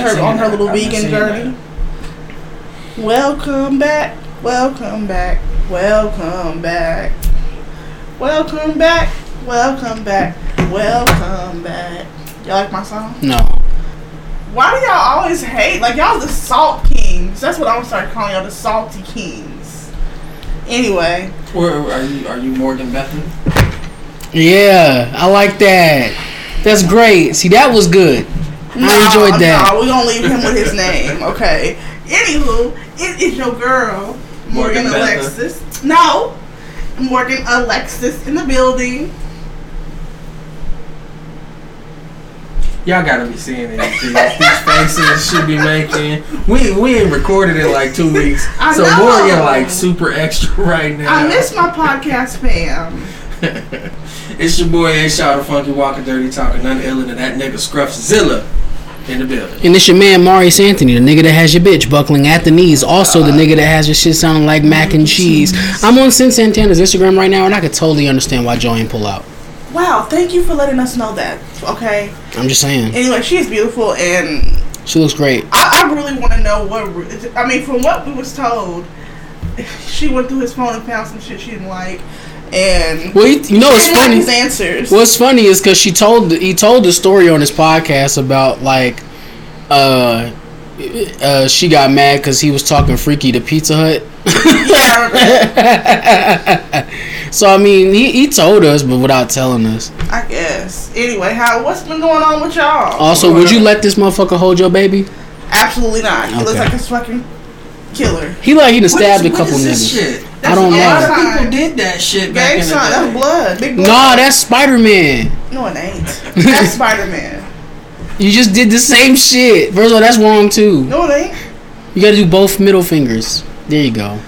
[0.00, 1.54] her on her little vegan journey.
[2.96, 5.38] Welcome back, welcome back,
[5.70, 7.12] welcome back,
[8.18, 9.14] welcome back,
[9.46, 10.36] welcome back,
[10.70, 12.06] welcome back.
[12.46, 13.14] Y'all like my song?
[13.22, 13.36] No.
[14.54, 15.82] Why do y'all always hate?
[15.82, 17.42] Like y'all the salt kings.
[17.42, 19.92] That's what I'm gonna start calling y'all the salty kings.
[20.68, 22.26] Anyway, Where are you?
[22.28, 23.24] Are you Morgan Bethany?
[24.32, 26.16] Yeah, I like that.
[26.62, 27.36] That's great.
[27.36, 28.26] See, that was good.
[28.74, 29.70] I enjoyed that.
[29.72, 31.76] No, we gonna leave him with his name, okay?
[32.06, 34.98] Anywho, it is your girl, Morgan, Morgan Betha.
[34.98, 35.84] Alexis.
[35.84, 36.36] No,
[36.98, 39.12] Morgan Alexis in the building.
[42.84, 44.38] Y'all gotta be seeing these things.
[44.38, 46.24] These faces should be making.
[46.48, 49.20] We we ain't recorded in like two weeks, I so know.
[49.20, 51.14] Morgan like super extra right now.
[51.14, 53.04] I miss my podcast fam.
[54.38, 57.54] it's your boy A Shot of Funky Walking Dirty Talking, none iller than that nigga
[57.54, 58.46] Scruffzilla
[59.08, 59.54] in the building.
[59.64, 62.50] And it's your man Marius Anthony, the nigga that has your bitch buckling at the
[62.50, 62.82] knees.
[62.82, 65.52] Also, the nigga that has your shit sounding like mac and cheese.
[65.82, 69.06] I'm on Cyn Santana's Instagram right now, and I could totally understand why Joanne pull
[69.06, 69.24] out.
[69.72, 71.40] Wow, thank you for letting us know that.
[71.64, 72.12] Okay.
[72.36, 75.44] I'm just saying, Anyway, she is beautiful, and she looks great.
[75.50, 76.82] I, I really want to know what.
[77.36, 78.84] I mean, from what we was told,
[79.86, 82.00] she went through his phone and found some shit she didn't like,
[82.52, 84.16] and Well, you, you know what's she didn't like funny?
[84.16, 84.90] his answers.
[84.92, 89.02] What's funny is because she told he told the story on his podcast about like,
[89.70, 90.30] uh,
[91.22, 94.02] uh, she got mad because he was talking freaky to Pizza Hut.
[94.26, 95.10] Yeah,
[95.56, 96.98] I.
[97.32, 99.90] So I mean, he, he told us, but without telling us.
[100.10, 100.92] I guess.
[100.94, 102.92] Anyway, how what's been going on with y'all?
[102.98, 105.06] Also, would you let this motherfucker hold your baby?
[105.50, 106.28] Absolutely not.
[106.28, 107.24] He looks like a fucking
[107.94, 108.32] killer.
[108.42, 110.31] He like he done stabbed is- a couple what is this niggas.
[110.42, 110.50] Shit?
[110.50, 110.76] I don't know.
[110.76, 111.24] A lot know.
[111.24, 112.90] of people did that shit back Gang in the sign.
[112.90, 112.96] day.
[112.96, 113.60] That's blood.
[113.60, 113.88] Big blood.
[113.88, 115.32] Nah, that's Spider Man.
[115.52, 116.06] no, it ain't.
[116.34, 117.42] That's Spider Man.
[118.18, 119.74] You just did the same shit.
[119.74, 120.84] First of all, that's wrong too.
[120.84, 121.36] No, it ain't.
[121.94, 123.42] You gotta do both middle fingers.
[123.68, 124.18] There you go.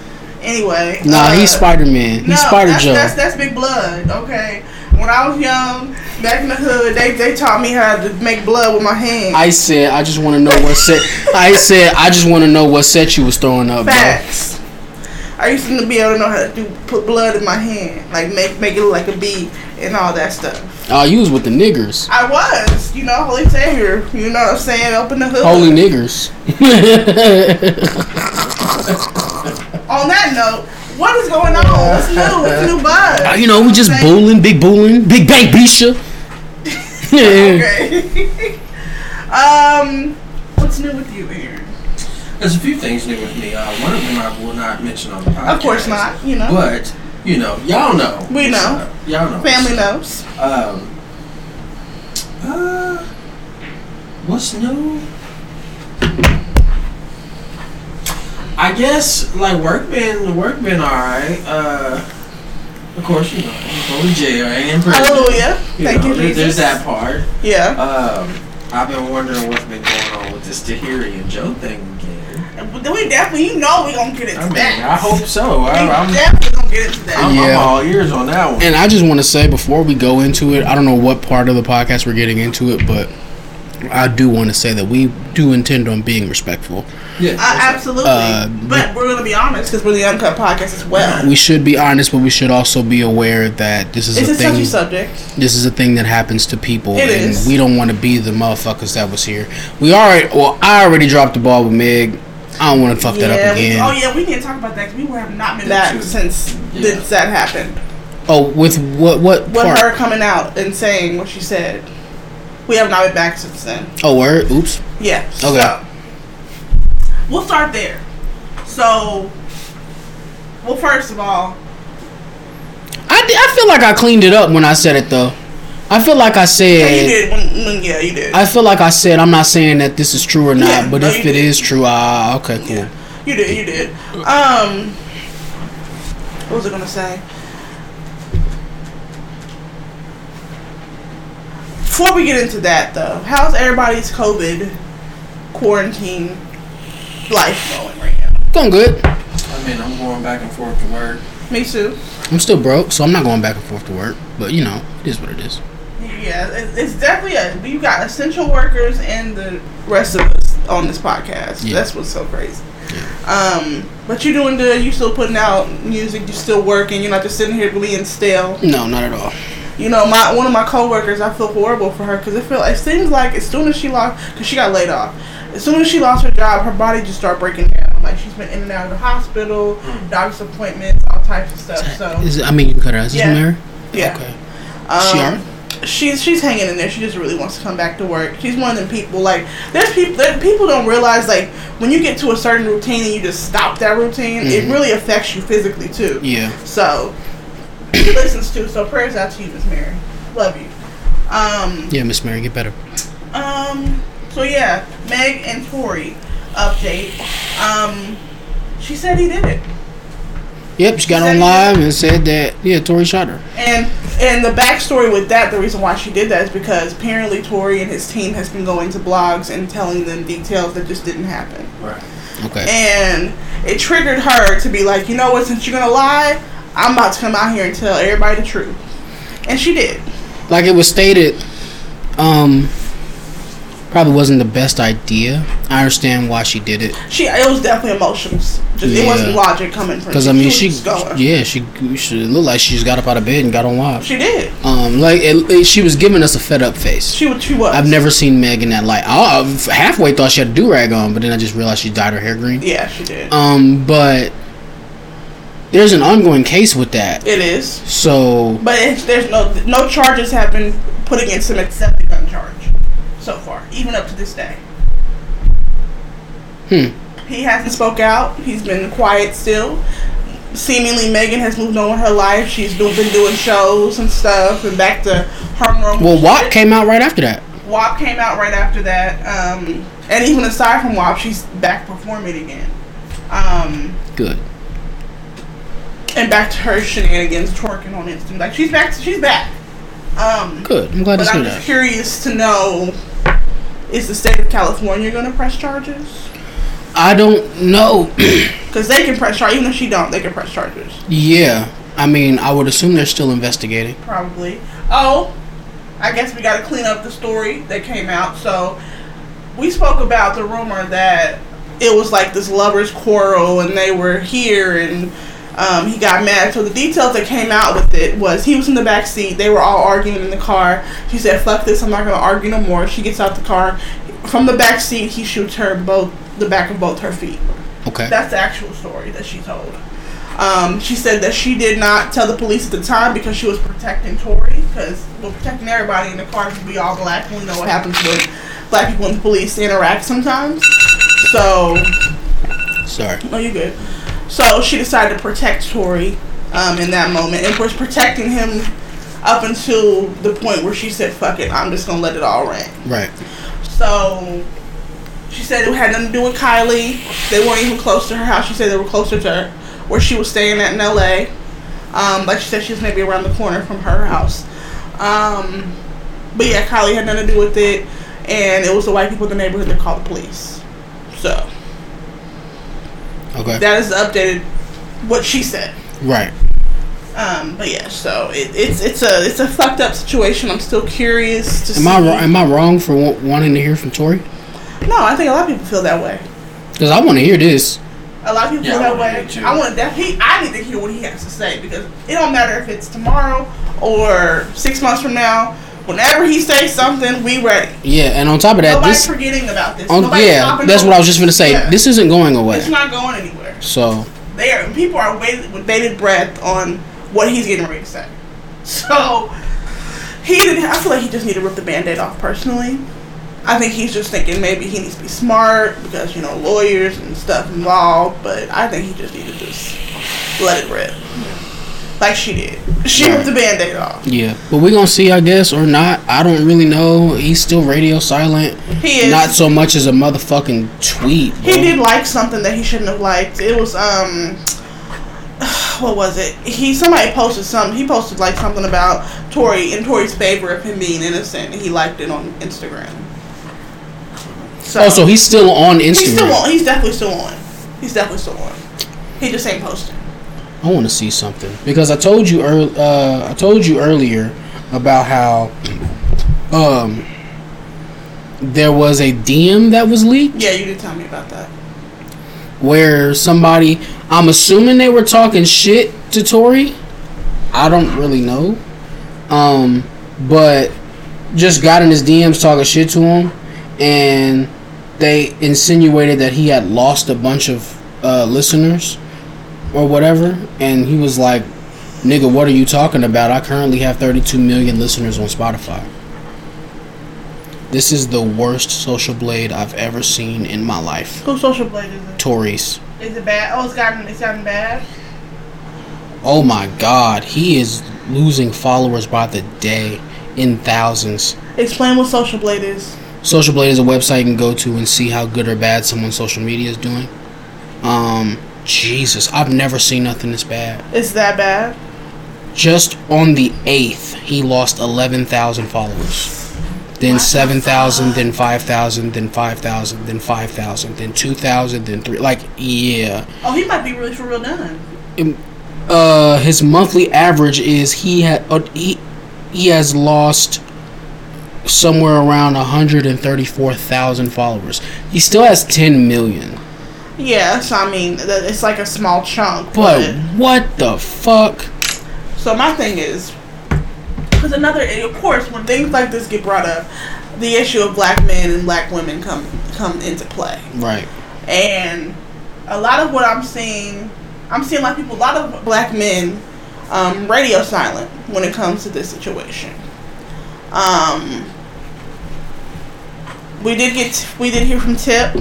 [0.41, 1.01] Anyway.
[1.05, 2.19] Nah, uh, he's Spider Man.
[2.19, 2.93] He's no, Spider that's, Joe.
[2.93, 4.09] That's, that's big blood.
[4.09, 4.63] Okay.
[4.91, 8.45] When I was young, back in the hood, they, they taught me how to make
[8.45, 9.35] blood with my hands.
[9.35, 11.01] I said I just want to know what set.
[11.33, 14.64] I said I just want to know what set you was throwing up, bro.
[15.37, 18.09] I used to be able to know how to do put blood in my hand,
[18.11, 20.61] like make make it look like a bee and all that stuff.
[20.89, 22.07] Oh, you was with the niggers.
[22.09, 24.07] I was, you know, Holy Savior.
[24.13, 24.93] You know what I'm saying?
[24.93, 25.43] Up in the hood.
[25.43, 26.31] Holy niggers.
[29.89, 30.65] On that note,
[30.97, 31.63] what is going on?
[31.65, 32.41] What's new?
[32.41, 33.21] What's new buzz?
[33.21, 35.95] Uh, you know, we just booling, big booling, big bang bisha.
[37.15, 38.59] Okay.
[39.31, 40.15] um,
[40.55, 41.54] what's new with you, Aaron?
[42.45, 43.55] There's a few things new with me.
[43.55, 45.55] Uh, one of them I will not mention on the podcast.
[45.55, 46.23] Of course not.
[46.23, 48.23] You know, But you know, y'all know.
[48.29, 48.57] We know.
[48.59, 49.07] up.
[49.07, 49.41] Y'all know.
[49.41, 50.23] family knows.
[50.37, 50.87] Um.
[52.43, 53.03] Uh.
[54.27, 55.01] What's new?
[58.59, 61.41] I guess like work been work been alright.
[61.47, 62.07] Uh.
[62.95, 64.45] Of course, you know, I'm going to jail.
[64.45, 65.03] Ain't in prison.
[65.03, 65.59] Hallelujah.
[65.79, 66.37] You Thank know, you, there- Jesus.
[66.43, 67.23] There's that part.
[67.41, 67.69] Yeah.
[67.71, 68.31] Um,
[68.71, 71.85] I've been wondering what's been going on with this Tahiry and Joe thing again.
[71.85, 71.94] But then
[72.93, 74.89] we definitely, you know, we gonna get into I mean, that.
[74.89, 75.59] I hope so.
[75.61, 77.17] We I, I'm, definitely gonna get into that.
[77.17, 77.55] I'm, I'm Yeah.
[77.59, 78.61] all ears on that one.
[78.61, 81.21] And I just want to say before we go into it, I don't know what
[81.21, 83.09] part of the podcast we're getting into it, but
[83.91, 86.85] I do want to say that we do intend on being respectful.
[87.19, 88.09] Yeah, Uh, absolutely.
[88.09, 91.27] Uh, but we're gonna be honest because we're the Uncut Podcast as well.
[91.27, 94.31] We should be honest, but we should also be aware that this is It's a
[94.33, 94.65] a touchy thing.
[94.65, 95.35] subject.
[95.37, 97.45] This is a thing that happens to people, It and is.
[97.47, 99.47] we don't want to be the motherfuckers that was here.
[99.79, 102.17] We already, well, I already dropped the ball with Meg.
[102.59, 103.51] I don't want to fuck that yeah.
[103.51, 103.79] up we- again.
[103.83, 106.55] oh yeah, we need to talk about that because we have not been back since
[106.73, 106.81] Yeah.
[106.81, 107.79] since that happened.
[108.27, 109.19] Oh, with what?
[109.21, 109.79] What With part?
[109.79, 111.83] her coming out and saying what she said.
[112.67, 113.87] We have not been back since then.
[114.03, 114.49] Oh, word.
[114.51, 114.81] Oops.
[114.99, 115.23] Yeah.
[115.43, 115.59] Okay.
[115.59, 115.85] So,
[117.29, 118.01] we'll start there.
[118.65, 119.29] So,
[120.65, 121.55] well, first of all,
[123.07, 125.31] I, I feel like I cleaned it up when I said it though.
[125.89, 126.79] I feel like I said.
[126.79, 127.31] yeah, you did.
[127.31, 128.33] When, when, yeah, you did.
[128.33, 130.89] I feel like I said I'm not saying that this is true or not, Yeah,
[130.91, 131.45] but no, if you it did.
[131.45, 132.67] is true, ah, okay, cool.
[132.75, 132.89] Yeah,
[133.25, 133.57] you did.
[133.57, 133.89] You did.
[134.25, 134.89] Um,
[136.49, 137.21] what was I gonna say?
[141.79, 144.69] Before we get into that, though, how's everybody's COVID
[145.53, 146.29] quarantine
[147.31, 148.51] life going right now?
[148.51, 148.99] Going good.
[149.05, 151.19] I mean, I'm going back and forth to work.
[151.51, 151.97] Me too.
[152.31, 154.17] I'm still broke, so I'm not going back and forth to work.
[154.37, 155.61] But you know, it is what it is.
[156.21, 157.67] Yeah, it's definitely a.
[157.67, 161.63] You got essential workers and the rest of us on this podcast.
[161.65, 161.73] Yeah.
[161.75, 162.63] That's what's so crazy.
[162.93, 163.59] Yeah.
[163.61, 164.83] Um, but you're doing good.
[164.83, 166.21] You're still putting out music.
[166.21, 167.01] You're still working.
[167.01, 168.59] You're not just sitting here being stale.
[168.63, 169.33] No, not at all.
[169.77, 172.63] You know, my one of my coworkers, I feel horrible for her because it feel
[172.63, 175.13] it seems like as soon as she lost, because she got laid off,
[175.53, 178.01] as soon as she lost her job, her body just started breaking down.
[178.01, 180.09] Like she's been in and out of the hospital, Mm.
[180.09, 181.97] doctor's appointments, all types of stuff.
[181.97, 183.01] So Is it, I mean, you can cut her.
[183.01, 183.55] Is this Yeah.
[183.91, 184.33] Yeah, Okay.
[184.87, 185.41] um, She alright?
[185.83, 186.89] She's she's hanging in there.
[186.89, 188.35] She just really wants to come back to work.
[188.39, 189.19] She's one of them people.
[189.21, 191.49] Like there's people there, people don't realize like
[191.79, 194.51] when you get to a certain routine and you just stop that routine, Mhm.
[194.51, 196.19] it really affects you physically too.
[196.23, 196.51] Yeah.
[196.63, 197.13] So
[197.93, 198.69] she listens to.
[198.69, 199.93] So prayers out to you, Miss Mary.
[200.35, 200.67] Love you.
[201.29, 201.87] Um.
[201.91, 202.73] Yeah, Miss Mary, get better.
[203.33, 204.01] Um.
[204.31, 206.15] So yeah, Meg and Tory
[206.53, 207.11] update.
[207.59, 208.17] Um.
[208.79, 209.59] She said he did it,
[210.77, 213.41] Yep, she got Said on live and said that yeah, Tory shot her.
[213.57, 213.89] and
[214.19, 217.81] and the backstory with that, the reason why she did that is because apparently Tory
[217.81, 221.23] and his team has been going to blogs and telling them details that just didn't
[221.25, 221.65] happen.
[221.81, 222.03] Right.
[222.45, 222.65] Okay.
[222.67, 223.33] and
[223.65, 225.47] it triggered her to be like, you know what?
[225.47, 226.41] Since you're gonna lie,
[226.75, 228.75] I'm about to come out here and tell everybody the truth,
[229.47, 230.01] and she did.
[230.49, 231.35] like it was stated,
[232.17, 232.67] um,
[233.95, 235.41] probably wasn't the best idea.
[235.69, 238.59] I understand why she did it She it was definitely emotions.
[238.75, 240.09] Just it wasn't logic coming from.
[240.09, 241.17] because I mean she, going.
[241.17, 241.63] yeah, she,
[241.95, 244.03] she looked like she just got up out of bed and got on live.
[244.03, 244.51] She did.
[244.65, 247.13] Um, like it, it- she was giving us a fed up face.
[247.13, 247.41] She was.
[247.41, 247.73] She was.
[247.73, 249.05] I've never seen Meg in that light.
[249.07, 251.79] I I halfway thought she had a do rag on, but then I just realized
[251.79, 252.61] she dyed her hair green.
[252.61, 253.31] Yeah, she did.
[253.31, 254.33] Um, but
[255.71, 257.25] there's an ongoing case with that.
[257.25, 258.75] it is, So but
[259.07, 260.73] there's no no charges have been
[261.05, 262.51] put against him except the gun charge
[263.25, 264.55] so far, even up to this day.
[266.69, 266.87] Hmm.
[267.27, 268.37] He hasn't spoke out.
[268.39, 269.83] He's been quiet still.
[270.53, 272.47] Seemingly, Megan has moved on with her life.
[272.47, 276.05] She's do, been doing shows and stuff, and back to her normal.
[276.05, 277.43] well, WAP came out right after that.
[277.67, 279.19] WAP came out right after that.
[279.25, 282.69] Um, and even aside from WAP, she's back performing again.
[283.31, 284.37] Um, Good.
[286.15, 288.37] and back to her shenanigans, twerking on Instagram.
[288.37, 288.93] Like she's back.
[288.93, 289.51] She's back.
[290.17, 290.91] Um, Good.
[290.91, 291.55] I'm glad to see I'm that.
[291.55, 292.93] just curious to know:
[293.91, 296.29] is the state of California going to press charges?
[296.95, 298.11] I don't know.
[298.75, 300.91] Because they can press charges, even if she don't, they can press charges.
[301.07, 301.71] yeah.
[301.95, 303.95] I mean, I would assume they're still investigating.
[304.01, 304.59] Probably.
[304.91, 305.33] Oh,
[306.01, 308.35] I guess we got to clean up the story that came out.
[308.35, 308.77] So
[309.57, 311.39] we spoke about the rumor that
[311.79, 315.09] it was like this lovers quarrel and they were here and
[315.57, 316.53] um, he got mad.
[316.53, 319.33] So the details that came out with it was he was in the back seat.
[319.33, 320.83] They were all arguing in the car.
[321.09, 321.81] She said, "Fuck this!
[321.81, 323.77] I'm not gonna argue no more." She gets out the car.
[324.27, 327.39] From the back seat, he shoots her both the back of both her feet.
[327.87, 328.09] Okay.
[328.09, 329.73] That's the actual story that she told.
[330.37, 333.47] Um, she said that she did not tell the police at the time because she
[333.47, 337.39] was protecting Tory, because we're protecting everybody in the car because we all black and
[337.39, 338.19] we know what happens when
[338.69, 340.65] black people and the police interact sometimes.
[341.31, 341.77] So,
[342.85, 343.23] Sorry.
[343.29, 343.73] no, you're good.
[344.27, 346.17] So she decided to protect Tory
[346.53, 348.61] um, in that moment and was protecting him
[349.23, 352.23] up until the point where she said, fuck it, I'm just going to let it
[352.23, 352.69] all rain.
[352.85, 353.09] Right.
[353.63, 354.45] So
[355.29, 357.01] she said it had nothing to do with Kylie.
[357.29, 358.47] They weren't even close to her house.
[358.47, 359.51] She said they were closer to her,
[359.87, 361.31] where she was staying at in LA.
[361.93, 364.43] Um, but she said she was maybe around the corner from her house.
[364.99, 365.73] Um,
[366.37, 367.87] but yeah, Kylie had nothing to do with it,
[368.27, 370.61] and it was the white people in the neighborhood that called the police.
[371.17, 371.49] So
[373.35, 373.57] Okay.
[373.59, 374.41] that is updated
[375.09, 375.73] what she said.
[376.03, 376.31] right.
[377.15, 380.51] Um, but yeah, so it, it's it's a it's a fucked up situation.
[380.51, 381.87] I'm still curious to Am see.
[381.89, 384.17] I wrong, am I wrong for wa- wanting to hear from Tory?
[384.85, 386.19] No, I think a lot of people feel that way.
[386.73, 387.79] Because I want to hear this.
[388.25, 389.27] A lot of people Yeah, feel that way.
[389.31, 389.45] too.
[389.45, 389.93] I want that.
[389.93, 392.67] He, I need to hear what he has to say because it don't matter if
[392.67, 393.49] it's tomorrow
[393.81, 395.55] or six months from now.
[395.85, 397.71] Whenever he says something, we ready.
[397.83, 399.07] Yeah, and on top of that, Nobody's this.
[399.07, 399.89] forgetting about this.
[399.89, 401.51] On, Nobody's yeah, that's what I was just gonna say.
[401.51, 401.69] Yeah.
[401.69, 402.57] This isn't going away.
[402.57, 403.61] It's not going anywhere.
[403.61, 406.77] So They are, people are waiting with bated breath on
[407.13, 408.07] what he's getting ready to say.
[408.63, 409.29] So
[410.23, 410.65] he didn't.
[410.65, 412.17] I feel like he just need to rip the band-aid off.
[412.17, 412.79] Personally,
[413.45, 416.97] I think he's just thinking maybe he needs to be smart because you know lawyers
[416.97, 418.23] and stuff involved.
[418.23, 419.77] But I think he just need to just
[420.41, 420.91] let it rip,
[421.99, 422.59] like she did.
[422.89, 424.05] She ripped the band-aid off.
[424.05, 425.99] yeah, but we're gonna see, I guess, or not.
[426.07, 427.13] I don't really know.
[427.15, 428.59] He's still radio silent.
[428.81, 429.11] He is.
[429.11, 430.67] Not so much as a motherfucking
[430.99, 431.33] tweet.
[431.35, 433.39] He did like something that he shouldn't have liked.
[433.39, 434.35] It was um
[435.81, 436.35] what was it?
[436.47, 437.75] He somebody posted something.
[437.77, 441.69] He posted like something about Tory in Tory's favor of him being innocent and he
[441.69, 442.91] liked it on Instagram.
[444.61, 445.81] So, Oh, so he's still on Instagram.
[445.95, 446.49] he's still on.
[446.49, 447.33] He's definitely still on.
[447.81, 448.53] He's definitely still on.
[449.19, 449.95] He just ain't posting.
[450.63, 454.33] I want to see something because I told you earl- uh, I told you earlier
[454.71, 455.51] about how
[456.51, 457.05] um
[458.41, 461.47] there was a DM that was leaked Yeah, you did tell me about that.
[462.61, 466.73] where somebody I'm assuming they were talking shit to Tory.
[467.53, 468.57] I don't really know.
[469.29, 469.83] Um,
[470.29, 470.71] but
[471.35, 473.31] just got in his DMs talking shit to him,
[473.79, 474.47] and
[474.99, 478.97] they insinuated that he had lost a bunch of uh, listeners
[479.75, 481.43] or whatever, and he was like,
[482.01, 483.31] "Nigga, what are you talking about?
[483.31, 485.83] I currently have 32 million listeners on Spotify."
[487.71, 491.21] This is the worst social blade I've ever seen in my life.
[491.23, 492.17] Whose social blade is it?
[492.19, 492.79] Tory's.
[493.01, 493.51] Is it bad?
[493.53, 494.81] Oh, it's gotten it's gotten bad.
[496.23, 499.99] Oh my god, he is losing followers by the day
[500.37, 501.35] in thousands.
[501.57, 502.95] Explain what social blade is.
[503.25, 505.83] Social Blade is a website you can go to and see how good or bad
[505.83, 507.07] someone's social media is doing.
[507.81, 510.83] Um, Jesus, I've never seen nothing this bad.
[510.93, 511.75] It's that bad.
[512.53, 516.41] Just on the 8th, he lost 11,000 followers.
[516.99, 518.15] Then 7,000, fuck?
[518.15, 522.17] then 5,000, then 5,000, then 5,000, then 2,000, then 3.
[522.19, 523.25] Like, yeah.
[523.43, 524.79] Oh, he might be really for real done.
[525.87, 528.97] uh his monthly average is he had uh, he
[529.51, 530.59] he has lost
[531.65, 534.81] somewhere around 134,000 followers.
[535.11, 536.57] He still has 10 million.
[537.17, 539.73] Yeah, so I mean, it's like a small chunk.
[539.73, 541.65] But But what the fuck?
[542.37, 543.33] so my thing is,
[544.29, 546.85] because another, of course, when things like this get brought up,
[547.39, 550.61] the issue of black men and black women come come into play.
[550.75, 551.07] Right.
[551.47, 552.13] and
[552.67, 554.09] a lot of what I'm seeing,
[554.49, 556.41] I'm seeing a lot of people, a lot of black men,
[556.89, 559.73] um, radio silent when it comes to this situation.
[560.71, 561.45] Um,
[563.63, 565.35] we did get, we did hear from Tip.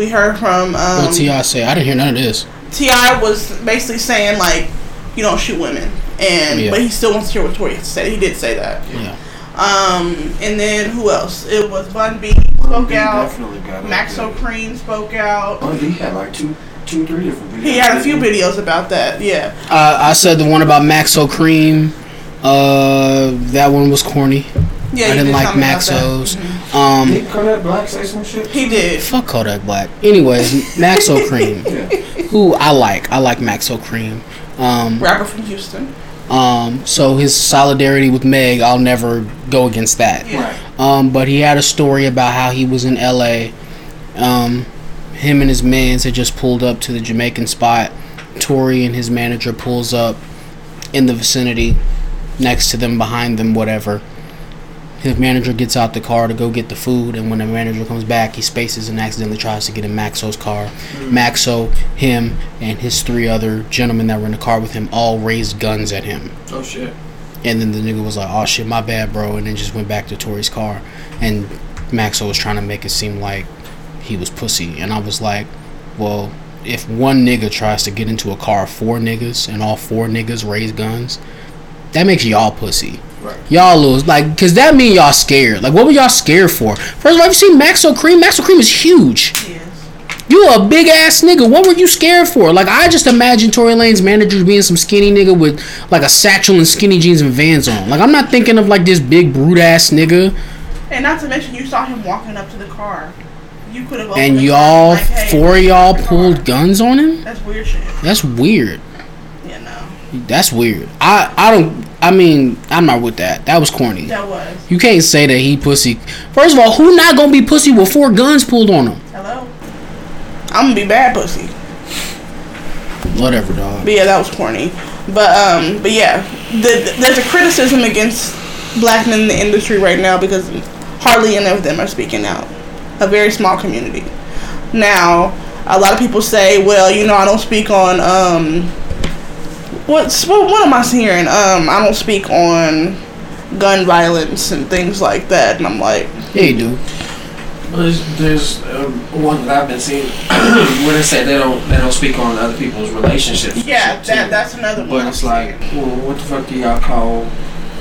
[0.00, 1.42] We heard from um, what T.I.
[1.42, 1.62] say?
[1.62, 2.46] I didn't hear none of this.
[2.72, 3.20] T.I.
[3.20, 4.70] was basically saying like,
[5.14, 6.70] you don't shoot women, and Yeah.
[6.70, 8.08] but he still wants to hear what Tory has to say.
[8.08, 8.82] He did say that.
[8.94, 9.14] Yeah.
[9.56, 11.44] Um, and then who else?
[11.46, 13.24] It was Bun B Bun spoke B out.
[13.28, 14.34] definitely got up Maxo there.
[14.42, 15.60] Cream spoke out.
[15.60, 17.62] Bun B had like two, two, three different videos.
[17.62, 19.20] He had a few videos about that.
[19.20, 19.54] Yeah.
[19.68, 21.90] Uh, I said the one about Maxo Kream.
[22.42, 24.46] Uh, that one was corny.
[24.94, 25.08] Yeah.
[25.08, 25.92] I didn't did like tell me about that.
[25.92, 26.36] Maxos.
[26.36, 26.59] Mhm.
[26.74, 28.46] Um, Did Kodak Black say some shit?
[28.48, 29.02] He did.
[29.02, 29.90] fuck Kodak Black.
[30.02, 32.22] Anyways, Maxo Kream, Yeah.
[32.28, 33.10] who I like.
[33.10, 34.20] I like Maxo Kream.
[34.58, 35.92] Um, Rapper from Houston.
[36.28, 40.28] Um, so his solidarity with Meg, I'll never go against that.
[40.28, 40.42] Yeah.
[40.44, 40.78] Right.
[40.80, 43.48] Um, but he had a story about how he was in LA.
[44.14, 44.64] Um,
[45.14, 47.90] him and his mans had just pulled up to the Jamaican spot.
[48.38, 50.16] Tori and his manager pulls up
[50.92, 51.76] in the vicinity,
[52.38, 54.00] next to them, behind them, whatever.
[55.00, 57.84] His manager gets out the car to go get the food, and when the manager
[57.86, 60.66] comes back, he spaces and accidentally tries to get in Maxo's car.
[61.08, 65.18] Maxo, him, and his three other gentlemen that were in the car with him all
[65.18, 66.30] raised guns at him.
[66.52, 66.92] Oh shit.
[67.44, 69.88] And then the nigga was like, "Oh shit, my bad, bro," and then just went
[69.88, 70.82] back to Tory's car.
[71.22, 71.46] And
[71.90, 73.46] Maxo was trying to make it seem like
[74.02, 75.46] he was pussy, and I was like,
[75.96, 76.30] "Well,
[76.64, 80.08] if one nigga tries to get into a car of four niggas and all four
[80.08, 81.18] niggas raise guns,
[81.92, 83.36] that makes y'all pussy." Right.
[83.50, 85.62] Y'all lose, like, cause that mean y'all scared.
[85.62, 86.74] Like, what were y'all scared for?
[86.76, 88.18] First of all, have you seen Maxo Kream?
[88.22, 89.34] Maxo Kream is huge.
[89.46, 89.60] Yes.
[90.30, 91.50] You a big ass nigga.
[91.50, 92.52] What were you scared for?
[92.52, 96.54] Like I just imagine Tory Lanez's manager being some skinny nigga with like a satchel
[96.54, 97.90] and skinny jeans and Vans on.
[97.90, 100.32] Like I'm not thinking of like this big brute ass nigga.
[100.92, 103.12] And not to mention, you saw him walking up to the car.
[103.72, 104.10] You could have.
[104.10, 107.24] And opened the car y'all, like, hey, four of y'all pulled guns on him.
[107.24, 107.82] That's weird shit.
[108.02, 108.80] That's weird.
[110.12, 110.88] That's weird.
[111.00, 111.86] I I don't.
[112.02, 113.46] I mean, I'm not with that.
[113.46, 114.06] That was corny.
[114.06, 114.70] That was.
[114.70, 115.94] You can't say that he pussy.
[116.32, 119.00] First of all, who not gonna be pussy with four guns pulled on him?
[119.12, 119.46] Hello.
[120.50, 121.46] I'm gonna be bad pussy.
[123.20, 123.84] Whatever, dog.
[123.84, 124.72] But yeah, that was corny.
[125.14, 128.34] But um, but yeah, the, there's a criticism against
[128.80, 130.48] black men in the industry right now because
[131.00, 132.46] hardly any of them are speaking out.
[133.00, 134.04] A very small community.
[134.72, 135.34] Now,
[135.66, 138.70] a lot of people say, well, you know, I don't speak on um,
[139.86, 141.26] what's what, what am I hearing?
[141.26, 142.96] Um, I don't speak on
[143.58, 146.78] gun violence and things like that, and I'm like, Yeah, you do.
[147.70, 150.08] There's, there's um, one that I've been seeing
[150.86, 153.64] where they say they don't they don't speak on other people's relationships.
[153.64, 154.12] yeah, shit, too.
[154.14, 154.90] that that's another one.
[154.90, 157.30] But it's like, well, what the fuck do y'all call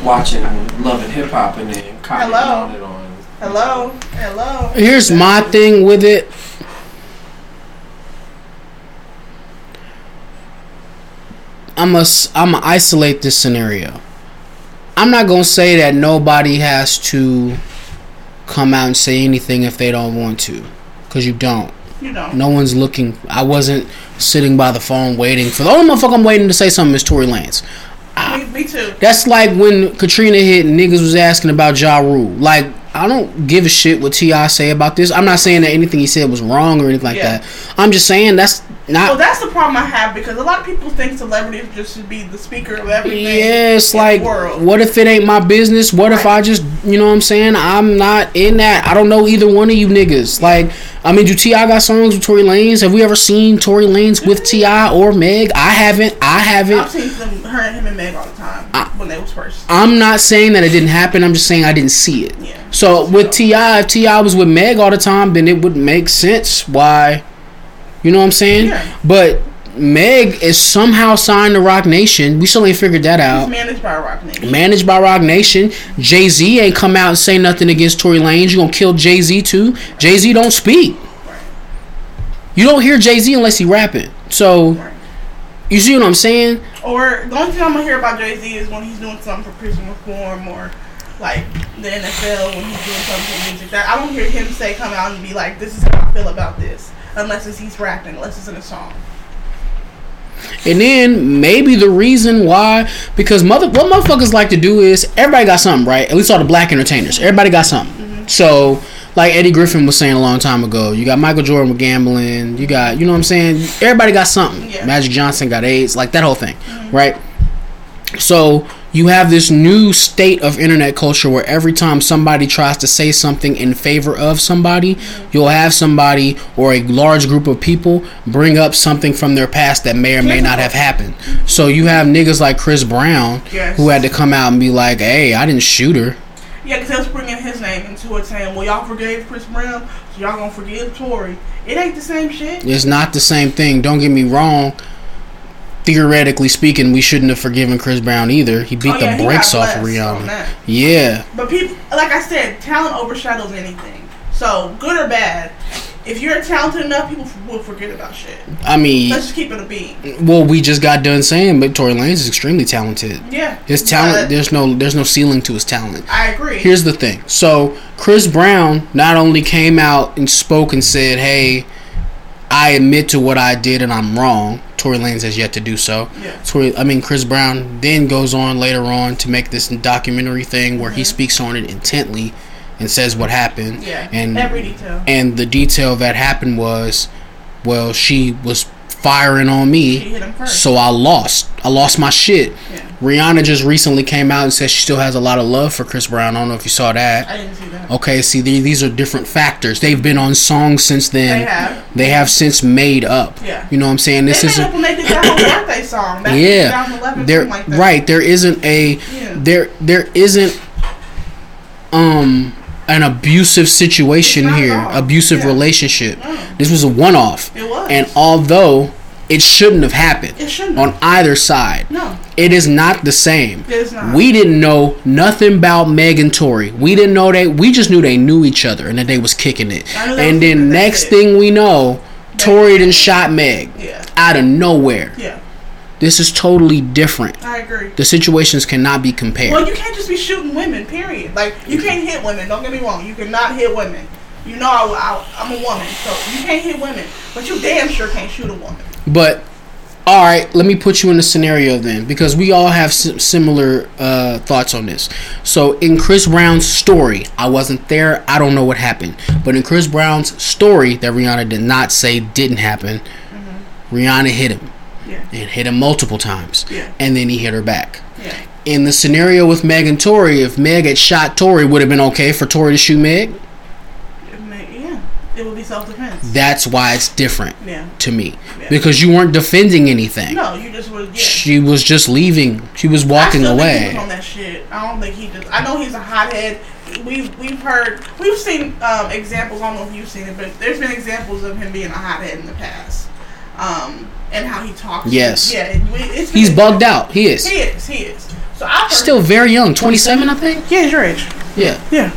[0.04, 0.44] watching
[0.84, 2.66] Love and Hip Hop and then commenting Hello?
[2.66, 3.18] on it on?
[3.40, 4.68] hello, hello.
[4.76, 6.30] Here's my thing with it.
[11.80, 12.04] I'm a,
[12.36, 14.02] I'm gonna isolate this scenario.
[14.98, 17.56] I'm not gonna say that nobody has to
[18.48, 20.64] come out and say anything if they don't want to,
[21.10, 21.74] cause you don't.
[22.02, 22.32] You know.
[22.34, 23.18] No one's looking.
[23.30, 26.70] I wasn't sitting by the phone waiting for the only motherfucker I'm waiting to say
[26.70, 27.64] something is Tory Lanez.
[28.38, 28.94] Me, me too.
[29.00, 32.30] That's like when Katrina hit and niggas was asking about Ja Rule.
[32.32, 32.66] Like,
[33.00, 34.48] I don't give a shit what T.I.
[34.48, 35.10] say about this.
[35.12, 37.38] I'm not saying that anything he said was wrong or anything like Yeah.
[37.38, 37.74] that.
[37.78, 39.10] I'm just saying that's not.
[39.10, 42.10] Well, that's the problem I have because a lot of people think celebrities just should
[42.10, 43.24] be the speaker of everything.
[43.24, 45.94] Yeah, it's like, what if it ain't my business?
[45.94, 47.56] What if I just, you know what I'm saying?
[47.56, 48.86] I'm not in that.
[48.88, 50.42] I don't know either one of you niggas.
[50.42, 50.72] Like,
[51.04, 51.68] I mean, do T.I.
[51.68, 52.82] got songs with Tory Lanez?
[52.82, 54.92] Have we ever seen Tory Lanez with T.I.
[54.94, 55.52] or Meg?
[55.56, 56.18] I haven't.
[56.22, 56.80] I haven't.
[56.80, 58.66] I've seen them, her and him and Meg all the time
[59.00, 59.66] when they was first.
[59.70, 61.24] I'm not saying that it didn't happen.
[61.24, 62.36] I'm just saying I didn't see it.
[62.40, 62.49] Yeah.
[62.72, 64.22] So with T.I., if T.I.
[64.22, 67.24] was with Meg all the time, then it would make sense why.
[68.04, 68.68] You know what I'm saying?
[68.68, 68.98] Yeah.
[69.04, 69.42] But
[69.76, 72.40] Meg is somehow signed to Roc Nation.
[72.40, 73.50] We still ain't figured that out.
[73.50, 74.52] managed by Roc Nation.
[74.52, 75.72] Managed by Roc Nation.
[75.98, 78.52] Jay Z ain't come out and say nothing against Tory Lanez.
[78.52, 79.76] You gonna kill Jay Z too?
[79.98, 80.96] Jay Z don't speak.
[81.28, 81.38] Right.
[82.56, 84.10] You don't hear Jay Z unless he rapping.
[84.30, 84.94] So Right.
[85.70, 86.62] you see what I'm saying?
[86.84, 89.44] Or the only thing I'm gonna hear about Jay Z is when he's doing something
[89.52, 90.72] for prison reform or
[91.20, 91.44] like
[91.82, 93.70] the NFL when he's doing something music.
[93.72, 96.12] That I don't hear him say come out and be like, "This is how I
[96.12, 98.94] feel about this," unless it's he's rapping, unless it's in a song.
[100.66, 105.46] And then maybe the reason why, because mother, what motherfuckers like to do is everybody
[105.46, 106.10] got something, right?
[106.10, 107.94] At least all the black entertainers, everybody got something.
[107.96, 108.28] Mm-hmm.
[108.28, 108.82] So,
[109.16, 112.58] like Eddie Griffin was saying a long time ago, you got Michael Jordan with gambling,
[112.58, 113.58] you got, you know what I'm saying?
[113.82, 114.70] Everybody got something.
[114.70, 114.86] Yeah.
[114.86, 116.96] Magic Johnson got AIDS, like that whole thing, mm-hmm.
[116.96, 117.18] right?
[118.18, 122.88] So you have this new state of internet culture where every time somebody tries to
[122.88, 124.98] say something in favor of somebody,
[125.32, 129.84] you'll have somebody or a large group of people bring up something from their past
[129.84, 131.14] that may or may not have happened.
[131.46, 133.78] So you have niggas like Chris Brown Yes.
[133.78, 136.16] who had to come out and be like, "Hey, I didn't shoot her."
[136.66, 140.22] Yeah, because was bringing his name into it, saying, "Well, y'all forgave Chris Brown, so
[140.22, 142.66] y'all gonna forgive Tory." It ain't the same shit.
[142.66, 143.82] It's not the same thing.
[143.82, 144.74] Don't get me wrong.
[145.86, 148.64] Theoretically speaking, we shouldn't have forgiven Chris Brown either.
[148.64, 150.48] He beat Oh, yeah, the brakes off of Rihanna.
[150.68, 151.26] Yeah.
[151.36, 154.08] But people, like I said, talent overshadows anything.
[154.34, 155.52] So good or bad,
[156.06, 158.38] if you're talented enough, people f- will forget about shit.
[158.64, 159.98] I mean, Let's just keep it a beat.
[160.22, 163.22] well, we just got done saying, but Tory Lanez is extremely talented.
[163.32, 166.06] Yeah, His talent, but there's no, there's no ceiling to his talent.
[166.14, 166.58] I agree.
[166.60, 167.22] Here's the thing.
[167.28, 171.66] So Chris Brown not only came out and spoke and said, "Hey,
[172.52, 175.76] I admit to what I did and I'm wrong." Tory Lanez has yet to do
[175.76, 176.10] so.
[176.22, 176.42] Yeah.
[176.44, 180.80] Tory, I mean, Chris Brown then goes on later on to make this documentary thing
[180.80, 181.06] where he mm-hmm.
[181.08, 182.34] speaks on it intently
[182.80, 183.84] and says what happened.
[183.84, 185.04] yeah, And every detail.
[185.06, 187.10] and the detail that happened was,
[187.66, 190.64] well, she was firing on me, hit him first.
[190.64, 191.50] so I lost.
[191.64, 192.54] I lost my shit.
[192.72, 192.89] Yeah.
[193.02, 195.86] Rihanna just recently came out and said she still has a lot of love for
[195.86, 196.36] Chris Brown.
[196.36, 197.30] I don't know if you saw that.
[197.30, 197.90] I didn't see that.
[197.92, 199.80] Okay, see, the- these are different factors.
[199.80, 201.40] They've been on songs since then.
[201.40, 201.86] They have.
[201.96, 203.40] They have since made up.
[203.44, 203.66] Yeah.
[203.72, 204.26] You know what I'm saying?
[204.26, 206.86] This is made up when they did that whole birthday song back in yeah.
[206.86, 207.80] 2011, There, like that.
[207.80, 208.06] right.
[208.06, 209.34] There isn't a Yeah.
[209.38, 210.60] there there isn't
[211.94, 212.54] um
[212.88, 215.46] an abusive situation here, abusive Yeah.
[215.46, 216.24] relationship.
[216.24, 216.38] No.
[216.58, 217.56] This was a one off.
[217.56, 217.88] It was.
[217.90, 218.92] And although
[219.30, 221.90] it shouldn't have happened It shouldn't on either side.
[221.92, 222.18] No.
[222.36, 223.62] It is not the same.
[223.62, 224.16] It is not.
[224.16, 226.72] We didn't know nothing about Meg and Tory.
[226.72, 227.48] We didn't know they.
[227.48, 229.96] We just knew they knew each other and that they was kicking it.
[229.96, 232.02] And then next thing we know,
[232.38, 234.04] Tory done shot Meg Yeah.
[234.18, 235.14] out of nowhere.
[235.18, 235.40] Yeah.
[236.00, 237.44] This is totally different.
[237.46, 237.90] I agree.
[237.90, 239.52] The situations cannot be compared.
[239.52, 240.86] Well, you can't just be shooting women.
[240.86, 241.36] Period.
[241.36, 241.88] Like you mm-hmm.
[241.88, 242.48] can't hit women.
[242.48, 243.06] Don't get me wrong.
[243.06, 244.08] You cannot hit women.
[244.46, 247.06] You know I, I, I'm a woman, so you can't hit women.
[247.36, 248.84] But you damn sure can't shoot a woman.
[249.08, 249.44] But
[250.08, 253.20] all right, let me put you in a scenario then, because we all have sim-
[253.20, 255.08] similar uh, thoughts on this.
[255.44, 258.24] So in Chris Brown's story, I wasn't there.
[258.28, 259.16] I don't know what happened.
[259.46, 263.02] But in Chris Brown's story, that Rihanna did not say didn't happen,
[263.92, 264.72] Rihanna hit him
[265.08, 265.22] Yeah.
[265.32, 266.92] and hit him multiple times, Yeah.
[267.00, 268.02] and then he hit her back.
[268.24, 268.34] Yeah.
[268.66, 272.02] In the scenario with Meg and Tory, if Meg had shot Tory, would have been
[272.02, 273.32] okay for Tory to shoot Meg.
[275.40, 276.34] It would be self defense.
[276.34, 277.86] That's why it's different Yeah.
[278.00, 278.68] to me, Yeah.
[278.70, 280.36] because you weren't defending anything.
[280.36, 281.08] No, you just would.
[281.10, 281.14] Yeah.
[281.22, 282.68] She was just leaving.
[282.76, 283.88] She was walking I still Think he away.
[283.94, 284.66] was on that shit.
[284.70, 285.48] I don't think he just.
[285.52, 286.60] I know he's a hothead.
[287.06, 289.62] We've we've heard we've seen um, examples.
[289.62, 291.98] I don't know if you've seen it, but there's been examples of him being a
[291.98, 293.08] hothead in the past,
[293.58, 295.10] um, and how he talks.
[295.10, 295.54] Yes.
[295.54, 295.68] Yeah.
[295.80, 297.12] It, He's bugged out.
[297.14, 297.48] He is.
[297.48, 297.88] He is.
[297.88, 298.28] He is.
[298.58, 299.74] So I Still very young.
[299.74, 300.70] 27, I think?
[300.70, 301.26] Yeah, your age.
[301.56, 301.80] Yeah.
[301.92, 302.12] Yeah.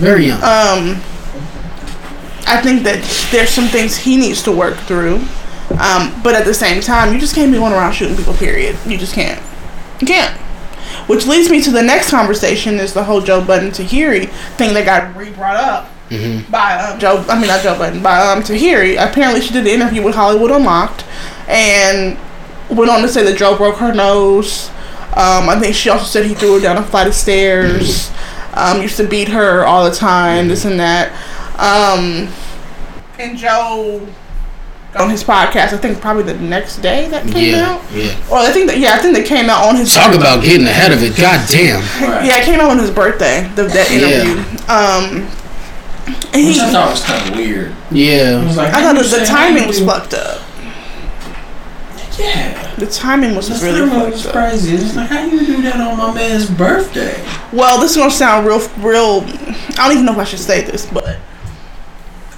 [0.00, 0.42] Very young.
[0.42, 1.00] Um,
[2.48, 5.20] I think that there's some things he needs to work through.
[5.78, 8.34] Um, but at the same time, you just can't be going around shooting people.
[8.34, 8.76] Period.
[8.86, 9.40] You just can't.
[10.00, 10.34] You can't.
[11.08, 14.84] Which leads me to the next conversation: is the whole Joe Budden Tahiry thing that
[14.84, 15.90] got re-brought up
[16.50, 17.24] by um, Joe.
[17.28, 18.96] I mean, not Joe Budden, by um, Tahiry.
[18.98, 21.04] Apparently, she did an interview with Hollywood Unlocked,
[21.46, 22.18] and
[22.70, 24.70] went on to say that Joe broke her nose.
[25.10, 28.10] Um, I think she also said he threw her down a flight of stairs.
[28.54, 31.12] Um, used to beat her all the time, this and that.
[31.58, 32.28] Um,
[33.18, 34.06] and Joe
[34.98, 37.82] on his podcast, I think probably the next day that came Yeah, out.
[37.92, 38.16] yeah.
[38.30, 40.66] Well, I think that yeah, I think they came out on his Talk about getting
[40.66, 41.16] ahead of it.
[41.16, 41.80] God damn.
[42.02, 42.24] Right.
[42.24, 43.50] yeah, it came out on his birthday.
[43.54, 44.22] The, that Yeah.
[44.22, 44.40] interview.
[44.68, 45.28] Um,
[46.32, 47.72] and Which I thought was kind of weird.
[47.90, 48.44] It Yeah.
[48.44, 50.40] was like, I thought you the timing was fucked up.
[52.18, 52.74] Yeah.
[52.76, 54.42] The timing was That's really really was fucked up.
[54.50, 54.74] crazy.
[54.74, 57.22] It's like, how you do that on my man's birthday?
[57.52, 59.22] Well, this is gonna sound real, real.
[59.26, 61.16] I don't even know if I should say this, but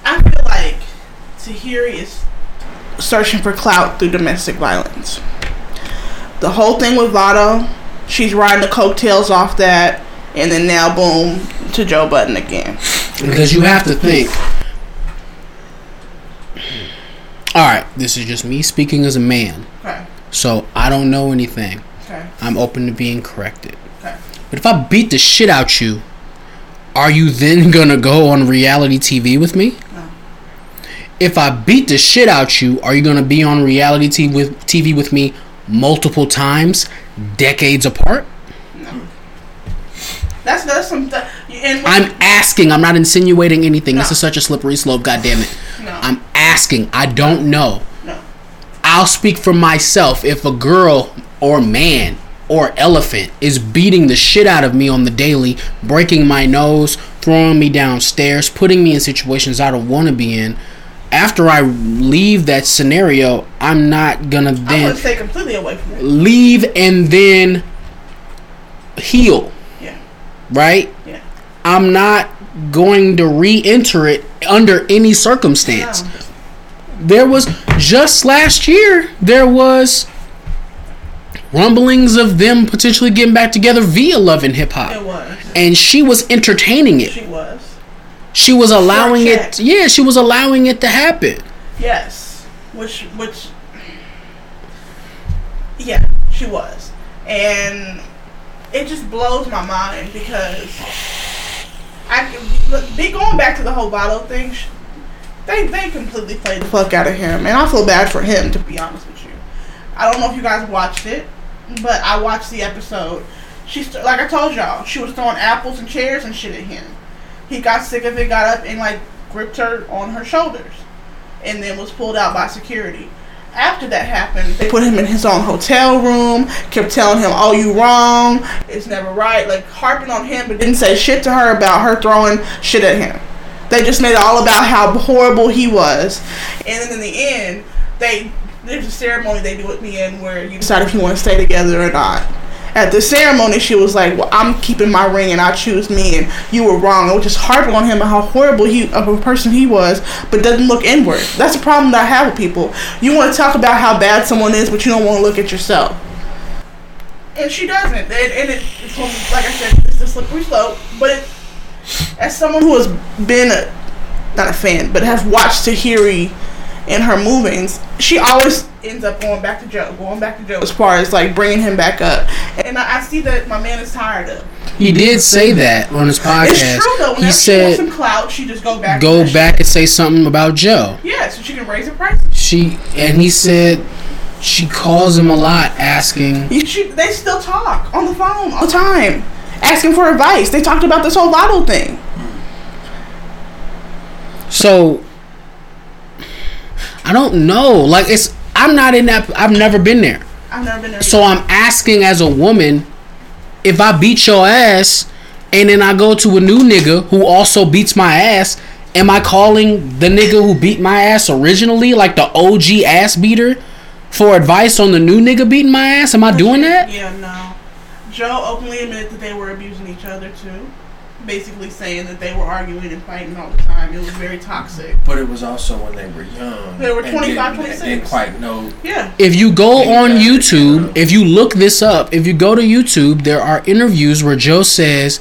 [0.04, 0.76] I feel like
[1.38, 2.24] Tahiry is
[2.98, 5.20] searching for clout through domestic violence.
[6.40, 7.68] The whole thing with Vado,
[8.08, 10.00] she's riding the coattails off that,
[10.34, 12.76] and then now, boom, to Joe Budden again.
[13.20, 14.30] Because you have to think.
[17.54, 19.66] All right, this is just me speaking as a man.
[19.80, 20.06] Okay.
[20.30, 21.82] So I don't know anything.
[22.04, 22.26] Okay.
[22.40, 23.76] I'm open to being corrected.
[23.98, 24.16] Okay.
[24.50, 26.00] But if I beat the shit out you,
[26.94, 29.76] are you then gonna go on reality TV with me?
[31.20, 31.26] No.
[31.26, 34.58] If I beat the shit out you, are you gonna be on reality TV with
[34.66, 35.34] TV with me
[35.68, 36.88] multiple times,
[37.36, 38.26] decades apart?
[40.44, 41.12] That's that's some.
[41.50, 42.72] And I'm asking.
[42.72, 43.96] I'm not insinuating anything.
[43.96, 45.02] This is such a slippery slope.
[45.02, 45.58] God damn it.
[45.82, 46.88] no, I'm asking.
[46.92, 47.82] I don't know.
[48.04, 48.20] no.
[48.82, 50.24] I'll speak for myself.
[50.24, 52.16] If a girl or man
[52.48, 56.96] or elephant is beating the shit out of me on the daily, breaking my nose,
[57.20, 60.56] throwing me downstairs, putting me in situations I don't want to be in,
[61.12, 66.02] after I leave that scenario, I'm not gonna then stay completely away from it.
[66.02, 67.62] leave and then
[68.96, 69.94] heal, Yeah.
[70.50, 70.92] right?
[71.06, 71.18] Yeah.
[71.64, 72.28] I'm not
[72.70, 76.02] going to re-enter it under any circumstance.
[76.02, 76.08] No.
[77.02, 77.46] There was
[77.78, 80.06] just last year there was
[81.52, 84.92] rumblings of them potentially getting back together via Love and Hip Hop.
[84.92, 85.38] It was.
[85.56, 87.10] And she was entertaining it.
[87.12, 87.69] She was.
[88.32, 91.42] She was allowing it yeah, she was allowing it to happen.
[91.78, 93.48] Yes, which which
[95.78, 96.92] yeah, she was,
[97.26, 98.00] and
[98.72, 100.70] it just blows my mind because
[102.08, 102.30] I
[102.96, 104.54] be going back to the whole Vado thing.
[105.46, 108.50] They they completely played the fuck out of him, and I feel bad for him
[108.52, 109.30] to be honest with you.
[109.96, 111.26] I don't know if you guys watched it,
[111.82, 113.24] but I watched the episode.
[113.66, 116.64] She st- like I told y'all, she was throwing apples and chairs and shit at
[116.64, 116.84] him.
[117.50, 120.72] He got sick of it, got up and like gripped her on her shoulders
[121.44, 123.10] and then was pulled out by security.
[123.52, 127.52] After that happened, they put him in his own hotel room, kept telling him, Oh,
[127.52, 131.56] you wrong, it's never right, like harping on him, but didn't say shit to her
[131.56, 133.20] about her throwing shit at him.
[133.68, 136.22] They just made it all about how horrible he was.
[136.66, 137.64] And then in the end,
[137.98, 138.30] they
[138.64, 141.22] there's a ceremony they do at the end where you decide if you want to
[141.22, 142.22] stay together or not.
[142.74, 146.18] At the ceremony, she was like, "Well, I'm keeping my ring, and I choose me,
[146.18, 149.08] and you were wrong." I was just harping on him and how horrible he of
[149.08, 151.20] a person he was, but doesn't look inward.
[151.36, 152.72] That's the problem that I have with people.
[153.00, 155.38] You want to talk about how bad someone is, but you don't want to look
[155.38, 155.96] at yourself.
[157.36, 157.94] And she doesn't.
[157.94, 158.98] And, and it, it's
[159.32, 160.78] like I said, it's a slippery slope.
[160.98, 161.28] But it,
[162.18, 162.86] as someone who has
[163.26, 163.72] been a,
[164.36, 166.30] not a fan, but has watched Tahiry
[166.90, 170.58] in her movings, she always ends up going back to Joe, going back to Joe
[170.58, 172.28] as far as like bringing him back up.
[172.64, 174.44] And I, I see that my man is tired of.
[174.76, 176.48] He did say that on his podcast.
[176.50, 177.12] It's true though.
[177.14, 179.00] Whenever he she wants said some clout, she just go back.
[179.00, 179.60] go back shit.
[179.60, 180.98] and say something about Joe.
[181.04, 182.20] Yeah, so she can raise her price.
[182.34, 183.86] She and he said
[184.40, 189.22] she calls him a lot asking they still talk on the phone all the time,
[189.62, 190.50] asking for advice.
[190.50, 191.98] They talked about this whole Lotto thing.
[194.48, 195.04] So
[197.10, 197.72] I don't know.
[197.72, 200.22] Like it's I'm not in that I've never been there.
[200.48, 201.02] I've never been there.
[201.02, 202.86] So I'm asking as a woman
[203.64, 205.10] if I beat your ass
[205.52, 208.62] and then I go to a new nigga who also beats my ass,
[208.94, 213.60] am I calling the nigga who beat my ass originally like the OG ass beater
[214.12, 216.14] for advice on the new nigga beating my ass?
[216.14, 216.92] Am I doing that?
[216.92, 217.56] Yeah, no.
[218.12, 220.70] Joe openly admitted that they were abusing each other too.
[221.26, 223.92] Basically saying that they were arguing and fighting all the time.
[223.94, 224.96] It was very toxic.
[225.04, 226.78] But it was also when they were young.
[226.78, 227.82] They were and 25, didn't- 26.
[227.82, 228.70] Didn't quite know.
[228.82, 229.12] Yeah.
[229.18, 230.10] If you go Yeah, on.
[230.12, 234.34] YouTube, if you look this up, if you go to YouTube, there are interviews where
[234.36, 235.20] Joe says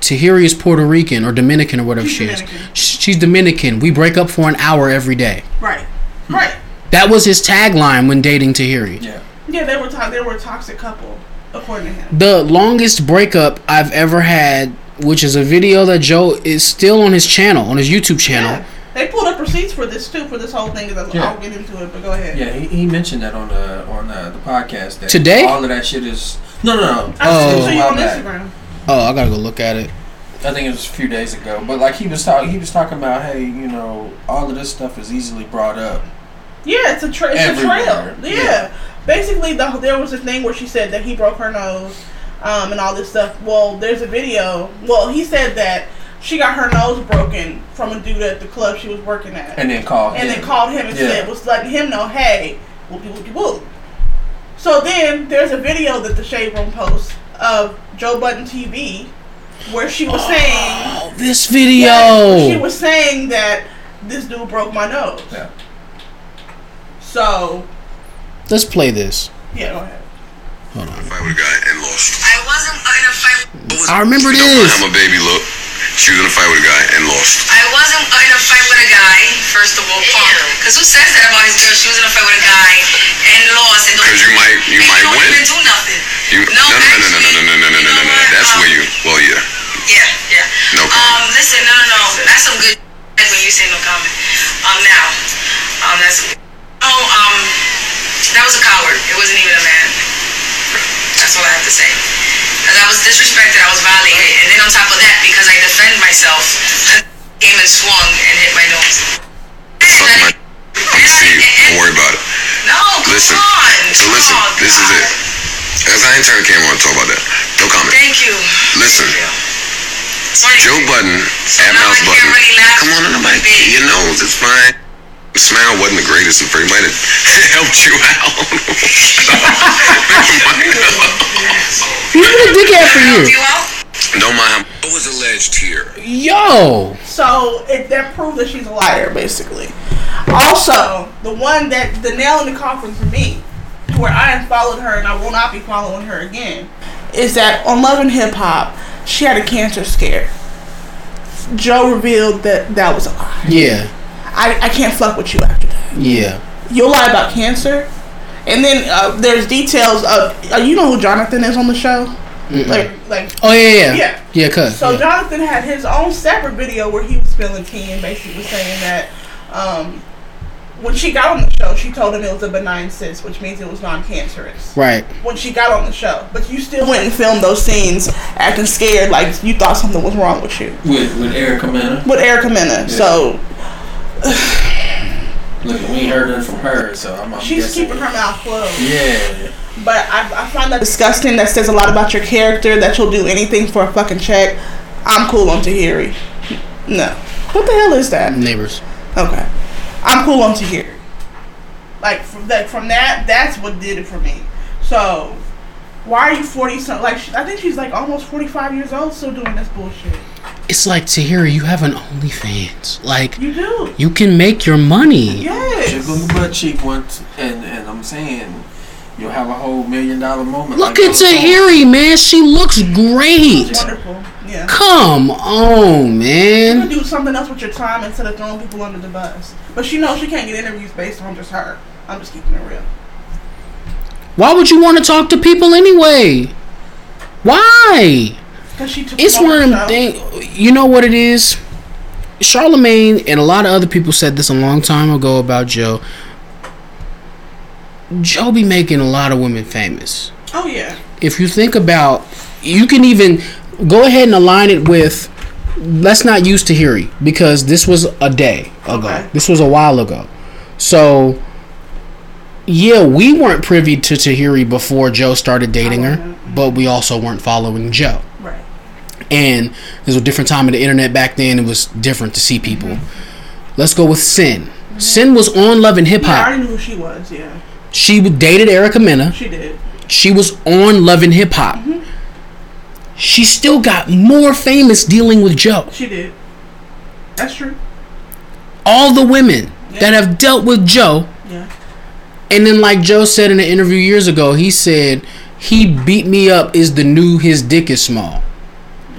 [0.00, 2.40] Tahiry is Puerto Rican or Dominican or whatever She's she is.
[2.40, 2.74] Dominican.
[2.74, 3.80] Sh- She's Dominican.
[3.80, 5.42] We break up for an hour every day.
[5.60, 5.84] Right.
[6.28, 6.54] Right.
[6.90, 9.02] That was his tagline when dating Tahiry.
[9.02, 9.20] Yeah.
[9.48, 11.18] Yeah, they were to- they were a toxic couple,
[11.52, 12.18] according to him.
[12.18, 14.72] The longest breakup I've ever had,
[15.04, 18.50] which is a video that Joe is still on his channel, on his YouTube channel.
[18.52, 18.64] Yeah.
[18.94, 20.88] They pulled up receipts for this too, for this whole thing.
[20.88, 21.30] 'cause I'll Yeah.
[21.32, 22.36] I'll get into it, but go ahead.
[22.36, 24.98] Yeah, he, he mentioned that on the on the, the podcast.
[25.00, 25.44] That Today?
[25.44, 27.14] all of that shit is no, no, no.
[27.20, 27.60] I Oh.
[27.60, 28.18] sent it you A while on back.
[28.24, 28.50] Instagram.
[28.88, 29.90] Oh, I gotta go look at it.
[30.44, 32.70] I think it was a few days ago, but like he was talking, he was
[32.70, 36.02] talking about, hey, you know, all of this stuff is easily brought up.
[36.64, 38.14] Yeah, it's a tra- it's a trail.
[38.22, 38.34] Yeah.
[38.42, 38.70] Yeah.
[39.06, 41.94] Basically, the, there was a thing where she said that he broke her nose,
[42.42, 43.40] um, and all this stuff.
[43.42, 44.70] Well, there's a video.
[44.86, 45.88] Well, he said that
[46.20, 49.58] she got her nose broken from a dude at the club she was working at,
[49.58, 50.34] And then called and him.
[50.36, 51.08] then called him and Yeah.
[51.08, 52.58] said was letting him know, hey,
[52.90, 53.62] whoopie whoopie whoop.
[54.58, 59.06] So then there's a video that the Shade Room posts of Joe Budden TV,
[59.72, 60.52] where she was saying.
[61.02, 62.50] Oh, this Yeah, video.
[62.50, 63.62] She was saying that
[64.02, 65.22] this dude broke my nose.
[65.32, 65.48] Yeah.
[67.00, 67.66] So,
[68.50, 69.30] Let's play this.
[69.54, 69.99] yeah, go ahead.
[70.74, 71.02] Hold on.
[71.10, 72.22] fight with a guy and lost.
[72.22, 73.40] I wasn't in a fight.
[73.90, 74.72] I remember Don't mind this.
[74.78, 75.42] how my baby look.
[75.98, 77.44] She was in a fight with a guy and lost.
[77.50, 79.20] I wasn't in a fight with a guy.
[79.50, 80.00] First of all,
[80.62, 81.74] Because who says that about his girl?
[81.74, 82.70] She was in a fight with a guy
[83.34, 83.90] and lost.
[83.90, 85.28] And don't- Because you might, you and might don't win.
[85.34, 86.00] even do nothing.
[86.30, 88.14] You, no, no, no, no, no, no, no, no, no, no, no, no.
[88.30, 88.82] That's where you.
[89.02, 89.42] Well, yeah.
[89.90, 90.46] Yeah, yeah.
[90.78, 91.26] No comment.
[91.26, 92.02] Um, listen, no, no, no.
[92.22, 92.78] That's some good
[93.18, 94.12] when you say no comment.
[94.62, 95.06] Um, now,
[95.90, 96.22] um, that's.
[96.86, 97.34] Oh, um,
[98.38, 98.94] that was a coward.
[99.10, 99.86] It wasn't even a man.
[101.20, 101.88] That's all I have to say.
[102.64, 105.56] Because I was disrespected, I was violated, and then on top of that, because I
[105.60, 106.42] defend myself,
[107.44, 108.96] came and swung and hit my nose.
[109.84, 110.30] Suck my.
[110.32, 111.40] I'm gonna see you.
[111.44, 112.22] Don't worry about it.
[112.68, 113.36] No, come Listen.
[113.36, 113.72] on.
[113.96, 115.06] So listen, Oh, this is it.
[115.92, 117.20] As I ain't turn the camera on to talk about that.
[117.60, 117.92] No comment.
[117.96, 118.32] Thank you.
[118.80, 119.08] Listen.
[119.08, 120.72] Thank you.
[120.72, 121.16] Joe Budden,
[121.60, 122.28] at now Mouse Button.
[122.32, 122.64] really.
[122.80, 123.40] Come on, nobody.
[123.72, 124.76] Your nose is fine.
[125.40, 126.92] The smile wasn't the greatest, and Freddie might have
[127.56, 128.28] helped you out.
[132.12, 133.64] He's been a dickhead for you out?
[134.20, 134.64] Don't mind how.
[134.84, 135.94] What was alleged here?
[135.96, 136.94] Yo.
[137.04, 139.68] So, it, that proves that she's a liar, basically.
[140.28, 143.42] Also, the one that, the nail in the coffin for me,
[143.98, 146.68] where I unfollowed her and I will not be following her again,
[147.14, 148.76] is that on Love and Hip Hop,
[149.06, 150.28] she had a cancer scare.
[151.56, 153.46] Joe revealed that that was a lie.
[153.48, 153.90] Yeah.
[154.40, 155.96] I, I can't fuck with you after that.
[155.96, 156.40] Yeah.
[156.70, 157.88] you'll lie about cancer,
[158.46, 162.14] and then uh, there's details of uh, you know who Jonathan is on the show,
[162.50, 163.30] like like.
[163.42, 164.20] Oh yeah, yeah, Yeah.
[164.32, 164.48] yeah.
[164.48, 164.76] Cuz.
[164.76, 164.98] So yeah.
[164.98, 168.80] Jonathan had his own separate video where he was spilling tea and basically was saying
[168.80, 169.08] that
[169.52, 170.00] um,
[170.80, 173.40] when she got on the show, she told him it was a benign cyst, which
[173.42, 174.74] means it was non-cancerous.
[174.76, 175.04] Right.
[175.22, 178.64] When she got on the show, but you still went and filmed those scenes acting
[178.64, 182.02] scared, like you thought something was wrong with you with with Erica Mena.
[182.06, 182.88] with Erica Mena.
[182.88, 183.38] So
[185.64, 187.84] Look, we ain't heard that from her, so I'm, I'm she's guessing.
[187.84, 188.80] keeping her mouth closed.
[188.80, 189.52] Yeah.
[189.84, 191.36] But I, I find that disgusting.
[191.36, 192.78] That says a lot about your character.
[192.80, 194.58] That you'll do anything for a fucking check.
[195.04, 196.14] I'm cool on Tahiry.
[196.88, 197.08] No.
[197.52, 198.36] What the hell is that?
[198.36, 198.80] Neighbors.
[199.16, 199.48] Okay.
[200.02, 200.94] I'm cool on Tahiry.
[202.00, 204.42] Like from that, from that, that's what did it for me.
[204.82, 205.36] So,
[206.04, 207.02] why are you 40 something?
[207.02, 210.16] Like, she- I think she's like almost 45 years old, still doing this bullshit.
[210.68, 213.02] It's like Tahiry, you have an OnlyFans.
[213.04, 213.94] Like You do.
[213.98, 215.42] you can make your money.
[215.42, 215.90] Yes.
[215.90, 218.64] Jiggle the butt cheek once, and and I'm saying
[219.18, 220.78] you'll have a whole million dollar moment.
[220.78, 221.32] Look like at those songs.
[221.34, 222.16] Tahiry, man.
[222.16, 223.72] She looks great.
[223.74, 224.22] Wonderful.
[224.46, 224.66] Yeah.
[224.68, 226.76] Come on, man.
[226.76, 229.54] You can do something else with your time instead of throwing people under the bus.
[229.74, 231.78] But she knows she can't get interviews based on just her.
[232.08, 232.82] I'm just keeping it real.
[234.40, 236.46] Why would you want to talk to people anyway?
[237.42, 238.34] Why?
[238.72, 240.30] Because she took It's one of off them the show.
[240.30, 240.58] things.
[240.58, 241.58] You know what it is?
[242.40, 246.00] Charlemagne and a lot of other people said this a long time ago about Joe.
[248.22, 250.32] Joe be making a lot of women famous.
[250.54, 250.98] Oh yeah.
[251.20, 252.26] If you think about,
[252.62, 253.42] you can even
[253.88, 255.28] go ahead and align it with.
[255.76, 259.00] Let's not use Tahiry because this was a day ago.
[259.00, 259.28] Okay.
[259.34, 260.26] This was a while ago.
[260.78, 261.40] So,
[262.70, 267.42] yeah, we weren't privy to Tahiry before Joe started dating her, but we also weren't
[267.42, 268.60] following Joe Right.
[269.30, 269.72] and
[270.06, 271.58] was a different time of the internet back then.
[271.58, 272.98] It was different to see people.
[273.76, 274.68] Let's go with Cyn.
[274.96, 276.46] Cyn was on Love and Hip Yeah, I Hop.
[276.48, 277.32] already knew who she was.
[277.32, 277.60] Yeah,
[277.92, 279.32] She dated Erica Mena.
[279.32, 279.78] she did.
[280.06, 281.76] She was on Love and Hip Hop.
[281.78, 282.00] Hmm.
[283.16, 285.88] She still got more famous dealing with Joe.
[285.92, 286.32] She did.
[287.36, 287.74] That's true.
[288.86, 291.39] All the women that have dealt with Joe, Yeah.
[292.50, 295.24] And then like Joe said in an interview years ago, he said
[295.58, 298.42] he beat me up is the new his dick is small.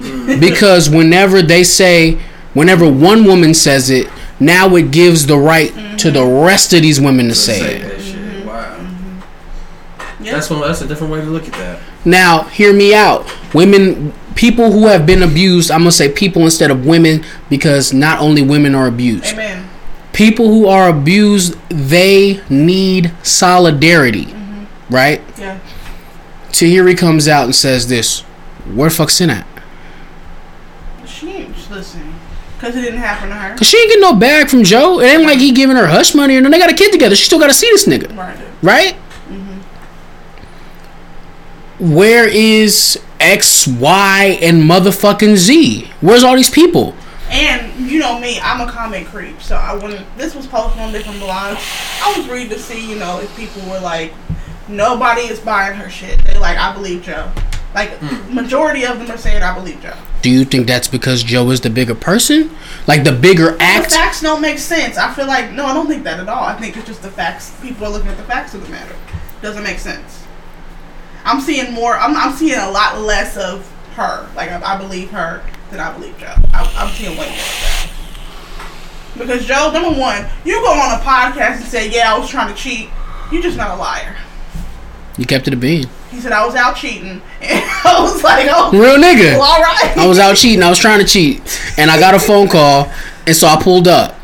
[0.02, 0.40] Mm.
[0.40, 2.18] because whenever they say,
[2.54, 4.08] whenever one woman says it,
[4.40, 6.44] now it gives the right to the mm-hmm.
[6.44, 7.82] rest of these women to say Say it.
[7.82, 8.16] that shit.
[8.16, 8.48] Mm-hmm.
[8.48, 8.90] Wow.
[10.20, 10.32] Yeah.
[10.32, 10.60] That's one.
[10.60, 11.80] That's a different way to look at that.
[12.04, 13.30] Now, hear me out.
[13.54, 18.18] Women, people who have been abused, I'm gonna say people instead of women because not
[18.20, 19.34] only women are abused.
[19.34, 19.68] Amen.
[20.12, 24.94] People who are abused, they need solidarity, mm-hmm.
[24.94, 25.22] right?
[25.38, 25.58] Yeah.
[26.50, 28.20] Tahiry comes out and says this.
[28.74, 29.46] Where the fuck's Cyn at?
[31.06, 32.14] She ain't listening.
[32.56, 33.56] Because it didn't happen to her.
[33.56, 35.00] Cause she ain't getting no bag from Joe.
[35.00, 36.52] It ain't like he giving her hush money or nothing.
[36.52, 37.16] They got a kid together.
[37.16, 38.38] She still got to see this nigga, Right.
[38.62, 38.94] right?
[39.28, 39.58] Mm-hmm.
[41.94, 45.90] Where is X, Y, and motherfucking Z?
[46.00, 46.94] Where's all these people?
[47.32, 49.40] And you know me, I'm a comment creep.
[49.40, 51.58] So I when this was posted on different blogs,
[52.02, 54.12] I was reading to see, you know, if people were like,
[54.68, 56.22] nobody is buying her shit.
[56.24, 57.30] They like, I believe Joe.
[57.74, 58.34] Like Hmm.
[58.34, 59.94] majority of them are saying, I believe Joe.
[60.20, 62.50] Do you think that's because Joe is the bigger person?
[62.86, 63.88] Like the bigger act?
[63.88, 64.98] The facts don't make sense.
[64.98, 66.44] I feel like no, I don't think that at all.
[66.44, 67.58] I think it's just the facts.
[67.62, 68.94] People are looking at the facts of the matter.
[69.40, 70.22] Doesn't make sense.
[71.24, 71.96] I'm seeing more.
[71.96, 74.28] I'm, I'm seeing a lot less of her.
[74.34, 76.34] Like I, I believe her than I believe Joe.
[76.52, 77.88] I, I'm seeing way more of that.
[79.18, 82.48] Because Joe, number one, you go on a podcast and say, "Yeah, I was trying
[82.54, 82.88] to cheat."
[83.30, 84.16] You're just not a liar.
[85.18, 85.86] You kept it a bean.
[86.10, 89.38] He said I was out cheating, and I was like, "Oh, Real nigga.
[89.38, 90.62] well, all right." I was out cheating.
[90.62, 91.40] I was trying to cheat,
[91.78, 92.90] and I got a phone call,
[93.26, 94.14] and so I pulled up.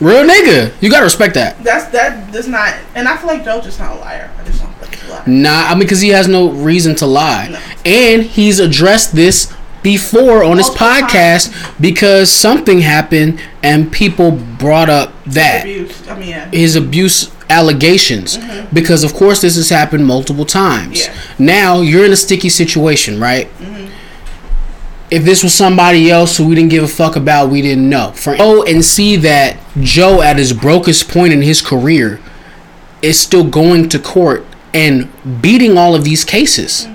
[0.00, 0.72] Real nigga.
[0.80, 1.62] You gotta respect that.
[1.64, 4.30] That's that does not, and I feel like Joe's just not a liar.
[4.38, 5.24] I just don't think he's a liar.
[5.26, 7.58] Nah, I mean, because he has no reason to lie, No.
[7.84, 15.12] and he's addressed this before on his podcast because something happened and people brought up
[15.24, 16.08] that Abuse.
[16.08, 16.50] I mean, yeah.
[16.50, 18.74] his abuse allegations mm-hmm.
[18.74, 21.14] because of course this has happened multiple times Yeah.
[21.38, 23.90] now you're in a sticky situation right mm-hmm.
[25.10, 28.12] if this was somebody else who we didn't give a fuck about we didn't know
[28.14, 32.20] for oh and see that joe at his brokest point in his career
[33.00, 35.08] is still going to court and
[35.42, 36.86] beating all of these cases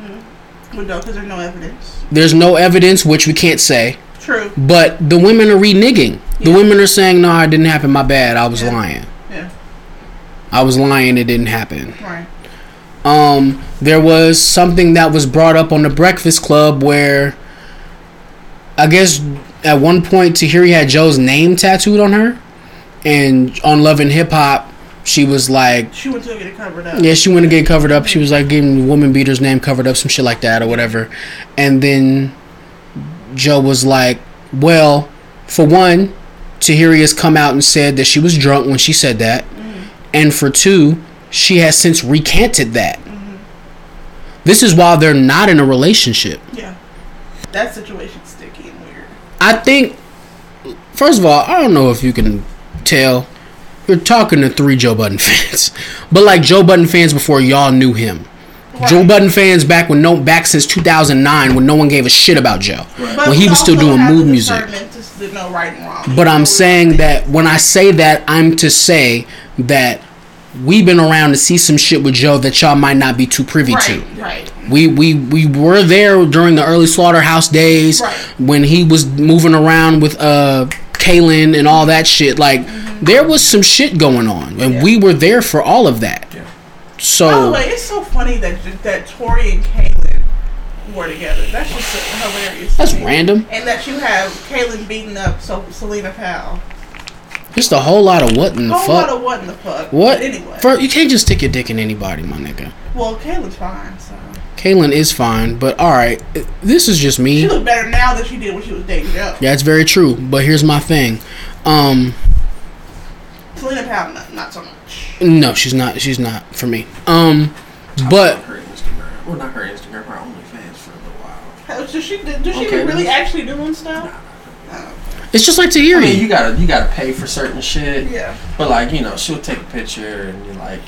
[0.73, 2.03] But no, because there's no evidence.
[2.11, 4.51] there's no evidence which we can't say True.
[4.57, 8.37] but the women are reneging the women are saying no it didn't happen my bad
[8.37, 8.71] i was Yeah.
[8.73, 9.49] lying Yeah.
[10.51, 12.25] i was lying it didn't happen Right.
[13.05, 17.35] um, there was something that was brought up on the Breakfast Club where
[18.77, 19.21] I guess
[19.63, 22.39] at one point Tahiry had Joe's name tattooed on her,
[23.05, 24.71] and on Love and Hip Hop,
[25.03, 27.01] she was like, She went to get it covered up.
[27.01, 28.05] yeah, she went to get covered up.
[28.07, 30.67] She was like getting the woman beater's name covered up, some shit like that or
[30.67, 31.09] whatever.
[31.57, 32.33] And then
[33.35, 34.19] Joe was like,
[34.53, 35.09] well,
[35.47, 36.13] for one,
[36.59, 39.43] Tahiry has come out and said that she was drunk when she said that.
[39.43, 39.83] Mm-hmm.
[40.13, 42.99] And for two, she has since recanted that.
[42.99, 43.35] Mm-hmm.
[44.45, 46.39] This is while they're not in a relationship.
[46.53, 46.75] Yeah.
[47.51, 49.05] That situation's sticky and weird.
[49.41, 49.97] I think,
[50.93, 52.45] first of all, I don't know if you can
[52.85, 53.27] tell.
[53.87, 55.71] You're talking to three Joe Budden fans,
[56.11, 58.25] but like Joe Budden fans before y'all knew him.
[58.87, 59.07] Joe Right.
[59.07, 62.59] Budden fans back when no back since 2009 when no one gave a shit about
[62.59, 64.65] Joe But when he was still doing Mood Muzik.
[64.65, 66.05] discernment To s- to know right.
[66.15, 69.27] But I'm saying that when I say that, I'm to say
[69.59, 70.01] that
[70.63, 73.43] we've been around to see some shit with Joe that y'all might not be too
[73.43, 73.99] privy to.
[73.99, 74.17] Right.
[74.17, 74.53] Right.
[74.71, 78.15] We we we were there during the early slaughterhouse days Right.
[78.39, 80.65] when he was moving around with uh
[81.03, 82.39] Kaylin and all that shit.
[82.39, 82.65] Like
[83.01, 84.75] there was some shit going on, and.
[84.75, 84.83] Yeah.
[84.83, 86.27] we were there for all of that.
[86.33, 86.47] Yeah.
[86.99, 90.21] So By the way, it's so funny that that Tory and Kaylin
[90.95, 91.45] were together.
[91.51, 92.77] That's just so hilarious.
[92.77, 93.45] that's random.
[93.51, 96.59] And that you have Kaylin beating up so Selena Powell.
[97.55, 99.07] Just a whole lot of what in the Whole fuck.
[99.07, 99.91] lot of what in the fuck.
[99.93, 100.17] what?
[100.17, 100.57] But anyway.
[100.59, 102.71] For, you can't just stick your dick in anybody, my nigga.
[102.95, 103.99] well, Kaylin's fine.
[103.99, 104.15] So
[104.63, 106.23] Kaylin is fine, but all right,
[106.61, 107.41] this is just me.
[107.41, 109.35] she look better now than she did when she was dating Joe.
[109.41, 110.15] Yeah, it's very true.
[110.15, 111.19] But here's my thing.
[111.65, 112.13] Um,
[113.55, 115.15] Selena Powell, not, not so much.
[115.21, 115.99] no, she's not.
[115.99, 116.87] She's not for me.
[117.07, 117.53] Um,
[118.09, 121.85] but her Instagram, well, not her Instagram, her OnlyFans for a little while.
[121.85, 122.17] Does she?
[122.23, 124.11] Does she Okay, really let's- actually doing stuff?
[124.71, 124.95] Oh,
[125.33, 125.97] it's just like to you.
[125.97, 128.09] I mean, you gotta you gotta pay for certain shit.
[128.09, 128.37] yeah.
[128.57, 130.81] But like you know, she'll take a picture and you're like,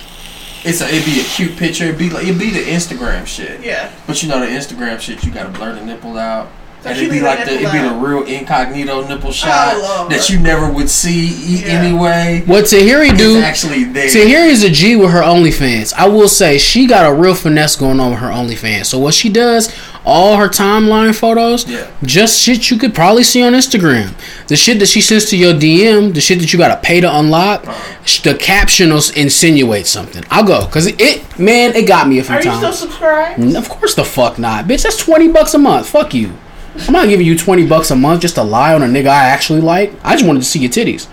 [0.65, 1.85] it's a, it'd be a cute picture.
[1.85, 3.63] It'd be like it'd be the Instagram shit.
[3.63, 3.93] Yeah.
[4.07, 6.49] But you know the Instagram shit, you gotta blur the nipple out.
[6.85, 10.11] So and it'd be like the it'd be the real incognito nipple oh, shot Lord.
[10.11, 11.29] that you never would see
[11.63, 11.79] Yeah.
[11.79, 12.43] anyway.
[12.45, 13.39] what Tahiry do?
[13.39, 14.07] Actually there.
[14.07, 15.93] Tahiry's a G with her OnlyFans.
[15.95, 18.85] I will say she got a real finesse going on with her OnlyFans.
[18.85, 21.87] So what she does, all her timeline photos, Yeah.
[22.03, 24.11] just shit you could probably see on Instagram.
[24.47, 27.17] The shit that she sends to your DM, the shit that you gotta pay to
[27.17, 27.95] unlock, uh-huh.
[28.05, 30.23] sh the caption will insinuate something.
[30.29, 32.45] I'll go because it, man, it got me a few times.
[32.45, 32.77] Are you times.
[32.77, 33.55] still subscribed?
[33.55, 34.83] Of course the fuck not, bitch.
[34.83, 35.89] That's twenty bucks a month.
[35.89, 36.33] Fuck you.
[36.87, 39.25] I'm not giving you twenty bucks a month just to lie on a nigga I
[39.25, 39.93] actually like.
[40.03, 41.07] I just wanted to see your titties.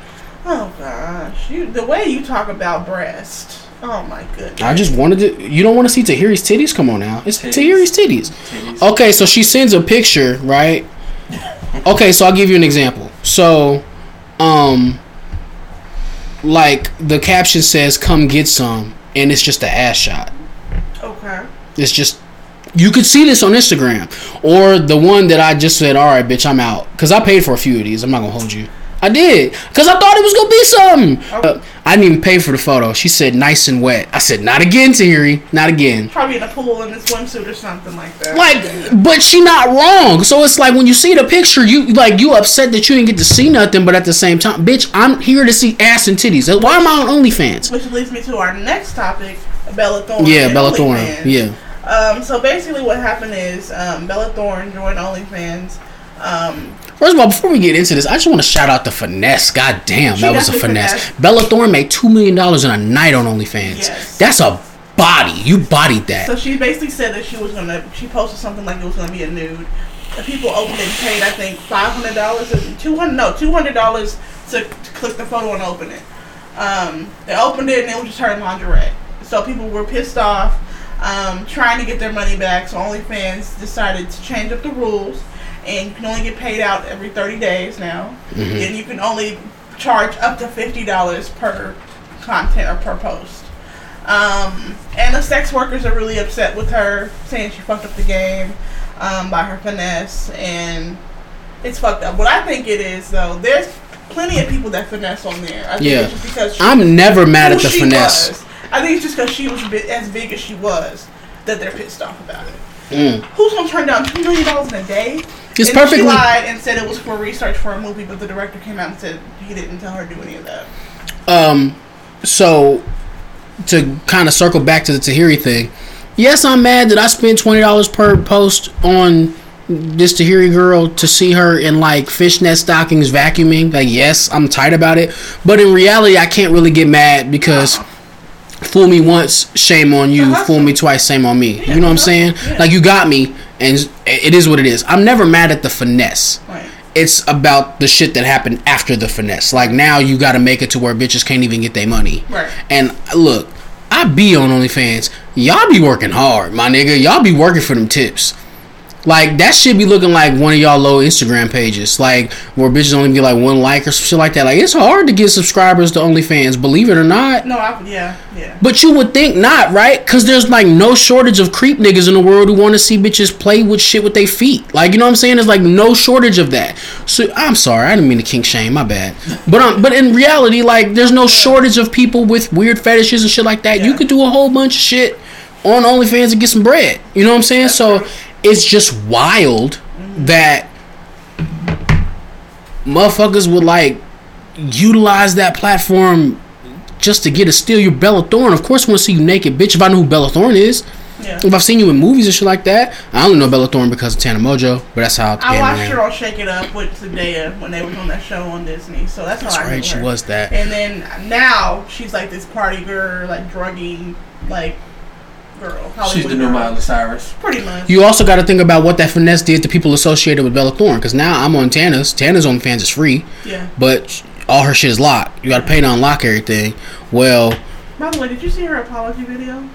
[0.44, 3.60] Oh gosh, you the way you talk about breast.
[3.82, 4.62] Oh my goodness.
[4.62, 5.42] I just wanted to.
[5.48, 6.74] You don't want to see Tahiry's titties?
[6.74, 7.22] Come on now.
[7.26, 7.52] It's Titties.
[7.54, 8.30] Tahiry's titties.
[8.48, 8.92] Titties.
[8.92, 10.86] Okay, so she sends a picture, right?
[11.86, 13.10] Okay, so I'll give you an example.
[13.24, 13.82] So,
[14.38, 15.00] um,
[16.44, 20.32] like the caption says, "Come get some," and it's just an ass shot.
[21.02, 21.42] Okay.
[21.76, 22.20] It's just
[22.74, 24.08] You could see this on Instagram,
[24.42, 27.44] or the one that I just said, "All right, bitch, I'm out," because I paid
[27.44, 28.02] for a few of these.
[28.02, 28.66] I'm not gonna hold you.
[29.04, 31.34] I did, because I thought it was gonna be something.
[31.44, 32.92] Uh, I didn't even pay for the photo.
[32.92, 35.42] She said, "Nice and wet." I said, "Not again, Tahiry.
[35.50, 38.36] Not again." Probably in a pool in a swimsuit or something like that.
[38.36, 40.22] Like, but she not wrong.
[40.22, 43.08] So it's like when you see the picture, you like you upset that you didn't
[43.08, 46.06] get to see nothing, but at the same time, bitch, I'm here to see ass
[46.06, 46.48] and titties.
[46.62, 47.72] Why am I on OnlyFans?
[47.72, 49.36] Which leads me to our next topic,
[49.74, 50.26] Bella Thorne.
[50.26, 51.00] Yeah, Bella Thorne.
[51.24, 51.48] Yeah.
[51.84, 55.78] Um, so basically, what happened is um, Bella Thorne joined OnlyFans.
[56.20, 58.84] Um, First of all, before we get into this, I just want to shout out
[58.84, 59.50] the finesse.
[59.50, 60.92] God damn, that was a finesse.
[60.92, 61.20] finesse.
[61.20, 63.78] Bella Thorne made two million dollars in a night on OnlyFans.
[63.78, 64.18] Yes.
[64.18, 64.62] That's a
[64.96, 65.32] body.
[65.32, 66.26] You bodied that.
[66.26, 67.84] so she basically said that she was gonna.
[67.94, 69.66] She posted something like it was gonna be a nude.
[70.14, 73.50] The people opened it and paid, I think, five hundred dollars, two hundred, no, two
[73.50, 74.16] hundred dollars
[74.50, 76.02] to, to click the photo and open it.
[76.56, 78.92] Um, they opened it and it was just her in lingerie.
[79.22, 80.52] So people were pissed off,
[81.02, 82.68] um, trying to get their money back.
[82.68, 85.22] So OnlyFans decided to change up the rules,
[85.66, 89.38] and you can only get paid out every thirty days now, and you can only
[89.78, 91.74] charge up to fifty dollars per
[92.22, 93.44] content or per post.
[94.06, 98.02] Um, and the sex workers are really upset with her, saying she fucked up the
[98.02, 98.52] game
[98.98, 100.96] um, by her finesse, and
[101.62, 102.18] it's fucked up.
[102.18, 103.68] What I think it is, though, there's
[104.10, 105.64] plenty of people that finesse on there.
[105.70, 106.00] I think Yeah.
[106.00, 108.30] it's just because she, I'm never mad at the finesse.
[108.30, 108.44] was.
[108.72, 111.06] I think it's just because she was as big as she was
[111.44, 112.54] that they're pissed off about it.
[112.90, 113.20] Mm.
[113.36, 115.22] Who's gonna turn down two million dollars in a day?
[115.58, 118.18] It's and perfectly- She lied and said it was for research for a movie, but
[118.20, 120.64] the director came out and said he didn't tell her to do any of that.
[121.28, 121.74] Um,
[122.24, 122.82] so
[123.66, 125.70] to kind of circle back to the Tahiry thing,
[126.16, 129.34] yes, I'm mad that I spent twenty dollars per post on
[129.68, 133.72] this Tahiry girl to see her in like fishnet stockings vacuuming.
[133.72, 135.14] Like, yes, I'm tight about it,
[135.44, 137.78] but in reality, I can't really get mad because.
[138.62, 140.24] Fool me once, shame on you.
[140.24, 140.44] Uh-huh.
[140.44, 141.60] Fool me twice, shame on me.
[141.66, 142.34] You know what I'm saying?
[142.58, 144.84] Like you got me, and it is what it is.
[144.88, 146.64] I'm never mad at the finesse Right.
[146.94, 149.52] it's about the shit that happened after the finesse.
[149.52, 152.24] Like now you got to make it to where bitches can't even get their money.
[152.28, 152.50] Right.
[152.70, 153.48] And look,
[153.90, 155.10] I be on OnlyFans.
[155.34, 157.00] Y'all be working hard, my nigga.
[157.00, 158.34] Y'all be working for them tips.
[159.04, 162.94] Like that should be looking like one of y'all low Instagram pages, like where bitches
[162.94, 164.44] only get like one like or some shit like that.
[164.44, 167.44] Like it's hard to get subscribers to OnlyFans, believe it or not.
[167.44, 168.56] No, I, yeah, yeah.
[168.62, 169.98] But you would think not, right?
[170.04, 172.96] Because there's like no shortage of creep niggas in the world who want to see
[172.96, 174.72] bitches play with shit with their feet.
[174.72, 175.36] Like, you know what I'm saying?
[175.36, 176.78] There's like no shortage of that.
[177.06, 179.16] So I'm sorry, I didn't mean to kink shame, my bad.
[179.50, 183.30] But um, but in reality, like, there's no shortage of people with weird fetishes and
[183.30, 183.80] shit like that.
[183.80, 183.96] You Yeah.
[183.96, 185.18] could do a whole bunch of shit
[185.64, 187.00] on OnlyFans and get some bread.
[187.14, 187.68] You know what I'm saying?
[187.68, 188.08] so true.
[188.42, 189.80] It's just wild
[190.16, 190.68] that
[192.84, 193.98] motherfuckers would like
[194.56, 196.40] utilize that platform
[196.98, 198.52] just to get to steal your Bella Thorne.
[198.52, 199.74] Of course, I want to see you naked, bitch.
[199.74, 200.84] If I know who Bella Thorne is,
[201.20, 201.40] Yeah.
[201.42, 203.90] if I've seen you in movies and shit like that, I only know Bella Thorne
[203.90, 204.82] because of Tana Mongeau.
[204.94, 207.96] But that's how I watched her on Shake It Up with Zendaya when they was
[207.96, 210.52] on that show on Disney, so that's how That's I knew right, she was that.
[210.52, 214.14] And then now she's like this party girl, like drugging,
[214.48, 214.76] like
[215.62, 215.88] girl.
[215.90, 216.52] Hollywood She's the new girl.
[216.52, 217.32] Miley Cyrus.
[217.40, 217.88] Pretty much.
[217.88, 220.72] You also got to think about what that finesse did to people associated with Bella
[220.72, 220.96] Thorne.
[220.96, 222.12] Because now I'm on Tana's.
[222.12, 223.70] Tana's on fans is free, yeah.
[223.78, 225.42] but all her shit is locked.
[225.44, 226.74] You got to pay to unlock everything.
[227.10, 227.58] Well,
[227.98, 229.68] By the way, did you see her apology video?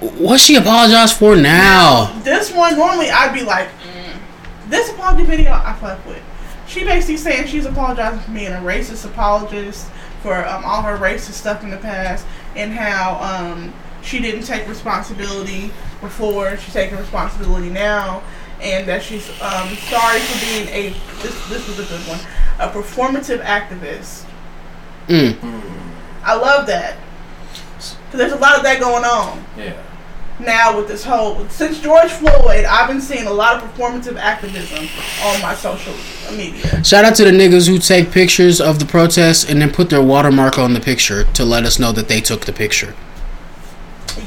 [0.00, 2.18] what she apologized for now?
[2.22, 4.18] This one normally I'd be like, mm.
[4.68, 6.22] this apology video I fuck with.
[6.66, 9.88] She basically saying she's apologizing for being a racist apologist
[10.22, 13.72] for um, all her racist stuff in the past and how um,
[14.02, 15.70] she didn't take responsibility
[16.00, 16.56] before.
[16.56, 18.22] She's taking responsibility now,
[18.60, 20.90] and that she's um, sorry for being a
[21.22, 22.20] this this was a good one
[22.60, 24.24] a performative activist.
[25.08, 25.36] Mm.
[26.22, 26.96] I love that
[27.78, 29.72] because there's a lot of that going on Yeah.
[30.38, 34.86] now with this whole since George Floyd, I've been seeing a lot of performative activism
[35.24, 35.94] on my social
[36.36, 36.84] media.
[36.84, 40.02] Shout out to the niggas who take pictures of the protests and then put their
[40.02, 42.94] watermark on the picture to let us know that they took the picture.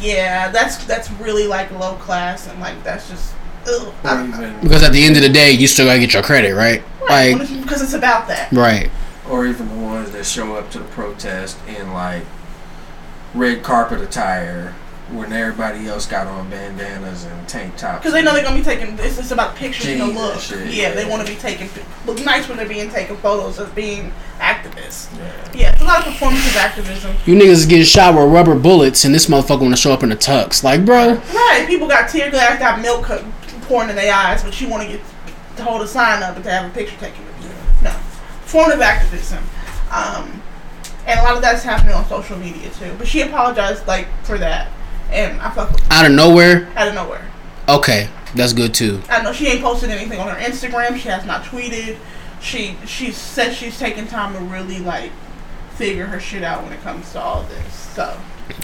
[0.02, 3.34] Yeah, that's that's really like low class and like that's just
[3.68, 3.94] ugh.
[4.04, 6.84] I- Because at the end of the day, you still gotta get your credit, right?
[7.10, 8.52] right, Like, because it's about that.
[8.52, 8.90] right.
[9.30, 12.24] or even the ones that show up to the protest in like
[13.34, 14.74] red carpet attire
[15.12, 18.00] when everybody else got on bandanas and tank tops.
[18.00, 18.98] Because they know they're gonna be taking.
[19.00, 20.40] It's just about pictures and the Jeans and look.
[20.40, 21.70] shit, yeah, they want to be taking
[22.06, 25.08] look nice when they're being taken photos of being activists.
[25.18, 25.52] Yeah.
[25.54, 27.16] Yeah, it's a lot of performative activism.
[27.26, 30.12] You niggas is getting shot with rubber bullets, and this motherfucker wanna show up in
[30.12, 30.64] a tux.
[30.64, 33.26] Like, bro, Right, people got tear gas, got milk co-
[33.64, 35.02] pouring in their eyes, but you want to get
[35.58, 37.50] to hold a sign up and to have a picture taken with you.
[37.84, 37.92] No,
[38.46, 39.44] formative activism,
[39.92, 40.42] um,
[41.06, 42.94] and a lot of that's happening on social media too.
[42.98, 44.70] But she apologized like for that,
[45.14, 47.26] and I fuck with out of nowhere, out of nowhere.
[47.70, 49.02] Okay, that's good too.
[49.10, 50.98] I know she ain't posted anything on her Instagram.
[50.98, 51.98] She has not tweeted.
[52.42, 55.12] She she said she's taking time to really like
[55.76, 57.74] figure her shit out when it comes to all this.
[57.74, 58.20] So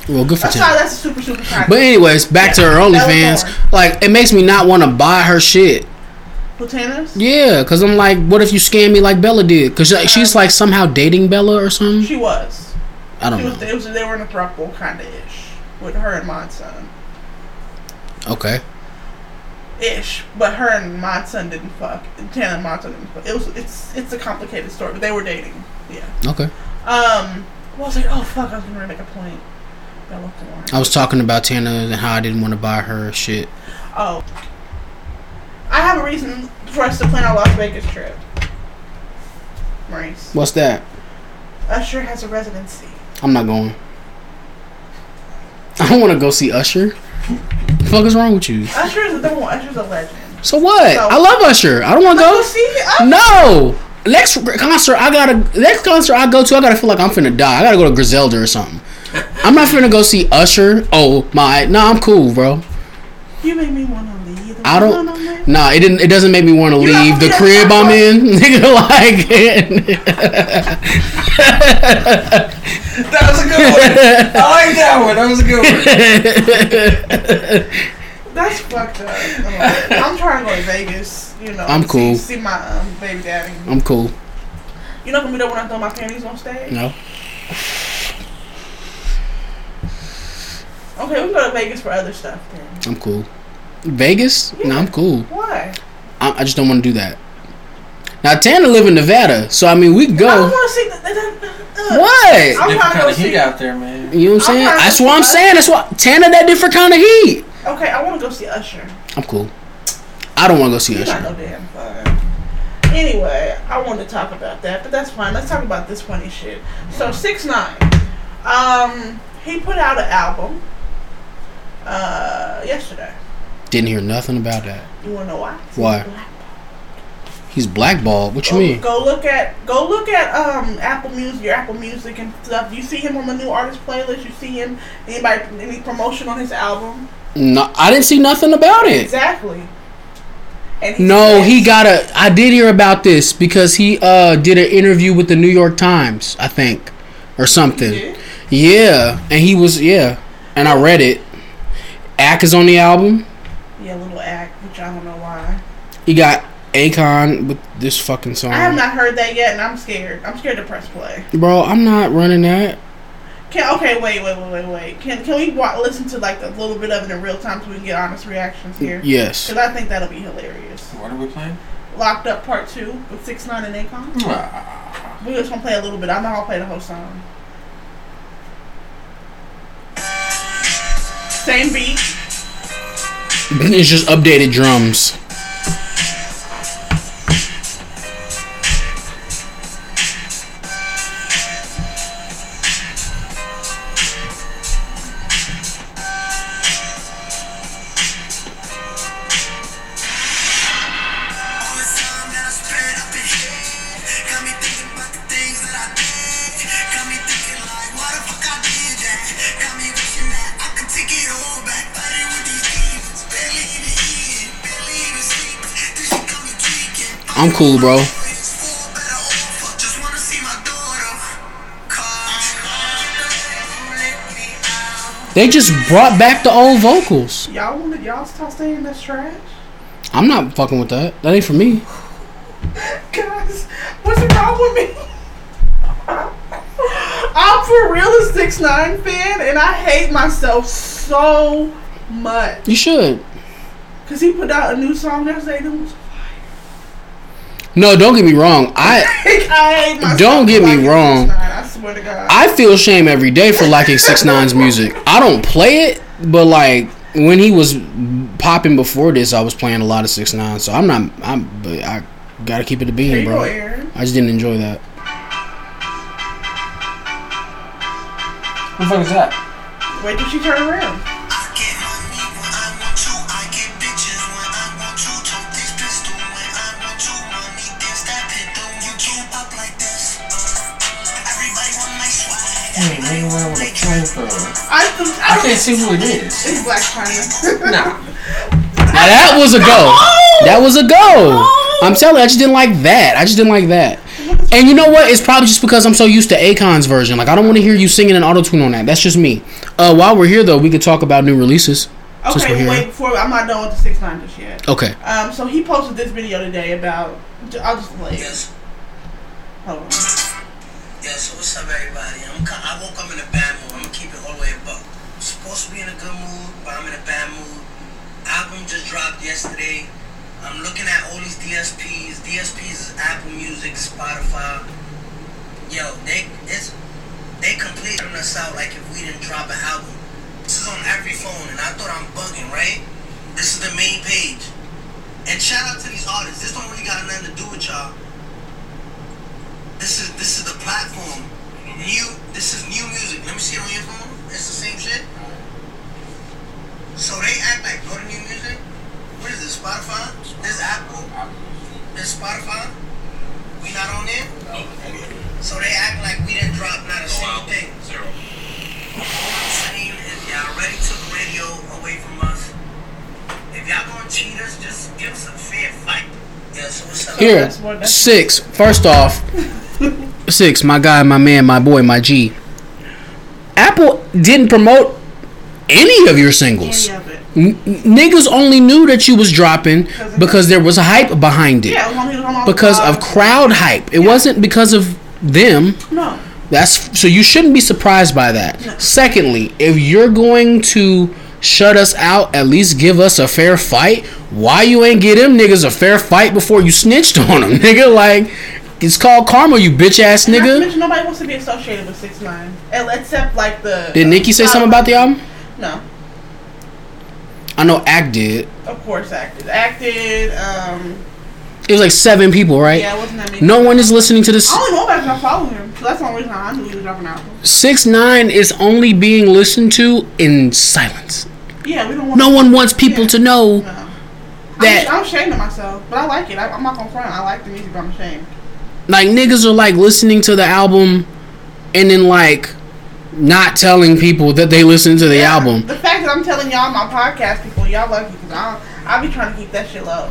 [0.07, 1.43] Well, good for that's how that's super super.
[1.69, 3.71] But anyways, back to her OnlyFans.
[3.71, 5.85] Like, it makes me not want to buy her shit.
[6.57, 7.15] Platanas?
[7.15, 9.73] Yeah, cause I'm like, what if you scam me like Bella did?
[9.77, 12.03] Cause like, she's like somehow dating Bella or something.
[12.03, 12.75] She was.
[13.21, 13.67] I don't She was, know.
[13.67, 15.48] it was they were in a throuple kind of ish
[15.81, 16.89] with her and Mod Sun.
[18.27, 18.61] Okay.
[19.81, 22.03] Ish, but her and Mod Sun didn't fuck.
[22.33, 23.25] Tana and Mod Sun didn't fuck.
[23.25, 25.63] It was it's it's a complicated story, but they were dating.
[25.89, 26.05] Yeah.
[26.25, 26.49] Okay.
[26.85, 27.45] Um.
[27.77, 29.39] Well, I was like, oh fuck, I was gonna make a point.
[30.09, 30.65] Thorne.
[30.73, 33.47] I was talking about Tana and how I didn't want to buy her shit.
[33.95, 34.23] Oh.
[35.69, 38.17] I have a reason for us to plan our Las Vegas trip.
[39.89, 40.33] Maurice.
[40.33, 40.83] What's that?
[41.67, 42.87] Usher has a residency.
[43.21, 43.75] I'm not going.
[45.83, 46.87] I don't want to go see Usher.
[47.27, 48.65] The fuck is wrong with you?
[48.75, 49.57] Usher is a one.
[49.57, 50.17] Usher's a legend.
[50.45, 50.95] So what?
[50.95, 51.83] So- I love Usher.
[51.83, 52.41] I don't want to Go go.
[52.43, 53.05] see Usher.
[53.05, 53.75] No.
[54.05, 57.35] Next concert I gotta next concert I go to I gotta feel like I'm finna
[57.35, 57.59] die.
[57.59, 58.79] I gotta go to Griselda or something.
[59.43, 60.87] I'm not finna go see Usher.
[60.93, 62.61] Oh my, no, I'm cool, bro.
[63.43, 64.08] You made me want the
[64.69, 65.07] I don't.
[65.09, 65.43] on there.
[65.47, 66.01] Nah, it didn't.
[66.01, 68.21] It doesn't make me want to leave gonna the be crib I'm in.
[68.39, 69.27] Nigga, like.
[72.99, 73.81] That was a good one.
[74.35, 75.15] I like that one.
[75.15, 75.71] That was a good one.
[78.35, 79.09] That's fucked up.
[79.09, 81.33] Uh, I'm trying to go to Vegas.
[81.41, 81.65] You know.
[81.65, 82.15] I'm cool.
[82.15, 83.53] See, my um, baby daddy.
[83.67, 84.11] I'm cool.
[85.05, 86.71] You not gonna be there when I throw my panties on stage?
[86.71, 86.93] No.
[90.99, 92.67] Okay, we can go to Vegas for other stuff then.
[92.85, 93.25] I'm cool.
[93.83, 94.53] Vegas?
[94.63, 95.23] No, I'm cool.
[95.23, 95.73] Why?
[96.19, 97.17] I, I just don't want to do that.
[98.23, 100.53] Now Tana live in Nevada, so I mean we could I don't go.
[100.55, 101.03] want to see that.
[101.03, 102.35] that, that uh, What?
[102.35, 104.11] I'm Different kind of heat out there, man.
[104.17, 104.67] You know what I'm saying?
[104.67, 105.55] I'm trying to That's what I'm see- saying.
[105.55, 107.45] That's what Tana that different kind of heat.
[107.65, 108.85] Okay, I want to go see Usher.
[109.15, 109.49] I'm cool.
[110.35, 111.31] I don't want to go see You're not Usher.
[111.31, 112.19] no damn fun.
[112.93, 115.33] Anyway, I wanted to talk about that, but that's fine.
[115.33, 116.59] Let's talk about this funny shit.
[116.91, 117.77] So six nine,
[118.43, 120.61] um, he put out an album,
[121.85, 123.13] uh, yesterday.
[123.69, 124.83] Didn't hear nothing about that.
[125.05, 125.57] You wanna know why?
[125.75, 126.05] Why?
[127.49, 128.35] He's blackballed.
[128.35, 128.79] What you Go, mean?
[128.81, 132.73] go look at go look at um Apple Music, your Apple Music and stuff.
[132.73, 134.23] You see him on the new artist playlist.
[134.23, 137.09] You see him anybody any promotion on his album?
[137.35, 139.01] No, I didn't see nothing about it.
[139.03, 139.61] Exactly.
[140.81, 142.07] And No, he got a.
[142.15, 145.75] I did hear about this because he uh did an interview with the New York
[145.75, 146.91] Times, I think,
[147.37, 148.15] or something.
[148.49, 150.19] Yeah, and he was yeah,
[150.55, 151.21] and I read it.
[152.17, 153.25] Ack is on the album.
[154.69, 155.59] Yeah, which I don't know why.
[156.05, 156.43] He got
[156.73, 158.53] Akon with this fucking song.
[158.53, 160.23] I have not heard that yet, and I'm scared.
[160.23, 161.23] I'm scared to press play.
[161.33, 162.77] Bro, I'm not running that.
[163.51, 164.99] Can okay, wait, wait, wait, wait, wait.
[165.01, 167.61] Can can we wa- listen to like a little bit of it in real time
[167.63, 169.01] so we can get honest reactions here?
[169.03, 169.47] Yes.
[169.49, 170.91] Because I think that'll be hilarious.
[170.93, 171.57] What are we playing?
[171.97, 174.11] Locked Up Part Two with Six Nine and Akon.
[174.25, 176.11] Ah, We just gonna play a little bit.
[176.11, 177.23] I'm not gonna play the whole song.
[181.29, 181.97] Same beat.
[183.51, 185.17] It's just updated drums.
[217.41, 217.95] Let cool, bro.
[225.35, 227.47] They just brought back the old vocals.
[227.49, 229.39] Y'all wanna y'all stop saying that's trash?
[230.11, 231.21] I'm not fucking with that.
[231.21, 231.77] That ain't for me.
[233.13, 233.65] Guys,
[234.03, 235.01] what's wrong with me?
[237.35, 241.73] I'm for real a six nine fan, and I hate myself so
[242.09, 242.67] much.
[242.67, 243.23] You should.
[244.07, 245.63] Cause he put out a new song yesterday.
[245.63, 245.93] It was
[247.79, 248.73] No, don't get me wrong.
[248.75, 249.03] I
[249.49, 250.17] I hate.
[250.17, 251.29] Don't get me wrong.
[251.29, 252.27] I swear to God.
[252.29, 254.93] I feel shame every day for liking Six Nine's music.
[255.07, 257.75] I don't play it, but like when he was
[258.37, 260.59] popping before this, I was playing a lot of Six Nine.
[260.59, 261.09] So I'm not.
[261.21, 261.61] I'm.
[261.63, 262.03] But I
[262.45, 263.43] gotta keep it a There bean, bro.
[263.95, 264.81] I just didn't enjoy that.
[268.75, 270.01] What the fuck is that?
[270.03, 271.08] Wait did she turn around.
[283.09, 284.69] Hey, nigga, around with a flamethrower.
[284.69, 286.45] I, I, I can't see who it is.
[286.45, 287.71] It's Blac Chyna.
[287.71, 288.05] Nah.
[288.89, 290.45] Now that was a go.
[290.45, 291.45] That was a go.
[291.81, 293.15] I'm telling you, I just didn't like that.
[293.17, 293.99] I just didn't like that.
[294.51, 295.09] And you know what?
[295.09, 297.17] It's probably just because I'm so used to Akon's version.
[297.17, 298.85] Like I don't want to hear you singing an auto tune on that.
[298.85, 299.43] That's just me.
[299.77, 301.87] Uh, while we're here though, we could talk about new releases.
[302.25, 302.87] Okay, wait.
[302.87, 304.67] Before I'm not done with the six nine just yet.
[304.67, 304.93] Okay.
[305.03, 307.17] Um, so he posted this video today about.
[307.61, 308.15] I'll just play.
[308.15, 308.49] it.
[309.65, 310.18] Hold on.
[311.09, 312.21] Yeah, so what's up, everybody?
[312.21, 313.73] I'm I woke up in a bad mood.
[313.73, 314.77] I'm gonna keep it all the way above.
[314.85, 317.65] I'm supposed to be in a good mood, but I'm in a bad mood.
[318.29, 319.89] Album just dropped yesterday.
[320.45, 322.21] I'm looking at all these DSPs.
[322.21, 324.61] DSPs is Apple Music, Spotify.
[325.73, 326.77] Yo, they it's
[327.41, 329.89] they completing us out like if we didn't drop an album.
[330.45, 332.58] This is on every phone, and I thought I'm bugging, right?
[367.29, 367.35] So?
[367.35, 368.39] Here, That's what- that's- six.
[368.39, 369.21] First off,
[370.29, 370.63] six.
[370.63, 372.33] My guy, my man, my boy, my G.
[373.57, 374.97] Apple didn't promote
[375.69, 376.87] any of your singles.
[376.89, 377.19] Of it.
[377.35, 377.55] N-
[377.85, 381.73] niggas only knew that you was dropping because there was a hype behind it.
[381.73, 383.93] Yeah, it was on- it was on all the Because of crowd hype.
[383.93, 385.75] It wasn't because of them.
[385.91, 386.15] No.
[386.49, 388.81] That's so you shouldn't be surprised by that.
[388.81, 394.05] Secondly, if you're going to shut us out, at least give us a fair fight.
[394.31, 397.93] Why you ain't get them niggas a fair fight before you snitched on them, nigga?
[397.93, 398.31] Like
[398.81, 400.59] it's called karma, you bitch ass nigga.
[400.59, 403.91] mention, nobody wants to be associated with six nine, except like the.
[403.93, 405.21] Did Nicki say something about the album?
[405.57, 405.81] No,
[407.57, 408.47] I know Act did.
[408.65, 409.47] of course acted.
[409.49, 410.31] Acted.
[410.35, 410.97] Um,
[411.69, 412.81] It was like seven people, right?
[412.81, 413.45] yeah, it wasn't that many.
[413.45, 414.51] No one is listening to this.
[414.51, 415.73] I only know about it 'cause I follow him.
[415.79, 417.25] So that's the only reason I knew he was dropping an album.
[417.43, 421.27] Six nine is only being listened to in silence.
[421.65, 422.17] Yeah, we don't want.
[422.17, 423.09] No one wants people Yeah.
[423.09, 423.63] to know No.
[424.61, 426.37] that I'm, I'm ashamed of myself, but I like it.
[426.39, 427.05] I, I'm not gonna front.
[427.15, 428.25] I like the music, but I'm ashamed.
[428.87, 431.05] like niggas are like listening to the album
[431.75, 432.49] and then like
[433.13, 435.67] not telling people that they listen to the Yeah, album.
[435.67, 438.57] The fact that I'm telling y'all my podcast people, y'all lucky because I
[438.87, 440.09] I be trying to keep that shit low,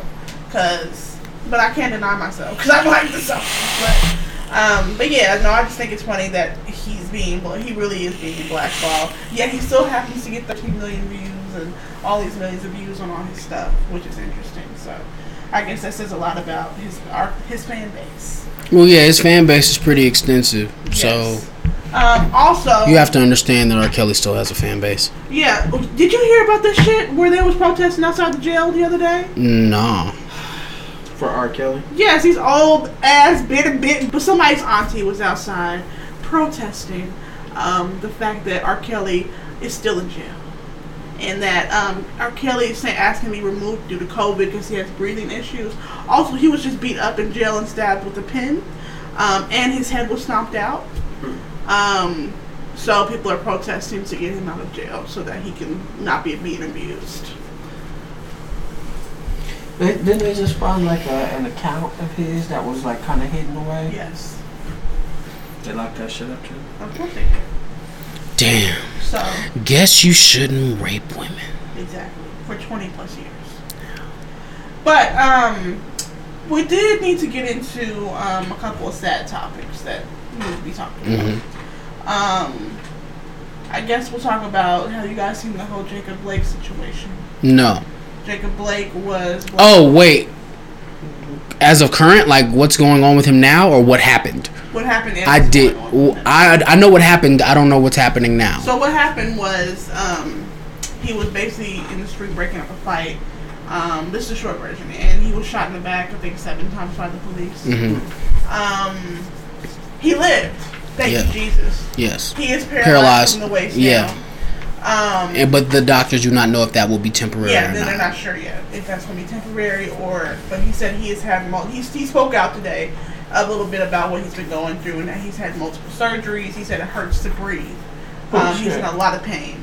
[0.52, 1.07] cause
[1.50, 3.42] but I can't deny myself because I like the song.
[3.80, 4.16] But
[4.50, 8.16] um, but yeah, no, I just think it's funny that he's being he really is
[8.20, 9.12] being blackballed.
[9.32, 11.74] Yet he still happens to get 13 million views and
[12.04, 14.64] all these millions of views on all his stuff, which is interesting.
[14.76, 14.98] So
[15.52, 18.46] I guess that says a lot about his our, his fan base.
[18.72, 21.38] Well, yeah, his fan base is pretty extensive, so
[21.94, 23.88] Um, also, you have to understand that R.
[23.88, 25.10] Kelly still has a fan base.
[25.30, 25.66] yeah.
[25.96, 28.98] Did you hear about this shit where they was protesting outside the jail the other
[28.98, 29.26] day?
[29.36, 30.12] Nah,
[31.18, 31.48] For R.
[31.48, 31.82] Kelly?
[31.94, 34.12] Yes, he's old ass, bitter, bit.
[34.12, 35.82] But somebody's auntie was outside
[36.22, 37.12] protesting
[37.56, 38.78] um, the fact that R.
[38.80, 39.26] Kelly
[39.60, 40.34] is still in jail,
[41.18, 42.30] and that um, R.
[42.30, 45.74] Kelly is asking to be removed due to COVID because he has breathing issues.
[46.08, 48.62] Also, he was just beat up in jail and stabbed with a pin,
[49.16, 50.86] um, and his head was stomped out.
[51.66, 52.32] Um,
[52.76, 56.22] so people are protesting to get him out of jail so that he can not
[56.22, 57.26] be being abused.
[59.78, 63.22] They, didn't they just find like a, an account of his that was like kind
[63.22, 63.90] of hidden away?
[63.94, 64.40] Yes,
[65.62, 66.54] They locked that shit up too.
[66.80, 67.32] of course they did.
[68.36, 68.82] damn.
[69.00, 69.24] So.
[69.64, 71.38] Guess you shouldn't rape women.
[71.76, 72.24] Exactly.
[72.46, 73.28] For 20 plus years.
[74.84, 75.82] But um
[76.50, 80.02] we did need to get into um, a couple of sad topics that
[80.32, 81.26] we need to be talking about.
[81.34, 82.78] hmm Um
[83.70, 87.10] I guess we'll talk about how you guys seen the whole Jacob Blake situation.
[87.42, 87.82] No.
[88.28, 90.28] Jacob Blake was Oh wait.
[91.60, 94.48] As of current, like what's going on with him now, or what happened?
[94.72, 95.72] what happened I did.
[95.74, 96.22] going on with him.
[96.26, 97.40] I I know what happened.
[97.40, 98.60] I don't know what's happening now.
[98.60, 100.46] So what happened was um,
[101.02, 103.16] he was basically in the street breaking up a fight.
[103.68, 106.38] Um, this is a short version, and he was shot in the back, I think,
[106.38, 107.66] seven times by the police.
[107.66, 108.52] Mm-hmm.
[108.52, 109.24] Um,
[110.00, 110.54] he lived.
[110.96, 111.24] Thank Yeah.
[111.26, 111.88] you, Jesus.
[111.96, 112.32] Yes.
[112.34, 113.32] He is paralyzed, Paralyzed.
[113.38, 114.06] from the waist Yeah.
[114.06, 114.18] down.
[114.82, 117.78] Um, And, but the doctors do not know if that will be temporary yeah, or
[117.78, 117.86] not.
[117.86, 120.36] they're not sure yet if that's going to be temporary or.
[120.48, 121.50] But he said he has had.
[121.50, 122.92] Mul- he's, he spoke out today
[123.32, 126.54] a little bit about what he's been going through and that he's had multiple surgeries.
[126.54, 127.66] He said it hurts to breathe.
[128.32, 129.62] Oh, Um, he's in a lot of pain.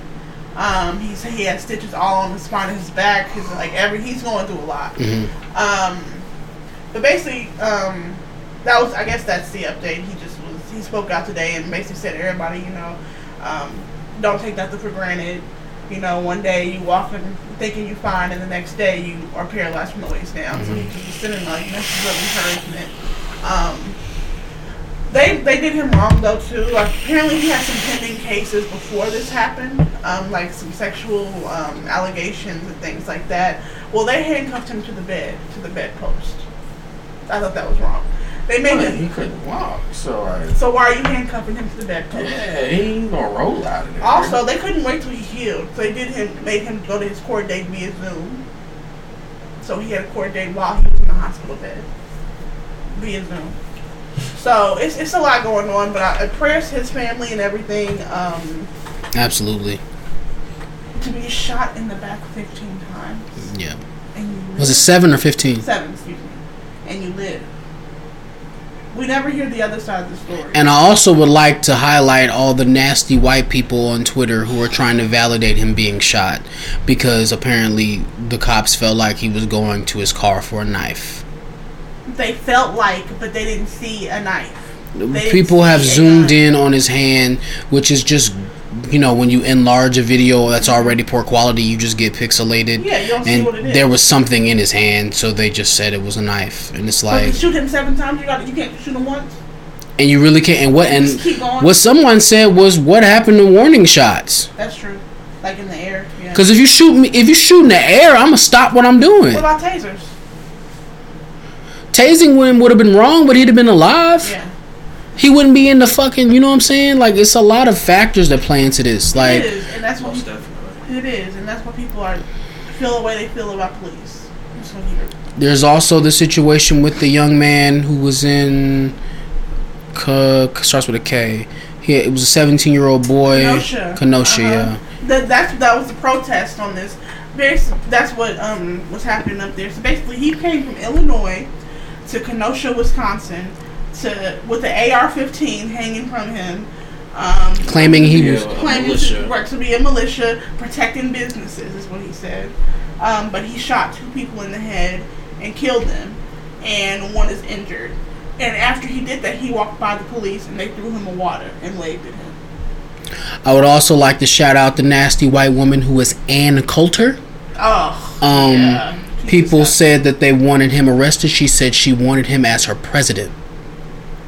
[0.55, 3.29] Um, he's he has stitches all on his spine and his back.
[3.31, 4.95] His like every he's going through a lot.
[4.95, 5.27] Mhm.
[5.55, 6.03] Um,
[6.93, 8.15] but basically, um,
[8.63, 10.03] that was I guess that's the update.
[10.03, 12.95] He just was he spoke out today and basically said to everybody, you know,
[13.43, 13.69] um,
[14.21, 15.41] don't take nothing for granted.
[15.89, 17.21] You know, one day you walk in
[17.57, 20.63] thinking you're fine, and the next day you are paralyzed from the waist down.
[20.65, 22.91] So he just was sending like messages of encouragement.
[23.43, 23.95] Um,
[25.11, 26.65] they they did him wrong though too.
[26.73, 31.87] Like, apparently he had some pending cases before this happened, um, like some sexual um,
[31.87, 33.63] allegations and things like that.
[33.93, 36.35] Well, they handcuffed him to the bed, to the bedpost.
[37.29, 38.05] I thought that was wrong.
[38.47, 40.53] They made But he couldn't walk, so I.
[40.53, 42.29] So why are you handcuffing him to the bedpost?
[42.29, 44.03] Yeah, he ain't gonna roll out of there.
[44.03, 45.67] Also, they couldn't wait till he healed.
[45.75, 48.45] So they did him, made him go to his court date via Zoom.
[49.63, 51.83] So he had a court date while he was in the hospital bed
[52.97, 53.51] via Zoom.
[54.37, 57.41] So it's, it's a lot going on, but I, I prayers to his family and
[57.41, 57.99] everything.
[58.11, 58.67] Um,
[59.15, 59.79] Absolutely.
[61.01, 63.57] to be shot in the back 15 times.
[63.59, 63.75] Yeah.
[64.15, 64.59] And you live.
[64.59, 65.61] Was it seven or fifteen?
[65.61, 66.29] Seven, excuse me.
[66.87, 67.41] And you live.
[68.95, 70.51] We never hear the other side of the story.
[70.55, 74.61] And I also would like to highlight all the nasty white people on Twitter who
[74.63, 76.41] are trying to validate him being shot
[76.85, 81.25] because apparently the cops felt like he was going to his car for a knife.
[82.15, 84.61] they felt like, but they didn't see a knife.
[84.95, 86.37] They People have zoomed gun.
[86.37, 87.39] in on his hand,
[87.69, 88.33] which is just,
[88.91, 92.83] you know, when you enlarge a video that's already poor quality, you just get pixelated.
[92.83, 93.73] Yeah, you don't see and what it is.
[93.73, 96.73] there was something in his hand, so they just said it was a knife.
[96.73, 99.05] And it's But like, you shoot him seven times, you got you can't shoot him
[99.05, 99.33] once.
[99.99, 100.59] and you really can't.
[100.59, 100.87] And what?
[100.87, 101.63] And Just keep going.
[101.63, 104.47] what someone said was, what happened to warning shots?
[104.57, 104.99] That's true.
[105.43, 106.05] Like in the air.
[106.21, 106.29] Yeah.
[106.29, 108.85] Because if you shoot me, if you shoot in the air, I'm gonna stop what
[108.85, 109.35] I'm doing.
[109.35, 109.99] what about tasers?
[111.91, 114.27] Tasing him would have been wrong, but he'd have been alive.
[114.29, 114.49] Yeah.
[115.17, 116.31] He wouldn't be in the fucking.
[116.31, 116.97] You know what I'm saying?
[116.99, 119.15] Like it's a lot of factors that play into this.
[119.15, 120.37] Like it is, and that's what people,
[120.89, 122.17] it is, and that's what people are
[122.79, 124.27] feel the way they feel about police.
[124.59, 125.07] Just when you're-
[125.37, 128.93] there's also the situation with the young man who was in.
[129.95, 131.47] K, starts with a K.
[131.81, 133.41] He it was a 17 year old boy.
[133.43, 133.95] Kenosha.
[133.97, 134.53] Kenosha, Uh-huh.
[134.53, 134.77] yeah.
[135.07, 136.97] That that's that was the protest on this.
[137.37, 139.71] That's what um was happening up there.
[139.71, 141.47] So basically, he came from Illinois
[142.09, 143.47] to Kenosha, Wisconsin,
[144.01, 146.65] to with the AR-15 hanging from him.
[147.15, 148.45] Um, Claiming he was.
[148.45, 148.55] Yeah.
[148.55, 149.23] claiming militia.
[149.23, 152.51] to work to be a militia protecting businesses is what he said.
[152.99, 155.01] Um, but he shot two people in the head
[155.41, 156.13] and killed them,
[156.63, 157.91] and one is injured.
[158.37, 161.13] And after he did that, he walked by the police and they threw him a
[161.13, 162.33] water and waved at him.
[163.45, 167.17] I would also like to shout out the nasty white woman who was Ann Coulter.
[167.57, 169.01] Oh, Um, yeah.
[169.27, 171.29] People said that they wanted him arrested.
[171.29, 173.31] She said she wanted him as her president.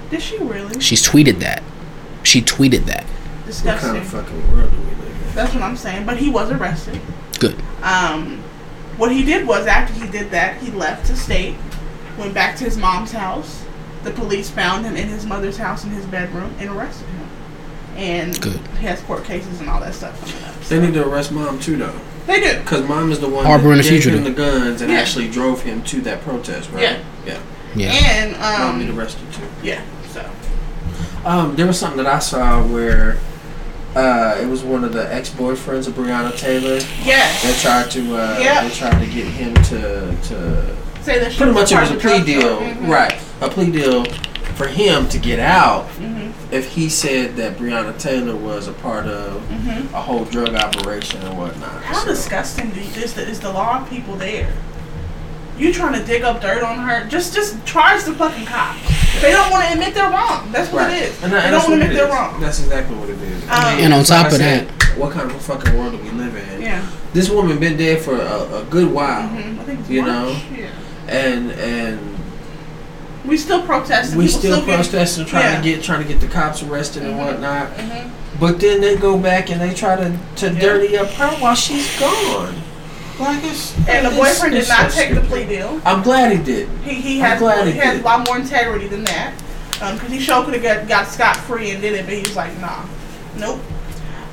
[0.10, 0.80] Did she really?
[0.80, 1.64] She tweeted that.
[2.24, 3.04] She tweeted that.
[3.04, 3.90] What Disgusting.
[3.92, 5.36] kind of fucking world do we live in?
[5.36, 6.06] That's what I'm saying.
[6.06, 7.00] But he was arrested.
[7.40, 7.56] Good.
[7.84, 8.44] Um,
[8.98, 11.56] what he did was after he did that, he left the state,
[12.18, 13.64] went back to his mom's house.
[14.04, 17.28] The police found him in his mother's house in his bedroom and arrested him.
[17.98, 18.60] And Good.
[18.80, 20.60] he has court cases and all that stuff coming up.
[20.62, 22.60] They need to arrest mom too, though, They do.
[22.60, 25.00] because mom is the one Harboring that a gave him the guns and Yeah.
[25.00, 26.82] actually drove him to that protest, right?
[26.84, 27.00] Yeah.
[27.26, 27.40] Yeah.
[27.76, 27.92] Yeah.
[27.92, 29.42] And Mom need um, arrested too.
[29.64, 29.82] yeah.
[31.28, 33.18] So Um, there was something that I saw where
[33.96, 36.80] uh, it was one of the ex-boyfriends of Breonna Taylor.
[36.80, 38.64] They tried to uh, Yeah.
[38.64, 41.96] they tried to get him to to say that she pretty much it was a
[41.96, 42.88] plea drug deal, Mhm.
[42.88, 43.16] right?
[43.42, 44.06] A plea deal
[44.56, 46.32] for him to get out Mhm.
[46.52, 49.94] if he said that Breonna Taylor was a part of Mhm.
[49.94, 51.84] a whole drug operation and whatnot.
[51.84, 52.72] How So- disgusting
[53.04, 54.48] is the is the law of people there?
[55.58, 57.06] You trying to dig up dirt on her?
[57.08, 58.80] Just just charge the fucking cops.
[59.22, 60.52] They don't want to admit they're wrong.
[60.52, 60.98] That's what Right.
[60.98, 61.24] it is.
[61.24, 62.40] And they don't want to admit they're wrong.
[62.40, 63.44] That's exactly what it is.
[63.50, 63.50] Um,
[63.80, 66.62] And on top of that, what kind of a fucking world do we live in?
[66.62, 66.86] Yeah.
[67.14, 70.12] This woman been dead for a, a good while, hmm I think it's You March.
[70.12, 70.36] know?
[70.56, 70.68] Yeah.
[71.08, 72.00] and and
[73.26, 74.18] We still protesting.
[74.18, 75.58] we People still get- protesting, trying yeah.
[75.58, 77.26] to get trying to get the cops arrested and Mhm.
[77.26, 77.76] whatnot.
[77.78, 78.10] Mhm.
[78.40, 80.60] But then they go back and they try to to Yeah.
[80.60, 82.54] dirty up her while she's gone.
[83.20, 85.82] Like it's And the boyfriend did it's not so take the plea deal.
[85.86, 86.70] I'm glad he did.
[86.84, 89.34] He he has glad he he has a lot more integrity than that.
[89.82, 92.22] Um, cause he sure could have got, got scot free and did it, but he
[92.22, 92.84] was like, nah,
[93.38, 93.60] nope.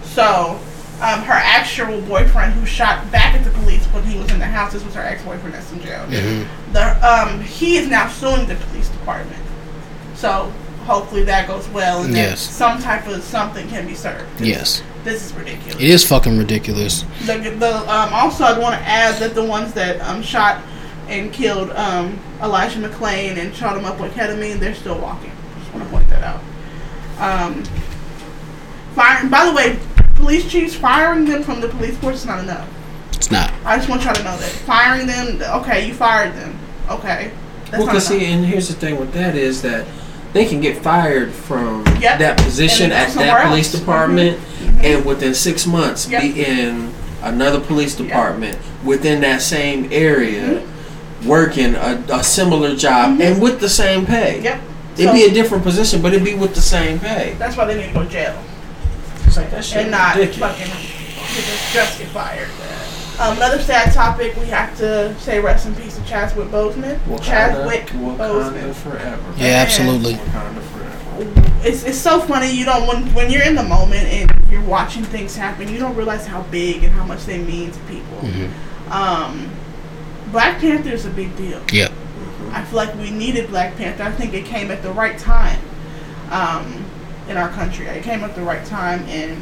[0.02, 0.58] So,
[1.02, 4.46] um, her actual boyfriend who shot back at the police when he was in the
[4.46, 6.04] house, this was her ex boyfriend that's in jail.
[6.08, 6.46] Mhm.
[6.72, 9.42] The um, he is now suing the police department.
[10.14, 10.50] So
[10.84, 12.40] hopefully that goes well and that Yes.
[12.40, 14.40] some type of something can be served.
[14.40, 14.82] Yes.
[15.02, 15.76] This is ridiculous.
[15.76, 17.02] It is fucking ridiculous.
[17.26, 20.62] The, the um, also I want to add that the ones that um, shot
[21.08, 25.32] and killed um, Elijah McClain and shot him up with ketamine, they're still walking.
[25.58, 26.40] Just want to point that out.
[27.18, 27.64] Um,
[28.94, 29.28] firing.
[29.28, 29.78] By the way,
[30.14, 32.68] police chiefs firing them from the police force is not enough.
[33.12, 33.52] It's not.
[33.64, 35.40] I just want y'all to know that firing them.
[35.60, 36.58] Okay, you fired them.
[36.90, 37.30] Okay.
[37.70, 39.86] That's Well, cause see, and here's the thing with that is that
[40.34, 42.18] they can get fired from Yep.
[42.18, 43.80] that position at that police else.
[43.80, 44.84] department, Mhm.
[44.84, 46.20] and within six months Yep.
[46.22, 46.90] be in
[47.22, 51.28] another police department within that same area, mm-hmm.
[51.28, 53.22] working a, a similar job mm-hmm.
[53.22, 54.40] and with the same pay.
[54.42, 54.60] Yep.
[54.98, 57.34] It'd So- be a different position, but it'd be with the same pay.
[57.38, 58.34] That's why they need to go to jail
[59.26, 60.52] It's like that shit and not ridiculous.
[60.58, 60.72] fucking
[61.72, 62.48] just get fired.
[63.18, 64.34] Um, another sad topic.
[64.36, 66.98] We have to say rest in peace to Chadwick Boseman.
[67.22, 68.74] Chadwick Wakanda Boseman.
[68.74, 69.34] forever.
[69.36, 70.14] Yeah, absolutely.
[70.16, 70.60] Forever.
[71.62, 72.50] It's, it's so funny.
[72.50, 75.94] You don't when when you're in the moment and you're watching things happen, you don't
[75.94, 78.18] realize how big and how much they mean to people.
[78.18, 78.92] Mm-hmm.
[78.92, 79.50] Um,
[80.32, 81.62] Black Panther is a big deal.
[81.72, 81.92] Yep.
[82.50, 84.02] I feel like we needed Black Panther.
[84.02, 85.60] I think it came at the right time
[86.30, 86.84] um,
[87.28, 87.86] in our country.
[87.86, 89.40] It came at the right time, and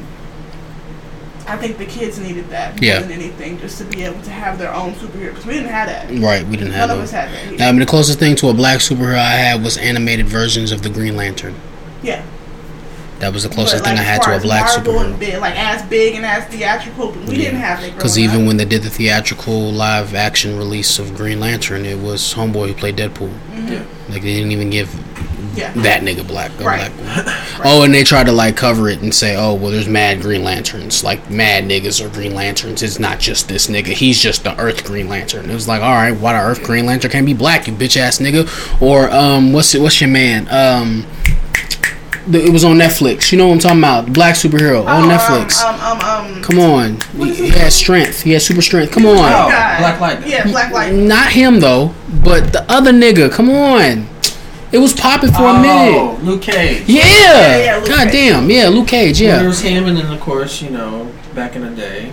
[1.47, 3.01] I think the kids needed that more Yeah.
[3.01, 5.30] than anything, just to be able to have their own superhero.
[5.30, 6.11] Because we didn't have that.
[6.20, 6.47] Right.
[6.47, 7.38] We didn't have None of us had that.
[7.59, 7.59] Here.
[7.68, 10.82] I mean, the closest thing to a black superhero I had was animated versions of
[10.82, 11.55] the Green Lantern.
[12.03, 12.22] yeah.
[13.18, 15.18] That was the But, closest like, thing I had to a black Marvel and superhero.
[15.20, 17.95] big, like as big and as theatrical, we didn't have that.
[17.95, 18.47] Because even up.
[18.49, 22.74] when they did the theatrical live action release of Green Lantern, it was Homeboy who
[22.74, 23.30] played Deadpool.
[23.55, 23.72] Mm-hmm.
[23.74, 23.82] Yeah.
[24.09, 24.88] Like they didn't even give
[25.55, 25.72] yeah.
[25.82, 26.50] that nigga black.
[26.61, 26.90] A Right.
[26.96, 27.34] black one.
[27.64, 30.42] Oh, and they tried to like cover it and say, oh, well, there's mad Green
[30.42, 31.05] Lanterns.
[31.05, 32.82] Like mad niggas are Green Lanterns.
[32.82, 33.86] It's not just this nigga.
[33.92, 35.48] He's just the Earth Green Lantern.
[35.48, 37.68] It was like, all right, why the Earth Green Lantern can't be black?
[37.68, 38.48] You bitch ass nigga.
[38.82, 39.80] Or um, what's it?
[39.80, 40.48] What's your man?
[40.50, 41.07] Um.
[42.26, 43.30] the- It was on Netflix.
[43.30, 44.12] You know what I'm talking about?
[44.12, 45.62] Black superhero on Oh, Netflix.
[45.62, 48.22] Um, um, um, um, Come on, he, he has strength.
[48.22, 48.92] He has super strength.
[48.92, 49.18] Come on.
[49.18, 49.46] Oh,
[49.78, 50.30] Black Lightning.
[50.30, 51.07] Yeah, Black Lightning.
[51.07, 51.94] Not him though,
[52.24, 53.30] but the other nigga.
[53.30, 54.09] Come on.
[54.73, 55.95] It was popping for a minute.
[55.99, 56.85] Oh, Luke Cage.
[56.89, 57.03] Yeah.
[57.59, 58.12] yeah, Luke God Cage.
[58.12, 58.51] damn.
[58.51, 59.20] Yeah, Luke Cage.
[59.20, 62.12] Well, there was him, and then of course, you know, back in the day,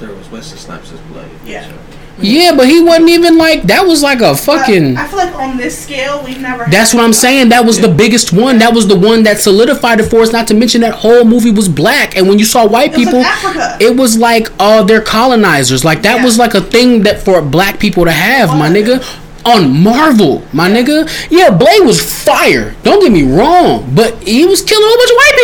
[0.00, 1.30] there was Wesley Snipes' Blade.
[1.44, 1.68] Yeah.
[1.68, 1.74] So,
[2.20, 3.86] Yeah, but he wasn't even like that.
[3.86, 4.96] Was like a fucking.
[4.96, 6.64] I feel like on this scale, we've never.
[6.64, 7.50] had- That's what I'm saying.
[7.50, 8.58] That was the biggest one.
[8.60, 10.32] That was the one that solidified it for us.
[10.32, 13.00] Not to mention that whole movie was black, and when you saw white It was
[13.00, 13.76] in people, Africa.
[13.80, 15.84] it was like, oh, they're colonizers.
[15.84, 16.24] Like that Yeah.
[16.24, 18.78] was like a thing that for black people to have, my was.
[18.82, 19.18] nigga.
[19.54, 21.08] On Marvel, my nigga.
[21.30, 22.74] Yeah, Blade was fire.
[22.82, 25.36] Don't get me wrong, but he was killing a whole bunch of white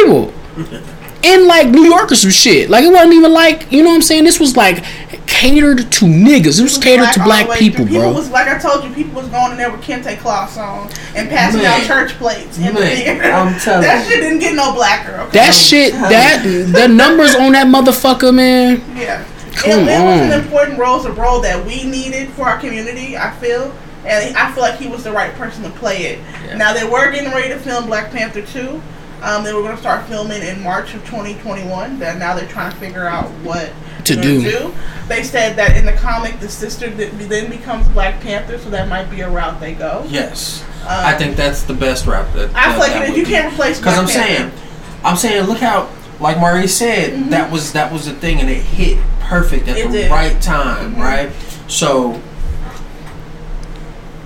[0.73, 0.91] people.
[1.25, 2.69] In like New York or some shit.
[2.69, 4.25] Like it wasn't even like you know what I'm saying.
[4.25, 4.85] This was like
[5.27, 6.61] catered to niggas.
[6.61, 8.13] It was catered to black the way people, bro.
[8.13, 11.29] was like I told you, people was going in there with kente cloths on and
[11.29, 11.81] passing Man.
[11.81, 13.33] out church plates in the Man, theater.
[13.33, 15.19] I'm telling that shit didn't get no blacker.
[15.21, 15.31] Okay?
[15.33, 18.83] That shit, that the numbers on that motherfucker, man.
[18.97, 19.25] yeah.
[19.57, 23.17] Come it, it was an important role, a role that we needed for our community.
[23.17, 23.73] I feel,
[24.07, 26.19] and I feel like he was the right person to play it.
[26.47, 26.57] Yeah.
[26.57, 28.81] Now they were getting ready to film Black Panther two.
[29.23, 31.99] Um, they were going to start filming in March of 2021.
[31.99, 33.71] That now they're trying to figure out what
[34.05, 34.75] To they're do.
[35.09, 39.11] They said that in the comic, the sister then becomes Black Panther, so that might
[39.11, 40.05] be a route they go.
[40.09, 42.31] yes, Um, I think that's the best route.
[42.35, 44.53] That, I feel like that if you can't replace Because I'm Panther, saying,
[45.05, 45.89] I'm saying, look how,
[46.21, 49.89] like Marie said, that was that was the thing, and it hit perfect at Mm-hmm.
[49.89, 50.11] It the did.
[50.11, 51.01] right time, Mhm.
[51.01, 51.31] right?
[51.67, 52.21] So,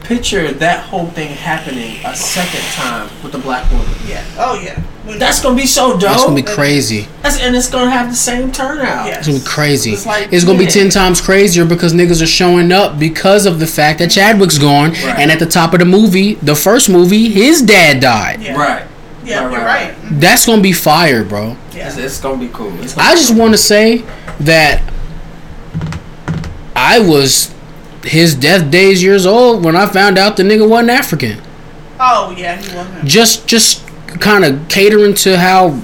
[0.08, 3.86] picture that whole thing happening a second time with the black woman.
[4.08, 6.00] yeah, oh yeah, When- That's gonna be so dope.
[6.00, 7.02] That's gonna be crazy.
[7.22, 9.06] That's- and it's gonna have the same turnout.
[9.06, 9.18] Yeah.
[9.18, 9.92] It's gonna be crazy.
[9.92, 13.58] It's like, It's gonna be ten times crazier because niggas are showing up because of
[13.60, 15.18] the fact that Chadwick's gone, Right.
[15.18, 18.40] and at the top of the movie, the first movie, his dad died.
[18.42, 18.82] yeah, Right.
[19.24, 20.20] yeah, Right, you're right, right.
[20.20, 21.56] That's gonna be fire, bro.
[21.74, 21.88] Yeah.
[21.88, 22.70] It's, it's gonna be cool.
[22.70, 23.38] Gonna I be just cool.
[23.40, 24.02] want to say
[24.40, 24.80] that
[26.74, 27.52] I was
[28.08, 31.40] his death days years old when I found out the nigga wasn't African.
[32.00, 33.04] Oh yeah, he wasn't.
[33.04, 33.86] Just just
[34.20, 35.80] kind of catering to how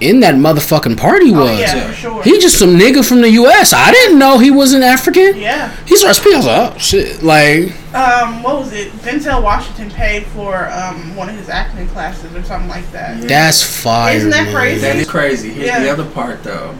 [0.00, 1.58] in that motherfucking party Oh was.
[1.58, 1.86] yeah, Yeah.
[1.88, 2.22] for sure.
[2.22, 3.72] He just some nigga from the U.S.
[3.72, 5.36] I didn't know he was an African.
[5.36, 5.74] yeah.
[5.86, 6.34] He started speaking.
[6.34, 8.92] I was like, oh shit, like Um, what was it?
[9.02, 13.20] Denzel Washington paid for um one of his acting classes or something like that.
[13.22, 14.14] that's fire.
[14.16, 14.54] Isn't that man.
[14.54, 14.80] crazy?
[14.82, 15.50] That is crazy.
[15.52, 15.80] Here's Yeah.
[15.80, 16.74] the other part, though.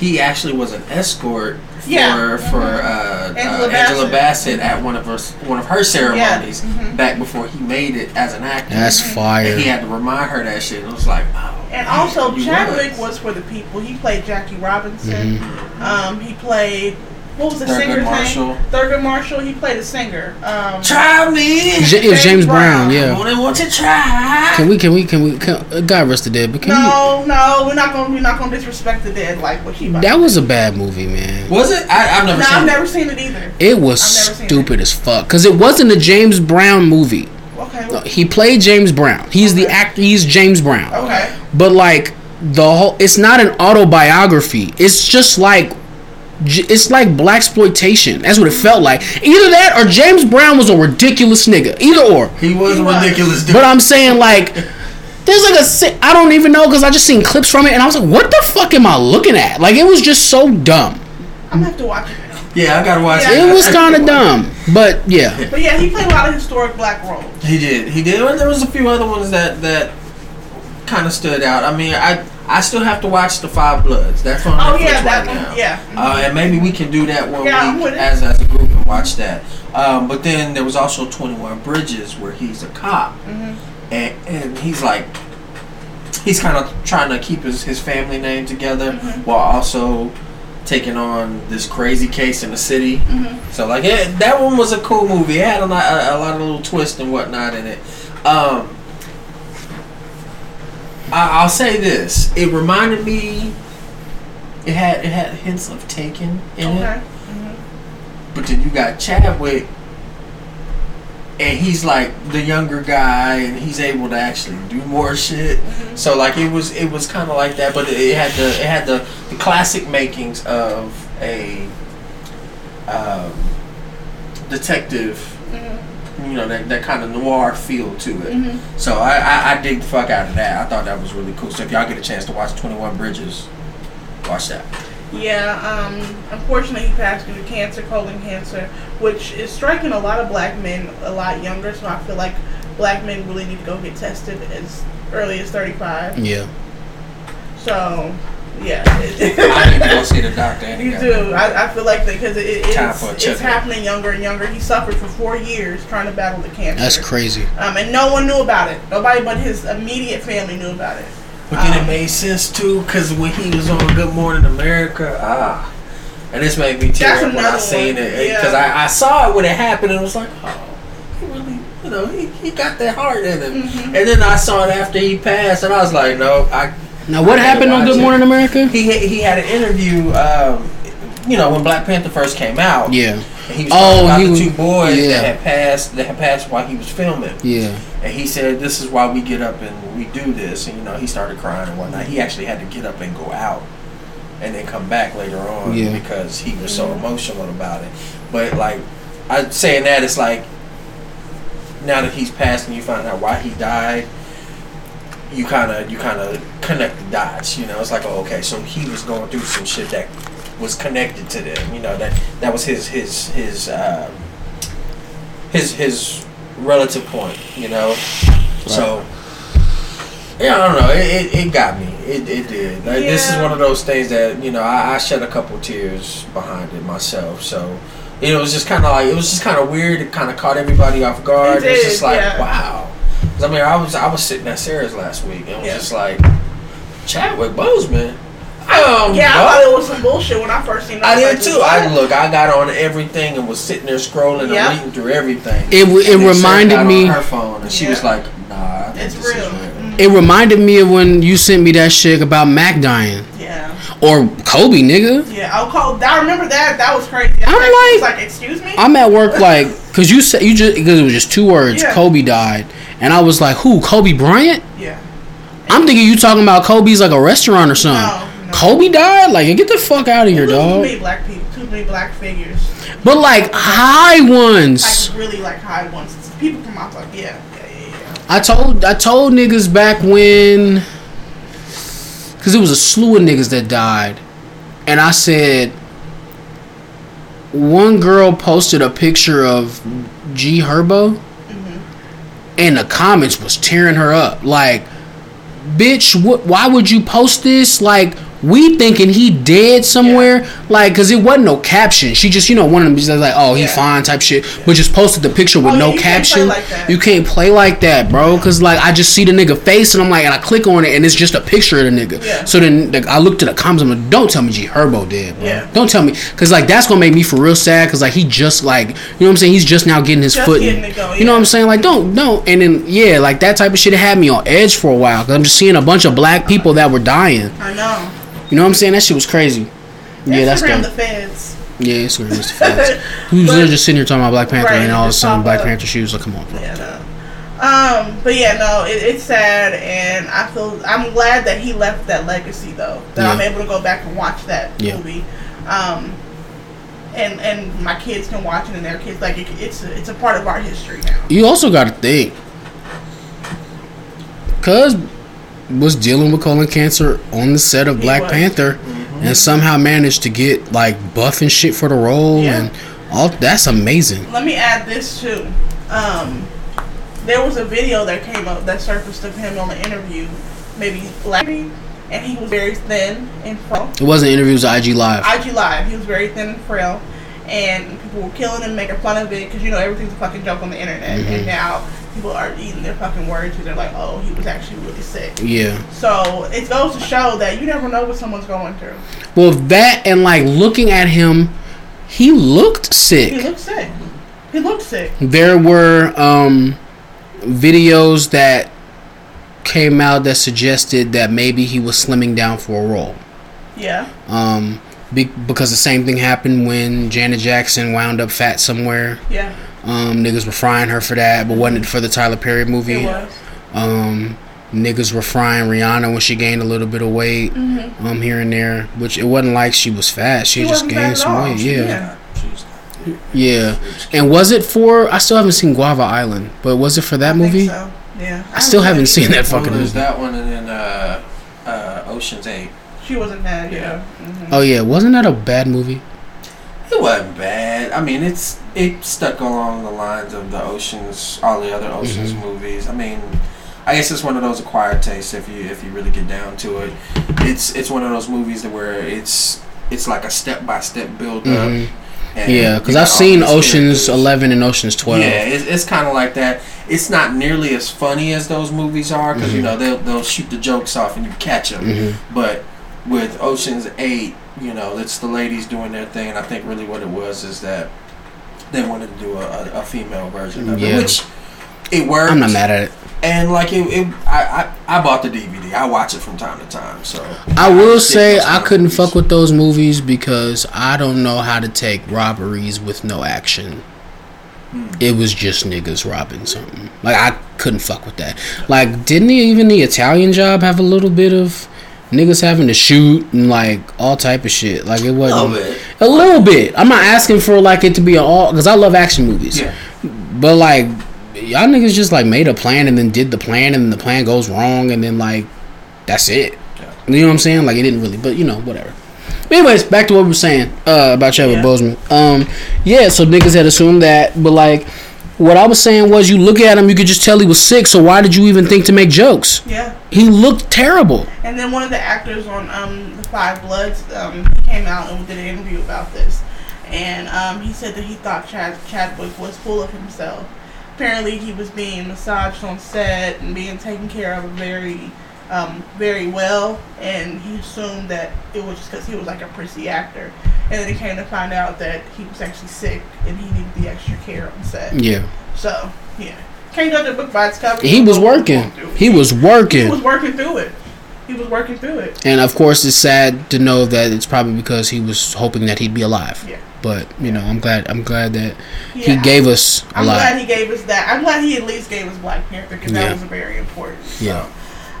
[0.00, 2.36] He actually was an escort for Yeah.
[2.38, 2.84] for Mhm.
[2.84, 4.58] uh, Angela uh, Angela Bassett.
[4.58, 6.96] Bassett at one of her one of her ceremonies Mhm.
[6.96, 8.74] back before he made it as an actor.
[8.74, 10.84] That's And he had to remind her that shit.
[10.84, 11.50] It was like, oh.
[11.70, 13.80] And also, you Chadwick was for the people.
[13.80, 15.38] He played Jackie Robinson.
[15.38, 15.82] Mm-hmm.
[15.82, 16.96] Um, he played
[17.36, 18.46] what was the Thurgood singer's Marshall.
[18.48, 18.56] name?
[18.70, 19.40] Thurgood Marshall.
[19.40, 20.34] He played a singer.
[20.44, 21.80] Um, Try me.
[21.84, 22.90] J- it was James Brown.
[22.90, 23.16] I Yeah.
[23.18, 24.52] only want to try.
[24.56, 24.76] Can we?
[24.78, 25.04] Can we?
[25.04, 25.38] Can we?
[25.38, 26.52] Can, uh, God rest the dead.
[26.52, 29.74] But can no, no, we're not gonna we're not gonna disrespect the dead like what
[29.74, 29.88] he.
[29.90, 30.00] we?
[30.00, 31.48] That was a bad movie, man.
[31.48, 31.88] Was it?
[31.88, 32.66] I, I've never No, seen I've it.
[32.66, 33.52] never seen it either.
[33.58, 37.28] It was I've never seen stupid as fuck because it wasn't a James Brown movie.
[37.58, 37.86] Okay.
[37.90, 39.28] No, He played James Brown.
[39.30, 39.72] He's the Okay.
[39.74, 40.00] actor.
[40.02, 40.92] He's James Brown.
[40.94, 41.28] Okay.
[41.54, 44.72] But like the whole, it's not an autobiography.
[44.78, 45.76] It's just like, j-
[46.44, 48.22] it's like black exploitation.
[48.22, 49.02] That's what it felt like.
[49.22, 51.80] Either that or James Brown was a ridiculous nigga.
[51.80, 52.28] Either or.
[52.38, 53.54] He was He a ridiculous dude.
[53.54, 54.54] But I'm saying like,
[55.24, 57.82] There's like a I don't even know because I just seen clips from it and
[57.82, 59.60] I was like, what the fuck am I looking at?
[59.60, 60.98] Like it was just so dumb.
[61.50, 62.44] I'm gonna have to watch it now.
[62.54, 63.32] Yeah, I gotta watch Yeah.
[63.44, 63.48] it.
[63.48, 65.36] It was kind of dumb, but yeah.
[65.50, 67.24] But yeah, he played a lot of historic black roles.
[67.44, 67.88] He did.
[67.88, 68.20] He did.
[68.22, 69.92] And there was a few other ones that that
[70.86, 71.64] kind of stood out.
[71.64, 74.22] I mean, I I still have to watch the Five Bloods.
[74.22, 75.44] That's on Oh Netflix yeah, that right one.
[75.44, 75.54] now.
[75.56, 75.80] Yeah.
[75.96, 78.84] Uh, and maybe we can do that one Yeah, week as as a group and
[78.86, 79.42] watch that.
[79.74, 83.56] Um, but then there was also Twenty One Bridges where he's a cop, Mhm.
[83.90, 85.06] and and he's like.
[86.24, 89.24] He's kind of trying to keep his, his family name together Mhm.
[89.24, 90.10] while also
[90.66, 92.98] taking on this crazy case in the city.
[92.98, 93.38] Mhm.
[93.52, 95.38] So like it, that one was a cool movie.
[95.38, 97.78] It had a lot, a, a lot of little twists and whatnot in it.
[98.26, 98.68] Um,
[101.12, 103.52] I, I'll say this: it reminded me.
[104.66, 107.00] It had it had hints of Taken in it, Okay.
[107.00, 108.34] Mm-hmm.
[108.34, 109.66] but then you got Chadwick,
[111.40, 115.58] and he's like the younger guy, and he's able to actually do more shit.
[115.58, 115.96] Mm-hmm.
[115.96, 118.66] So like it was it was kind of like that, but it had the it
[118.66, 121.66] had the, the classic makings of a
[122.86, 123.32] um,
[124.50, 125.16] detective.
[125.50, 125.89] Mm-hmm.
[126.30, 128.34] You know that, that kind of noir feel to it.
[128.34, 128.58] Mhm.
[128.78, 130.64] So I, I I dig the fuck out of that.
[130.64, 131.50] I thought that was really cool.
[131.50, 133.48] So if y'all get a chance to watch Twenty One Bridges,
[134.28, 134.64] watch that.
[135.12, 136.00] Yeah, um,
[136.30, 138.66] unfortunately, he passed due to cancer, colon cancer,
[139.00, 141.74] which is striking a lot of black men a lot younger.
[141.74, 142.34] So I feel like
[142.76, 146.18] black men really need to go get tested as early as 35.
[146.18, 146.46] Yeah.
[147.58, 148.14] So,
[148.62, 148.84] yeah.
[148.86, 150.66] I need to go see the doctor.
[150.66, 151.32] and You do.
[151.32, 154.46] I, I feel like that because it, it, it's, it's happening younger and younger.
[154.46, 156.80] He suffered for four years trying to battle the cancer.
[156.82, 157.44] That's crazy.
[157.58, 158.80] Um, and no one knew about it.
[158.90, 161.06] Nobody but his immediate family knew about it.
[161.50, 165.18] But then Um, it made sense too, because when he was on Good Morning America,
[165.20, 165.72] ah,
[166.32, 168.36] and this made me tear up when I seen one, it, yeah.
[168.36, 170.68] because I, I saw it when it happened, and it was like, oh,
[171.18, 173.62] he really, you know, he, he got that heart in him.
[173.68, 173.84] Mhm.
[173.86, 176.72] And then I saw it after he passed, and I was like, no, I.
[177.10, 178.00] Now what happened on Good.
[178.00, 178.66] Morning America?
[178.66, 180.68] He had- he had an interview, um,
[181.26, 182.92] you know, when Black Panther first came out.
[182.92, 183.18] Yeah.
[183.52, 185.08] He was Oh, talking about he the was- two boys yeah.
[185.08, 187.34] that had passed that had passed while he was filming.
[187.42, 187.70] Yeah.
[188.02, 190.84] And he said, "This is why we get up and we do this." And you
[190.84, 192.04] know, he started crying and whatnot.
[192.04, 193.62] He actually had to get up and go out,
[194.40, 195.90] and then come back later on Yeah.
[195.90, 197.88] because he was so emotional about it.
[198.30, 198.78] But like,
[199.28, 200.44] I saying that it's like
[201.84, 204.06] now that he's passed and you find out why he died,
[205.32, 207.58] you kind of you kind of connect the dots.
[207.58, 210.08] You know, it's like, oh, okay, so he was going through some shit that
[210.60, 211.74] was connected to them.
[211.74, 214.12] You know, that that was his his his um,
[215.52, 216.26] his his
[216.58, 217.38] relative point.
[217.56, 217.94] You know,
[218.66, 219.04] so.
[220.38, 220.90] Yeah, I don't know.
[220.94, 221.84] It, it, it got me.
[222.10, 222.78] It, it did.
[222.86, 225.60] Like, This is one of those things that you know I, I shed a couple
[225.60, 227.42] tears behind it myself.
[227.42, 227.78] So
[228.22, 230.00] you know, it was just kind of like it was just kind of weird.
[230.00, 231.62] It kind of caught everybody off guard.
[231.62, 232.40] It It was just like yeah.
[232.40, 232.89] wow.
[233.40, 235.66] 'Cause, I mean, I was I was sitting at Sarah's last week and it was
[235.66, 235.76] Yeah.
[235.78, 236.18] just like
[237.06, 238.12] Chadwick Boseman.
[238.68, 239.52] Um, yeah, I what?
[239.52, 241.02] thought it was some bullshit when I first seen it.
[241.02, 241.58] I was did like, too.
[241.58, 241.72] what?
[241.82, 244.70] I look, I got on everything and was sitting there scrolling Yeah.
[244.70, 245.66] and reading through everything.
[245.72, 248.04] It w- it And then Sarah reminded got me- on her phone and she was
[248.04, 249.44] like, "Nah, I think It's this is real.
[249.46, 253.24] real." Mm, It reminded me of when you sent me that shit about Mac dying
[253.40, 253.69] Yeah.
[254.02, 255.30] Or Kobe, nigga.
[255.32, 256.02] Yeah, I'll call.
[256.02, 256.76] I remember that.
[256.78, 257.42] That was crazy.
[257.44, 258.74] I I'm texted, he was like- like, excuse me.
[258.78, 261.82] I'm at work like, cause you said you just because it was just two words.
[261.82, 261.92] Yeah.
[261.94, 262.66] Kobe died,
[263.00, 263.80] and I was like, who?
[263.80, 264.62] Kobe Bryant?
[264.78, 264.98] yeah.
[265.68, 268.02] I'm thinking you talking about Kobe's like a restaurant or something.
[268.02, 268.52] No, no.
[268.52, 269.30] Kobe died?
[269.30, 270.82] Like, get the fuck out of here, Too dog.
[270.82, 271.46] Too many black people.
[271.54, 272.58] Too many black figures.
[273.04, 275.10] But like high ones.
[275.10, 276.16] Like really like high ones.
[276.40, 278.14] People come out like yeah, yeah, yeah, yeah.
[278.28, 280.82] I told I told niggas back when,
[282.40, 284.18] cause it was a slew of niggas that died,
[284.86, 285.70] and I said,
[287.52, 289.80] one girl posted a picture of
[290.34, 292.58] G Herbo, mm-hmm.
[292.58, 294.42] and the comments was tearing her up.
[294.42, 294.84] Like,
[295.76, 296.46] bitch, what?
[296.46, 297.80] Why would you post this?
[297.80, 298.16] Like.
[298.42, 302.14] We thinking he dead somewhere, like, cause it wasn't no caption.
[302.14, 303.74] She just, you know, one of them just like, "Oh, he Yeah.
[303.74, 306.48] fine" type shit, but just posted the picture with Oh, yeah, no you can't caption.
[306.48, 306.64] like.
[306.88, 308.38] You can't play like that, bro.
[308.38, 310.84] Cause like I just see the nigga face and I'm like, and I click on
[310.84, 312.24] it and it's just a picture of the nigga.
[312.24, 312.44] Yeah.
[312.44, 313.82] So then like, I look to the comments.
[313.82, 315.44] And I'm like, don't tell me G Herbo did, bro.
[315.44, 315.66] Yeah.
[315.74, 317.90] Don't tell me, cause like that's gonna make me for real sad.
[317.90, 319.52] Cause like he just like, you know what I'm saying?
[319.52, 320.60] He's just now getting his Just foot.
[320.62, 321.38] getting going, You know what.
[321.38, 321.66] I'm saying?
[321.66, 322.48] Like don't, don't.
[322.48, 325.24] And then yeah, like that type of shit had me on edge for a while.
[325.24, 327.50] Cause I'm just seeing a bunch of black people that were dying.
[327.60, 328.10] I know.
[328.50, 328.92] You know what I'm saying?
[328.92, 329.68] That shit was crazy.
[330.26, 330.90] Yeah, that's Instagram dope.
[330.92, 331.56] the feds.
[331.78, 332.32] Yeah, it's weird.
[332.32, 333.02] It's the feds.
[333.30, 335.42] Who's literally just sitting here talking about Black Panther Right, and all of a sudden
[335.42, 335.66] Black up.
[335.66, 336.12] Panther shoes.
[336.12, 336.60] Like, come on, bro.
[336.60, 336.96] Yeah, no.
[337.60, 342.06] Um, but yeah, no, it, it's sad, and I feel I'm glad that he left
[342.06, 343.02] that legacy though.
[343.14, 344.96] That I'm able to go back and watch that Yeah.
[344.96, 345.24] movie.
[345.66, 346.12] Um,
[347.14, 350.14] and and my kids can watch it, and their kids like it, it's it's a
[350.14, 351.22] part of our history now.
[351.28, 352.32] You also got to think,
[354.62, 354.96] cause
[355.78, 358.32] was dealing with colon cancer on the set of Black was.
[358.32, 358.78] Panther,
[359.22, 362.58] and somehow managed to get like buff and shit for the role, Yeah.
[362.62, 362.70] and
[363.12, 363.28] all.
[363.28, 364.30] That's amazing.
[364.32, 365.46] Let me add this too.
[365.90, 366.46] Um,
[367.26, 370.26] there was a video that came up that surfaced of him on an interview,
[370.78, 373.90] maybe last and he was very thin and frail.
[374.00, 375.24] It wasn't interviews at IG Live.
[375.26, 377.00] IG Live, he was very thin and frail,
[377.46, 380.44] and people were killing him, making fun of it because you know everything's a fucking
[380.44, 381.32] joke on the internet, Mm-hmm.
[381.34, 384.78] and now people are eating their fucking words and they're like, oh, he was actually
[384.80, 385.32] really sick.
[385.42, 385.80] yeah.
[385.90, 388.94] So it goes to show that you never know what someone's going through.
[389.36, 391.50] Well, that and like looking at him,
[392.08, 393.32] he looked sick.
[393.32, 393.90] He looked sick.
[394.52, 395.12] He looked sick.
[395.20, 396.76] There were um,
[397.40, 398.70] videos that
[399.62, 403.14] came out that suggested that maybe he was slimming down for a role.
[403.76, 404.08] Yeah.
[404.26, 404.80] Um,
[405.14, 409.18] be- because the same thing happened when Janet Jackson wound up fat somewhere.
[409.30, 409.54] Yeah.
[409.84, 413.04] Um, niggas were frying her for that, but wasn't it for the Tyler Perry movie?
[413.04, 413.32] It was.
[413.72, 414.36] Um,
[414.72, 418.52] niggas were frying Rihanna when she gained a little bit of weight, um, here and
[418.52, 418.84] there.
[418.98, 421.32] Which it wasn't like she was fat; she, She just wasn't gained fat at some
[421.36, 421.44] all.
[421.44, 421.60] weight.
[421.60, 421.82] She- Yeah.
[421.84, 422.16] yeah.
[423.32, 423.76] Yeah,
[424.12, 425.10] And was it for?
[425.10, 427.66] I still haven't seen Guava Island, but was it for that I think movie?
[427.68, 427.90] so.
[428.18, 428.44] Yeah.
[428.52, 430.00] I still haven't seen that Well, fucking there's movie.
[430.04, 431.22] that one, and then uh,
[431.64, 432.68] uh, Ocean's Eight.
[433.06, 433.72] She wasn't that.
[433.72, 434.02] Yeah.
[434.20, 434.26] Yeah.
[434.28, 434.48] Mhm.
[434.52, 436.02] Oh yeah, wasn't that a bad movie?
[436.92, 437.92] It wasn't bad.
[437.92, 442.32] I mean, it's it stuck along the lines of the Oceans, all the other Oceans
[442.32, 442.40] Mm-hmm.
[442.46, 442.88] movies.
[442.88, 443.20] I mean,
[443.86, 446.56] I guess it's one of those acquired tastes if you if you really get down
[446.58, 446.92] to it.
[447.42, 451.08] It's it's one of those movies that where it's it's like a step by step
[451.18, 451.68] build up.
[451.70, 451.88] Mhm.
[452.36, 454.08] and Yeah, because I've seen Ocean's characters.
[454.08, 455.20] Eleven and Ocean's Twelve.
[455.20, 456.60] Yeah, it's, it's kind of like that.
[456.88, 459.56] It's not nearly as funny as those movies are because Mm-hmm.
[459.56, 461.84] you know they'll they'll shoot the jokes off and you catch them.
[461.84, 462.14] Mhm.
[462.34, 462.64] But
[463.08, 466.84] with Ocean's Eight, you know, it's the ladies doing their thing, and I think really
[466.86, 467.88] what it was is that
[468.72, 470.88] they wanted to do a, a, a female version of Yeah.
[470.98, 471.22] it, which
[471.90, 472.32] it worked.
[472.32, 472.92] I'm not mad at it.
[473.22, 475.74] And like it, it I, I I bought the DVD.
[475.74, 477.04] I watch it from time to time.
[477.04, 477.22] So
[477.56, 478.96] I will stick say I couldn't movies.
[478.96, 483.82] fuck with those movies because I don't know how to take robberies with no action.
[484.70, 484.88] Hmm.
[485.00, 486.88] It was just niggas robbing something.
[487.02, 488.38] Like I couldn't fuck with that.
[488.68, 491.68] Like didn't even the Italian job have a little bit of
[492.10, 494.84] niggas having to shoot and like all type of shit?
[494.84, 495.80] Like it wasn't little bit.
[496.00, 496.78] a little bit.
[496.78, 499.60] I'm not asking for like it to be all because I love action movies.
[499.60, 499.74] Yeah.
[500.34, 500.86] But like
[501.34, 504.02] y'all niggas just like made a plan and then did the plan and then the
[504.02, 505.46] plan goes wrong and then like
[506.06, 506.52] that's it.
[506.78, 506.92] Yeah.
[507.08, 507.66] You know what I'm saying?
[507.66, 508.92] Like it didn't really, but you know whatever.
[509.48, 511.62] But anyways, back to what we were saying uh, about Chadwick Yeah.
[511.64, 512.10] Boseman.
[512.12, 512.48] Um,
[512.84, 514.86] yeah, so niggas had assumed that, but like
[515.40, 517.58] what I was saying was, you look at him, you could just tell he was
[517.58, 517.86] sick.
[517.86, 519.66] So why did you even think to make jokes?
[519.66, 519.98] Yeah.
[520.10, 521.26] He looked terrible.
[521.44, 525.26] And then one of the actors on um, the Five Bloods, um, came out and
[525.26, 526.42] did an interview about this,
[526.88, 530.46] and um, he said that he thought Chad Chadwick was full of himself.
[530.94, 535.10] Apparently, he was being massaged on set and being taken care of very,
[535.48, 539.48] um, very well, and he assumed that it was just because he was like a
[539.48, 540.30] prissy actor.
[540.70, 543.74] And then he came to find out that he was actually sick and he needed
[543.74, 544.94] the extra care on set.
[544.94, 546.36] Yeah, So yeah,
[546.72, 547.84] can't judge a book by its cover.
[547.84, 548.70] he was working.
[548.96, 549.86] He was working.
[549.86, 550.72] He was working through it.
[551.26, 552.24] He was working through it.
[552.26, 555.78] And of course, it's sad to know that it's probably because he was hoping that
[555.78, 556.44] he'd be alive.
[556.48, 556.58] Yeah.
[556.82, 557.88] But you know, I'm glad.
[557.90, 558.56] I'm glad that
[558.94, 559.22] he Yeah.
[559.22, 560.14] gave us a I'm lot.
[560.14, 561.08] glad he gave us that.
[561.08, 563.00] I'm glad he at least gave us Black Panther because Yeah.
[563.08, 564.04] that was very important.
[564.06, 564.24] So.
[564.24, 564.46] Yeah.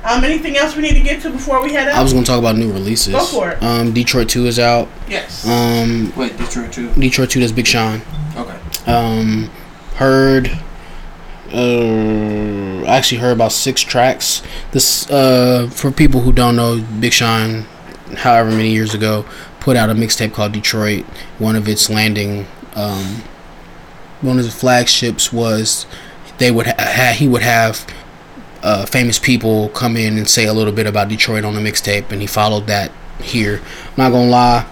[0.04, 0.24] Um.
[0.24, 1.96] Anything else we need to get to before we head out?
[1.98, 3.12] I was gonna talk about new releases.
[3.14, 3.62] Go for it.
[3.62, 4.88] Um, Detroit Two is out.
[5.08, 5.46] yes.
[5.46, 6.90] Um, Wait, Detroit Two.
[6.94, 7.40] Detroit Two.
[7.40, 8.00] That's Big Sean.
[8.36, 8.56] Okay.
[8.90, 9.50] Um,
[9.96, 10.50] heard.
[11.52, 14.42] Uh, I actually heard about six tracks.
[14.72, 17.62] This uh, for people who don't know, Big Sean,
[18.18, 19.24] however many years ago,
[19.58, 21.04] put out a mixtape called Detroit.
[21.38, 22.46] One of its landing,
[22.76, 23.22] um,
[24.20, 25.86] one of the flagships was
[26.38, 27.84] they would ha- ha- he would have
[28.62, 32.10] uh, famous people come in and say a little bit about Detroit on the mixtape,
[32.10, 33.60] and he followed that here.
[33.90, 34.66] I'm not gonna lie,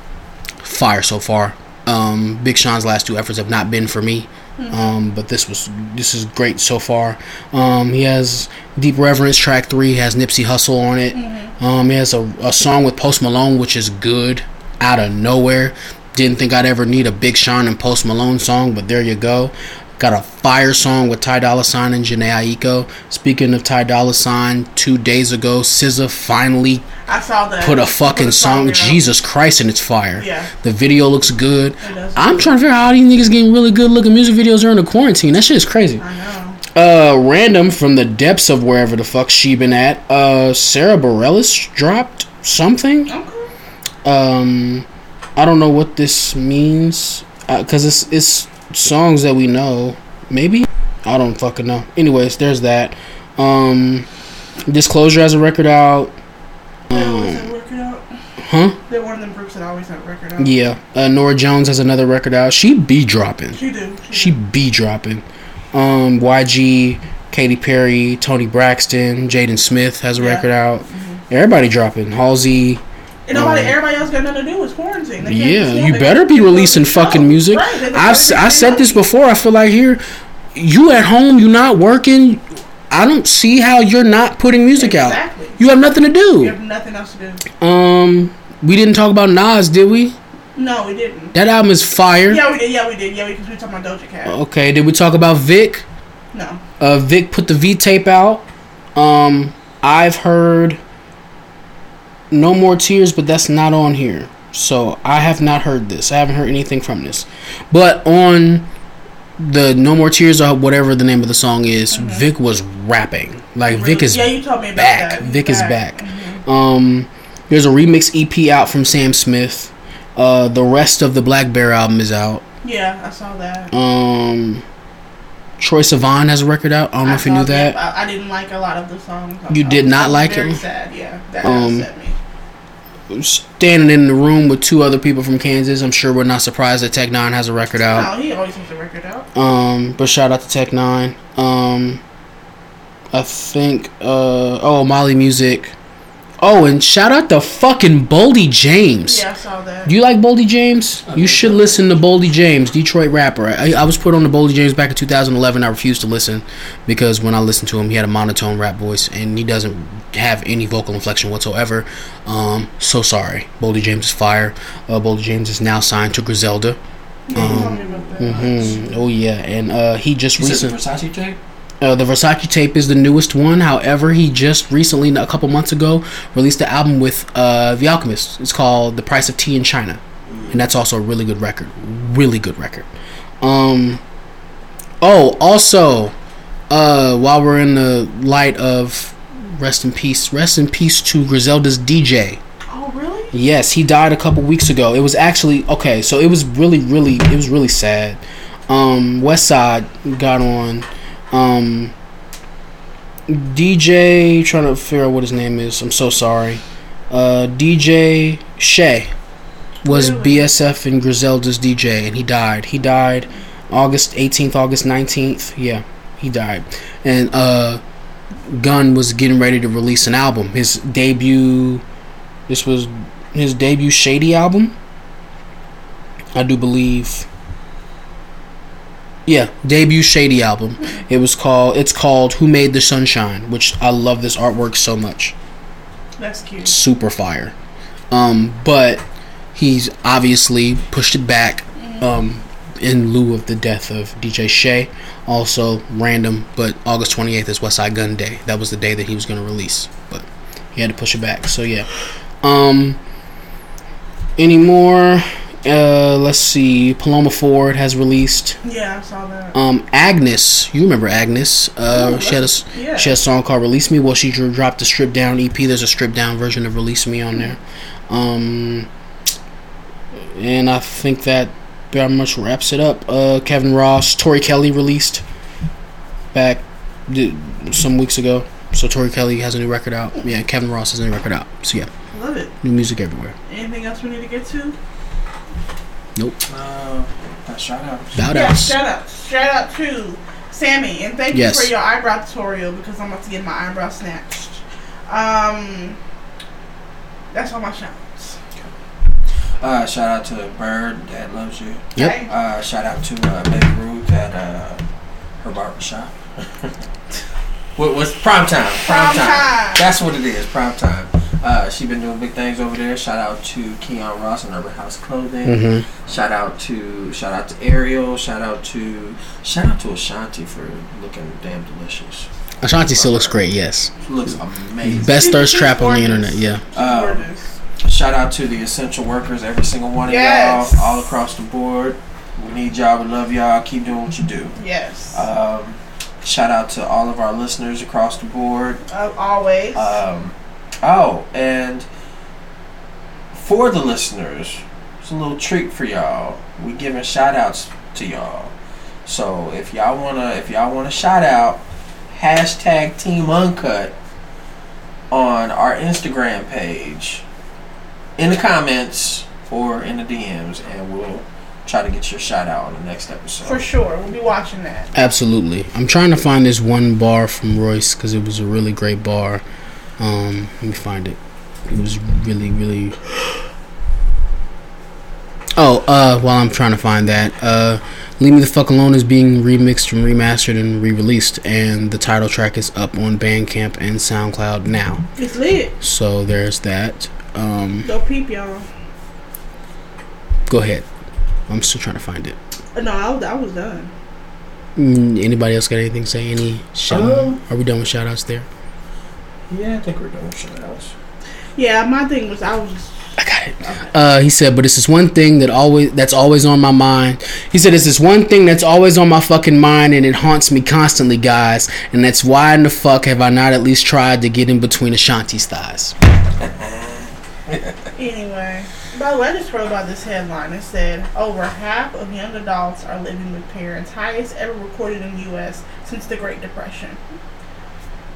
[0.59, 1.55] fire so far.
[1.87, 4.29] Um, Big Sean's last two efforts have not been for me,
[4.73, 7.19] um, but this was this is great so far.
[7.53, 8.49] Um, he has
[8.79, 11.15] Deep Reverence track three has Nipsey Hussle on it.
[11.63, 14.43] Um, he has a, a song with Post Malone which is good
[14.81, 15.75] out of nowhere.
[16.15, 19.15] Didn't think I'd ever need a Big Sean and Post Malone song, but there you
[19.15, 19.51] go.
[19.99, 22.89] Got a fire song with Ty Dolla Sign and Jhené Aiko.
[23.13, 27.65] Speaking of Ty Dolla Sign, two days ago, SZA finally I saw that.
[27.65, 28.69] put a fucking song.
[28.69, 28.75] out.
[28.75, 30.23] Jesus Christ, and it's fire.
[30.23, 30.49] Yeah.
[30.63, 31.73] The video looks good.
[31.73, 32.15] It does.
[32.17, 34.77] I'm trying to figure out how these niggas getting really good looking music videos during
[34.77, 35.33] the quarantine.
[35.33, 36.01] That shit is crazy.
[36.01, 36.45] I know.
[36.77, 39.99] Uh, random from the depths of wherever the fuck she been at.
[40.09, 43.11] Uh, Sara Bareilles dropped something.
[43.11, 43.49] Okay.
[44.05, 44.87] Um,
[45.37, 47.25] I don't know what this means.
[47.49, 49.97] Uh, cause it's it's songs that we know.
[50.31, 50.65] Maybe
[51.05, 51.85] I don't fucking know.
[51.97, 52.95] Anyways, there's that.
[53.39, 54.05] Um,
[54.71, 56.11] Disclosure has a record out.
[56.91, 58.01] They always have a record out.
[58.51, 58.75] Huh?
[58.91, 60.47] They're one of them groups that always have record out.
[60.47, 60.79] Yeah.
[60.95, 62.53] Uh, Norah Jones has another record out.
[62.53, 63.53] She be dropping.
[63.55, 63.97] She do.
[64.11, 65.23] She be dropping.
[65.73, 66.99] Um, YG,
[67.31, 70.29] Katy Perry, Toni Braxton, Jaden Smith has a Yeah.
[70.35, 70.83] record out.
[71.31, 72.13] Everybody dropping.
[72.13, 72.79] Halsey.
[73.29, 75.25] And nobody, everybody else got nothing to do with quarantine.
[75.31, 77.27] Yeah, you better be releasing fucking show.
[77.29, 77.59] music.
[77.59, 79.25] Right, I've better s- I said this before.
[79.27, 80.01] I feel like here,
[80.55, 82.41] you at home, you not working.
[82.91, 85.47] I don't see how you're not putting music Exactly.
[85.47, 85.53] out.
[85.61, 86.45] You have nothing to You do.
[86.45, 87.67] have nothing else to do.
[87.67, 88.33] Um,
[88.63, 90.15] we didn't talk about Nas, did we?
[90.57, 91.35] No, we didn't.
[91.35, 92.33] That album is fire.
[92.33, 92.73] Yeah, we did.
[92.73, 93.15] Yeah, we did.
[93.15, 94.27] Yeah, because we were talking about Doja Cat.
[94.27, 95.85] Okay, did we talk about Vic?
[96.35, 96.59] No.
[96.81, 98.41] Uh, Vic put the V tape out.
[98.97, 99.53] Um,
[99.83, 100.79] I've heard
[102.31, 104.29] No More Tears, but that's not on here.
[104.53, 106.11] So I have not heard this.
[106.13, 107.27] I haven't heard anything from this.
[107.73, 108.67] But on
[109.39, 113.41] the No More Tears or whatever the name of the song is, Vic was rapping.
[113.55, 115.21] Like Vic is yeah, you told me about back.
[115.21, 115.23] that.
[115.23, 116.03] Vic is back.
[116.49, 117.09] Um,
[117.49, 119.73] there's a remix EP out from Sam Smith.
[120.17, 122.43] Uh, the rest of the Black Bear album is out.
[122.65, 123.73] Yeah, I saw that.
[123.73, 124.63] Um,
[125.59, 126.93] Troye Sivan has a record out.
[126.93, 127.77] I don't know I if you knew that.
[127.77, 129.39] I, I didn't like a lot of the songs.
[129.57, 130.57] You I did not like very it?
[130.57, 130.95] Sad.
[130.95, 132.08] Yeah, that Um, upset me.
[133.23, 136.83] Standing in the room with two other people from Kansas, I'm sure we're not surprised
[136.85, 138.21] that Tech N9ne has a record out.
[138.21, 139.35] He always has a record out.
[139.37, 141.17] Um, but shout out to Tech N9ne.
[141.39, 142.01] Um,
[143.13, 145.71] I think uh oh Molly Music.
[146.41, 149.19] Oh, and shout out to fucking Boldy James.
[149.19, 149.89] Yeah, I saw that.
[149.89, 151.05] Do you like Boldy James?
[151.17, 153.49] You should listen to Boldy James, Detroit rapper.
[153.49, 155.65] I, I was put on to Boldy James back in 2011.
[155.65, 156.43] I refused to listen
[156.87, 159.75] because when I listened to him, he had a monotone rap voice and he doesn't
[160.15, 161.85] have any vocal inflection whatsoever.
[162.25, 163.49] Um, so sorry.
[163.59, 164.55] Boldy James is fire.
[164.89, 166.77] Uh, Boldy James is now signed to Griselda.
[167.29, 168.21] yeah, you told me about that.
[168.21, 171.09] Mm, oh yeah, and uh, he just You said the recently.
[171.09, 171.37] Versace tape?
[171.81, 173.61] Uh, the Versace tape is the newest one.
[173.61, 178.41] However, he just recently, a couple months ago, released the album with uh, The Alchemist.
[178.41, 180.01] It's called The Price of Tea in China,
[180.51, 181.69] and that's also a really good record.
[182.11, 182.85] Really good record.
[183.41, 184.01] Um.
[185.01, 186.11] Oh, also,
[186.71, 189.15] uh, while we're in the light of
[189.61, 192.41] rest in peace, rest in peace to Griselda's DJ.
[192.63, 193.29] Oh, really?
[193.31, 194.95] Yes, he died a couple weeks ago.
[194.95, 196.03] It was actually okay.
[196.03, 198.19] So it was really, really, it was really sad.
[198.69, 199.87] Um, West Side
[200.19, 200.85] got on.
[201.33, 201.93] Um,
[203.27, 205.83] DJ, trying to figure out what his name is.
[205.83, 206.59] I'm so sorry.
[207.11, 209.09] Uh, DJ Shay
[209.85, 210.37] was Really?
[210.37, 212.67] BSF and Griselda's DJ, and he died.
[212.67, 213.29] He died
[213.71, 215.57] August 18th, August 19th.
[215.57, 215.85] Yeah,
[216.19, 216.65] he died.
[217.05, 217.81] And uh,
[218.63, 220.49] Gunn was getting ready to release an album.
[220.51, 221.81] His debut.
[222.49, 222.89] This was
[223.33, 224.77] his debut Shady album.
[226.35, 227.27] I do believe.
[229.29, 230.79] Yeah, debut Shady album.
[231.11, 231.77] It was called.
[231.77, 235.35] It's called Who Made the Sunshine, which I love this artwork so much.
[236.19, 236.67] That's cute.
[236.67, 237.53] Super fire.
[238.11, 239.05] Um, but
[239.55, 241.63] he's obviously pushed it back.
[242.03, 242.43] Um,
[242.81, 244.89] in lieu of the death of DJ Shay.
[245.27, 248.39] Also random, but August 28th is Westside Gunn Day.
[248.47, 250.25] That was the day that he was going to release, but
[250.73, 251.49] he had to push it back.
[251.49, 251.87] So yeah.
[252.43, 252.99] Um.
[254.39, 255.21] Any more?
[255.69, 256.95] Uh, let's see.
[256.95, 258.59] Paloma Ford has released.
[258.65, 259.55] Yeah, I saw that.
[259.57, 261.69] Um, Agnes, you remember Agnes?
[261.77, 262.97] Uh, Ooh, she had a yeah.
[262.97, 265.53] she had a song called "Release Me." Well, she dro- dropped the stripped down EP.
[265.55, 267.59] There's a stripped down version of "Release Me" on there.
[268.11, 268.89] Um,
[270.37, 271.49] and I think that
[271.91, 273.05] pretty much wraps it up.
[273.09, 275.23] Uh, Kevin Ross, Tori Kelly released
[276.35, 276.59] back
[277.73, 278.45] some weeks ago.
[278.73, 280.25] So Tori Kelly has a new record out.
[280.27, 281.47] Yeah, Kevin Ross has a new record out.
[281.63, 281.89] So yeah,
[282.21, 282.49] Love it.
[282.63, 283.35] new music everywhere.
[283.51, 284.73] Anything else we need to get to?
[286.19, 286.35] Nope.
[286.53, 287.05] Uh,
[287.57, 288.01] shout out.
[288.17, 288.67] Bout Yeah, outs.
[288.67, 289.09] shout out.
[289.09, 290.17] Shout out to
[290.51, 291.05] Sammy.
[291.05, 291.57] And thank Yes.
[291.57, 294.51] you for your eyebrow tutorial because I'm about to get my eyebrow snatched.
[295.11, 295.97] Um,
[297.33, 298.39] that's all my shouts.
[299.63, 301.75] Uh, shout out to Bird that loves you.
[301.97, 302.29] Yep.
[302.31, 304.83] Uh, shout out to uh, Baby Ruth at uh,
[305.45, 306.09] her barbershop.
[307.77, 308.71] what was prime time?
[308.87, 309.75] Prime time.
[309.79, 310.47] That's what it is.
[310.47, 311.09] Prime time.
[311.43, 312.97] Uh, she been doing big things over there.
[312.97, 315.47] Shout out to Keon Ross and Urban House Clothing.
[315.47, 316.09] Mm-hmm.
[316.09, 318.17] Shout out to shout out to Ariel.
[318.17, 320.69] Shout out to shout out to Ashanti for
[321.01, 322.29] looking damn delicious.
[322.61, 323.53] Ashanti still looks great.
[323.53, 323.93] Yes.
[324.07, 325.05] She looks amazing.
[325.05, 326.35] Best She's- thirst she's trap on the internet.
[326.35, 326.59] Yeah.
[326.77, 327.25] Um.
[327.89, 330.73] Shout out to the essential workers, every single one of Yes.
[330.73, 331.97] y'all, all across the board.
[332.45, 333.03] We need y'all.
[333.03, 333.63] We love y'all.
[333.63, 334.49] Keep doing what you do.
[334.65, 335.17] Yes.
[335.17, 335.75] Um,
[336.23, 338.79] shout out to all of our listeners across the board.
[338.93, 339.75] Uh, always.
[339.77, 340.33] Um,
[340.83, 341.85] oh, and
[343.35, 344.61] for the listeners,
[345.01, 346.39] it's a little treat for y'all.
[346.65, 348.51] We giving shout outs to y'all.
[349.07, 351.59] So if y'all wanna if y'all wanna shout out,
[352.19, 353.95] hashtag Team Uncut
[355.11, 357.23] on our Instagram page
[358.19, 361.23] in the comments or in the DMs, and we'll
[361.67, 363.47] try to get your shout out on the next episode.
[363.47, 363.97] For sure.
[363.99, 364.89] We'll be watching that.
[364.97, 365.67] Absolutely.
[365.75, 369.03] I'm trying to find this one bar from Royce because it was a really great
[369.03, 369.43] bar.
[369.99, 371.17] Um, let me find it.
[371.71, 372.93] It was really, really.
[375.61, 377.81] Oh, uh, while I'm trying to find that, uh,
[378.21, 381.99] Leave Me the Fuck Alone is being remixed and remastered and re released, and the
[381.99, 385.03] title track is up on Bandcamp and SoundCloud now.
[385.17, 385.73] It's lit.
[385.83, 387.11] So there's that.
[387.35, 388.63] Um, Go peep, y'all.
[390.49, 390.85] go ahead.
[391.49, 392.37] I'm still trying to find it.
[392.77, 393.91] Uh, No, I was, I was done.
[394.77, 396.31] Mm, anybody else got anything to say?
[396.31, 397.03] Any shout?
[397.03, 398.45] Um, Are we done with shout outs there?
[399.53, 400.95] Yeah, I think we're done with shout outs.
[401.57, 402.93] Yeah, my thing was I was.
[403.17, 403.97] I got it.
[403.97, 407.23] Uh, he said, but it's this one thing that always that's always on my mind.
[407.51, 410.51] He said, it's this one thing that's always on my fucking mind, and it haunts
[410.53, 411.69] me constantly, guys.
[411.93, 414.61] And that's why in the fuck have I not at least tried to get in
[414.61, 415.95] between Ashanti's thighs?
[417.99, 418.65] Anyway,
[418.97, 420.53] by the way, I just wrote about this headline.
[420.53, 425.17] It said over half of young adults are living with parents, highest ever recorded in
[425.17, 425.65] the U.S.
[425.85, 426.97] since the Great Depression.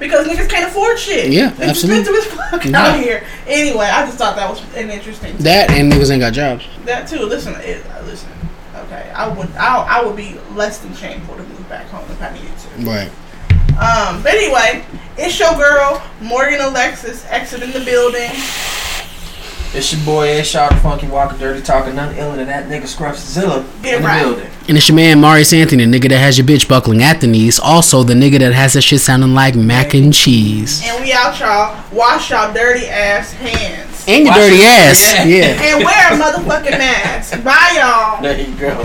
[0.02, 1.30] Because niggas can't afford shit.
[1.30, 2.00] Yeah, it's absolutely.
[2.00, 2.82] expensive as fuck Yeah.
[2.82, 3.24] out here.
[3.46, 5.36] Anyway, I just thought that was an interesting.
[5.38, 6.64] That and niggas ain't got jobs.
[6.86, 7.20] That too.
[7.20, 8.28] Listen, it, uh, listen.
[8.74, 12.20] Okay, I would, I, I would be less than shameful to move back home if
[12.20, 12.90] I needed to.
[12.90, 13.10] Right.
[13.78, 14.84] Um, but anyway,
[15.16, 18.30] it's your girl Morgan Alexis exiting the building.
[19.74, 23.64] It's your boy A Shark, Funky Walker, Dirty Talking, none iller than that nigga Scruffzilla
[23.82, 24.22] Get in the right.
[24.22, 24.50] building.
[24.68, 27.26] And it's your man Marius Anthony, the nigga that has your bitch buckling at the
[27.26, 27.58] knees.
[27.58, 30.82] Also, the nigga that has that shit sounding like mac and cheese.
[30.84, 31.82] And we out, y'all.
[31.90, 34.04] Wash y'all dirty ass hands.
[34.06, 34.66] And your Watch dirty it.
[34.66, 35.02] ass.
[35.14, 35.24] Yeah.
[35.32, 35.76] Yeah.
[35.76, 37.42] And wear a motherfucking mask.
[37.42, 38.22] Bye, y'all.
[38.22, 38.78] There you go.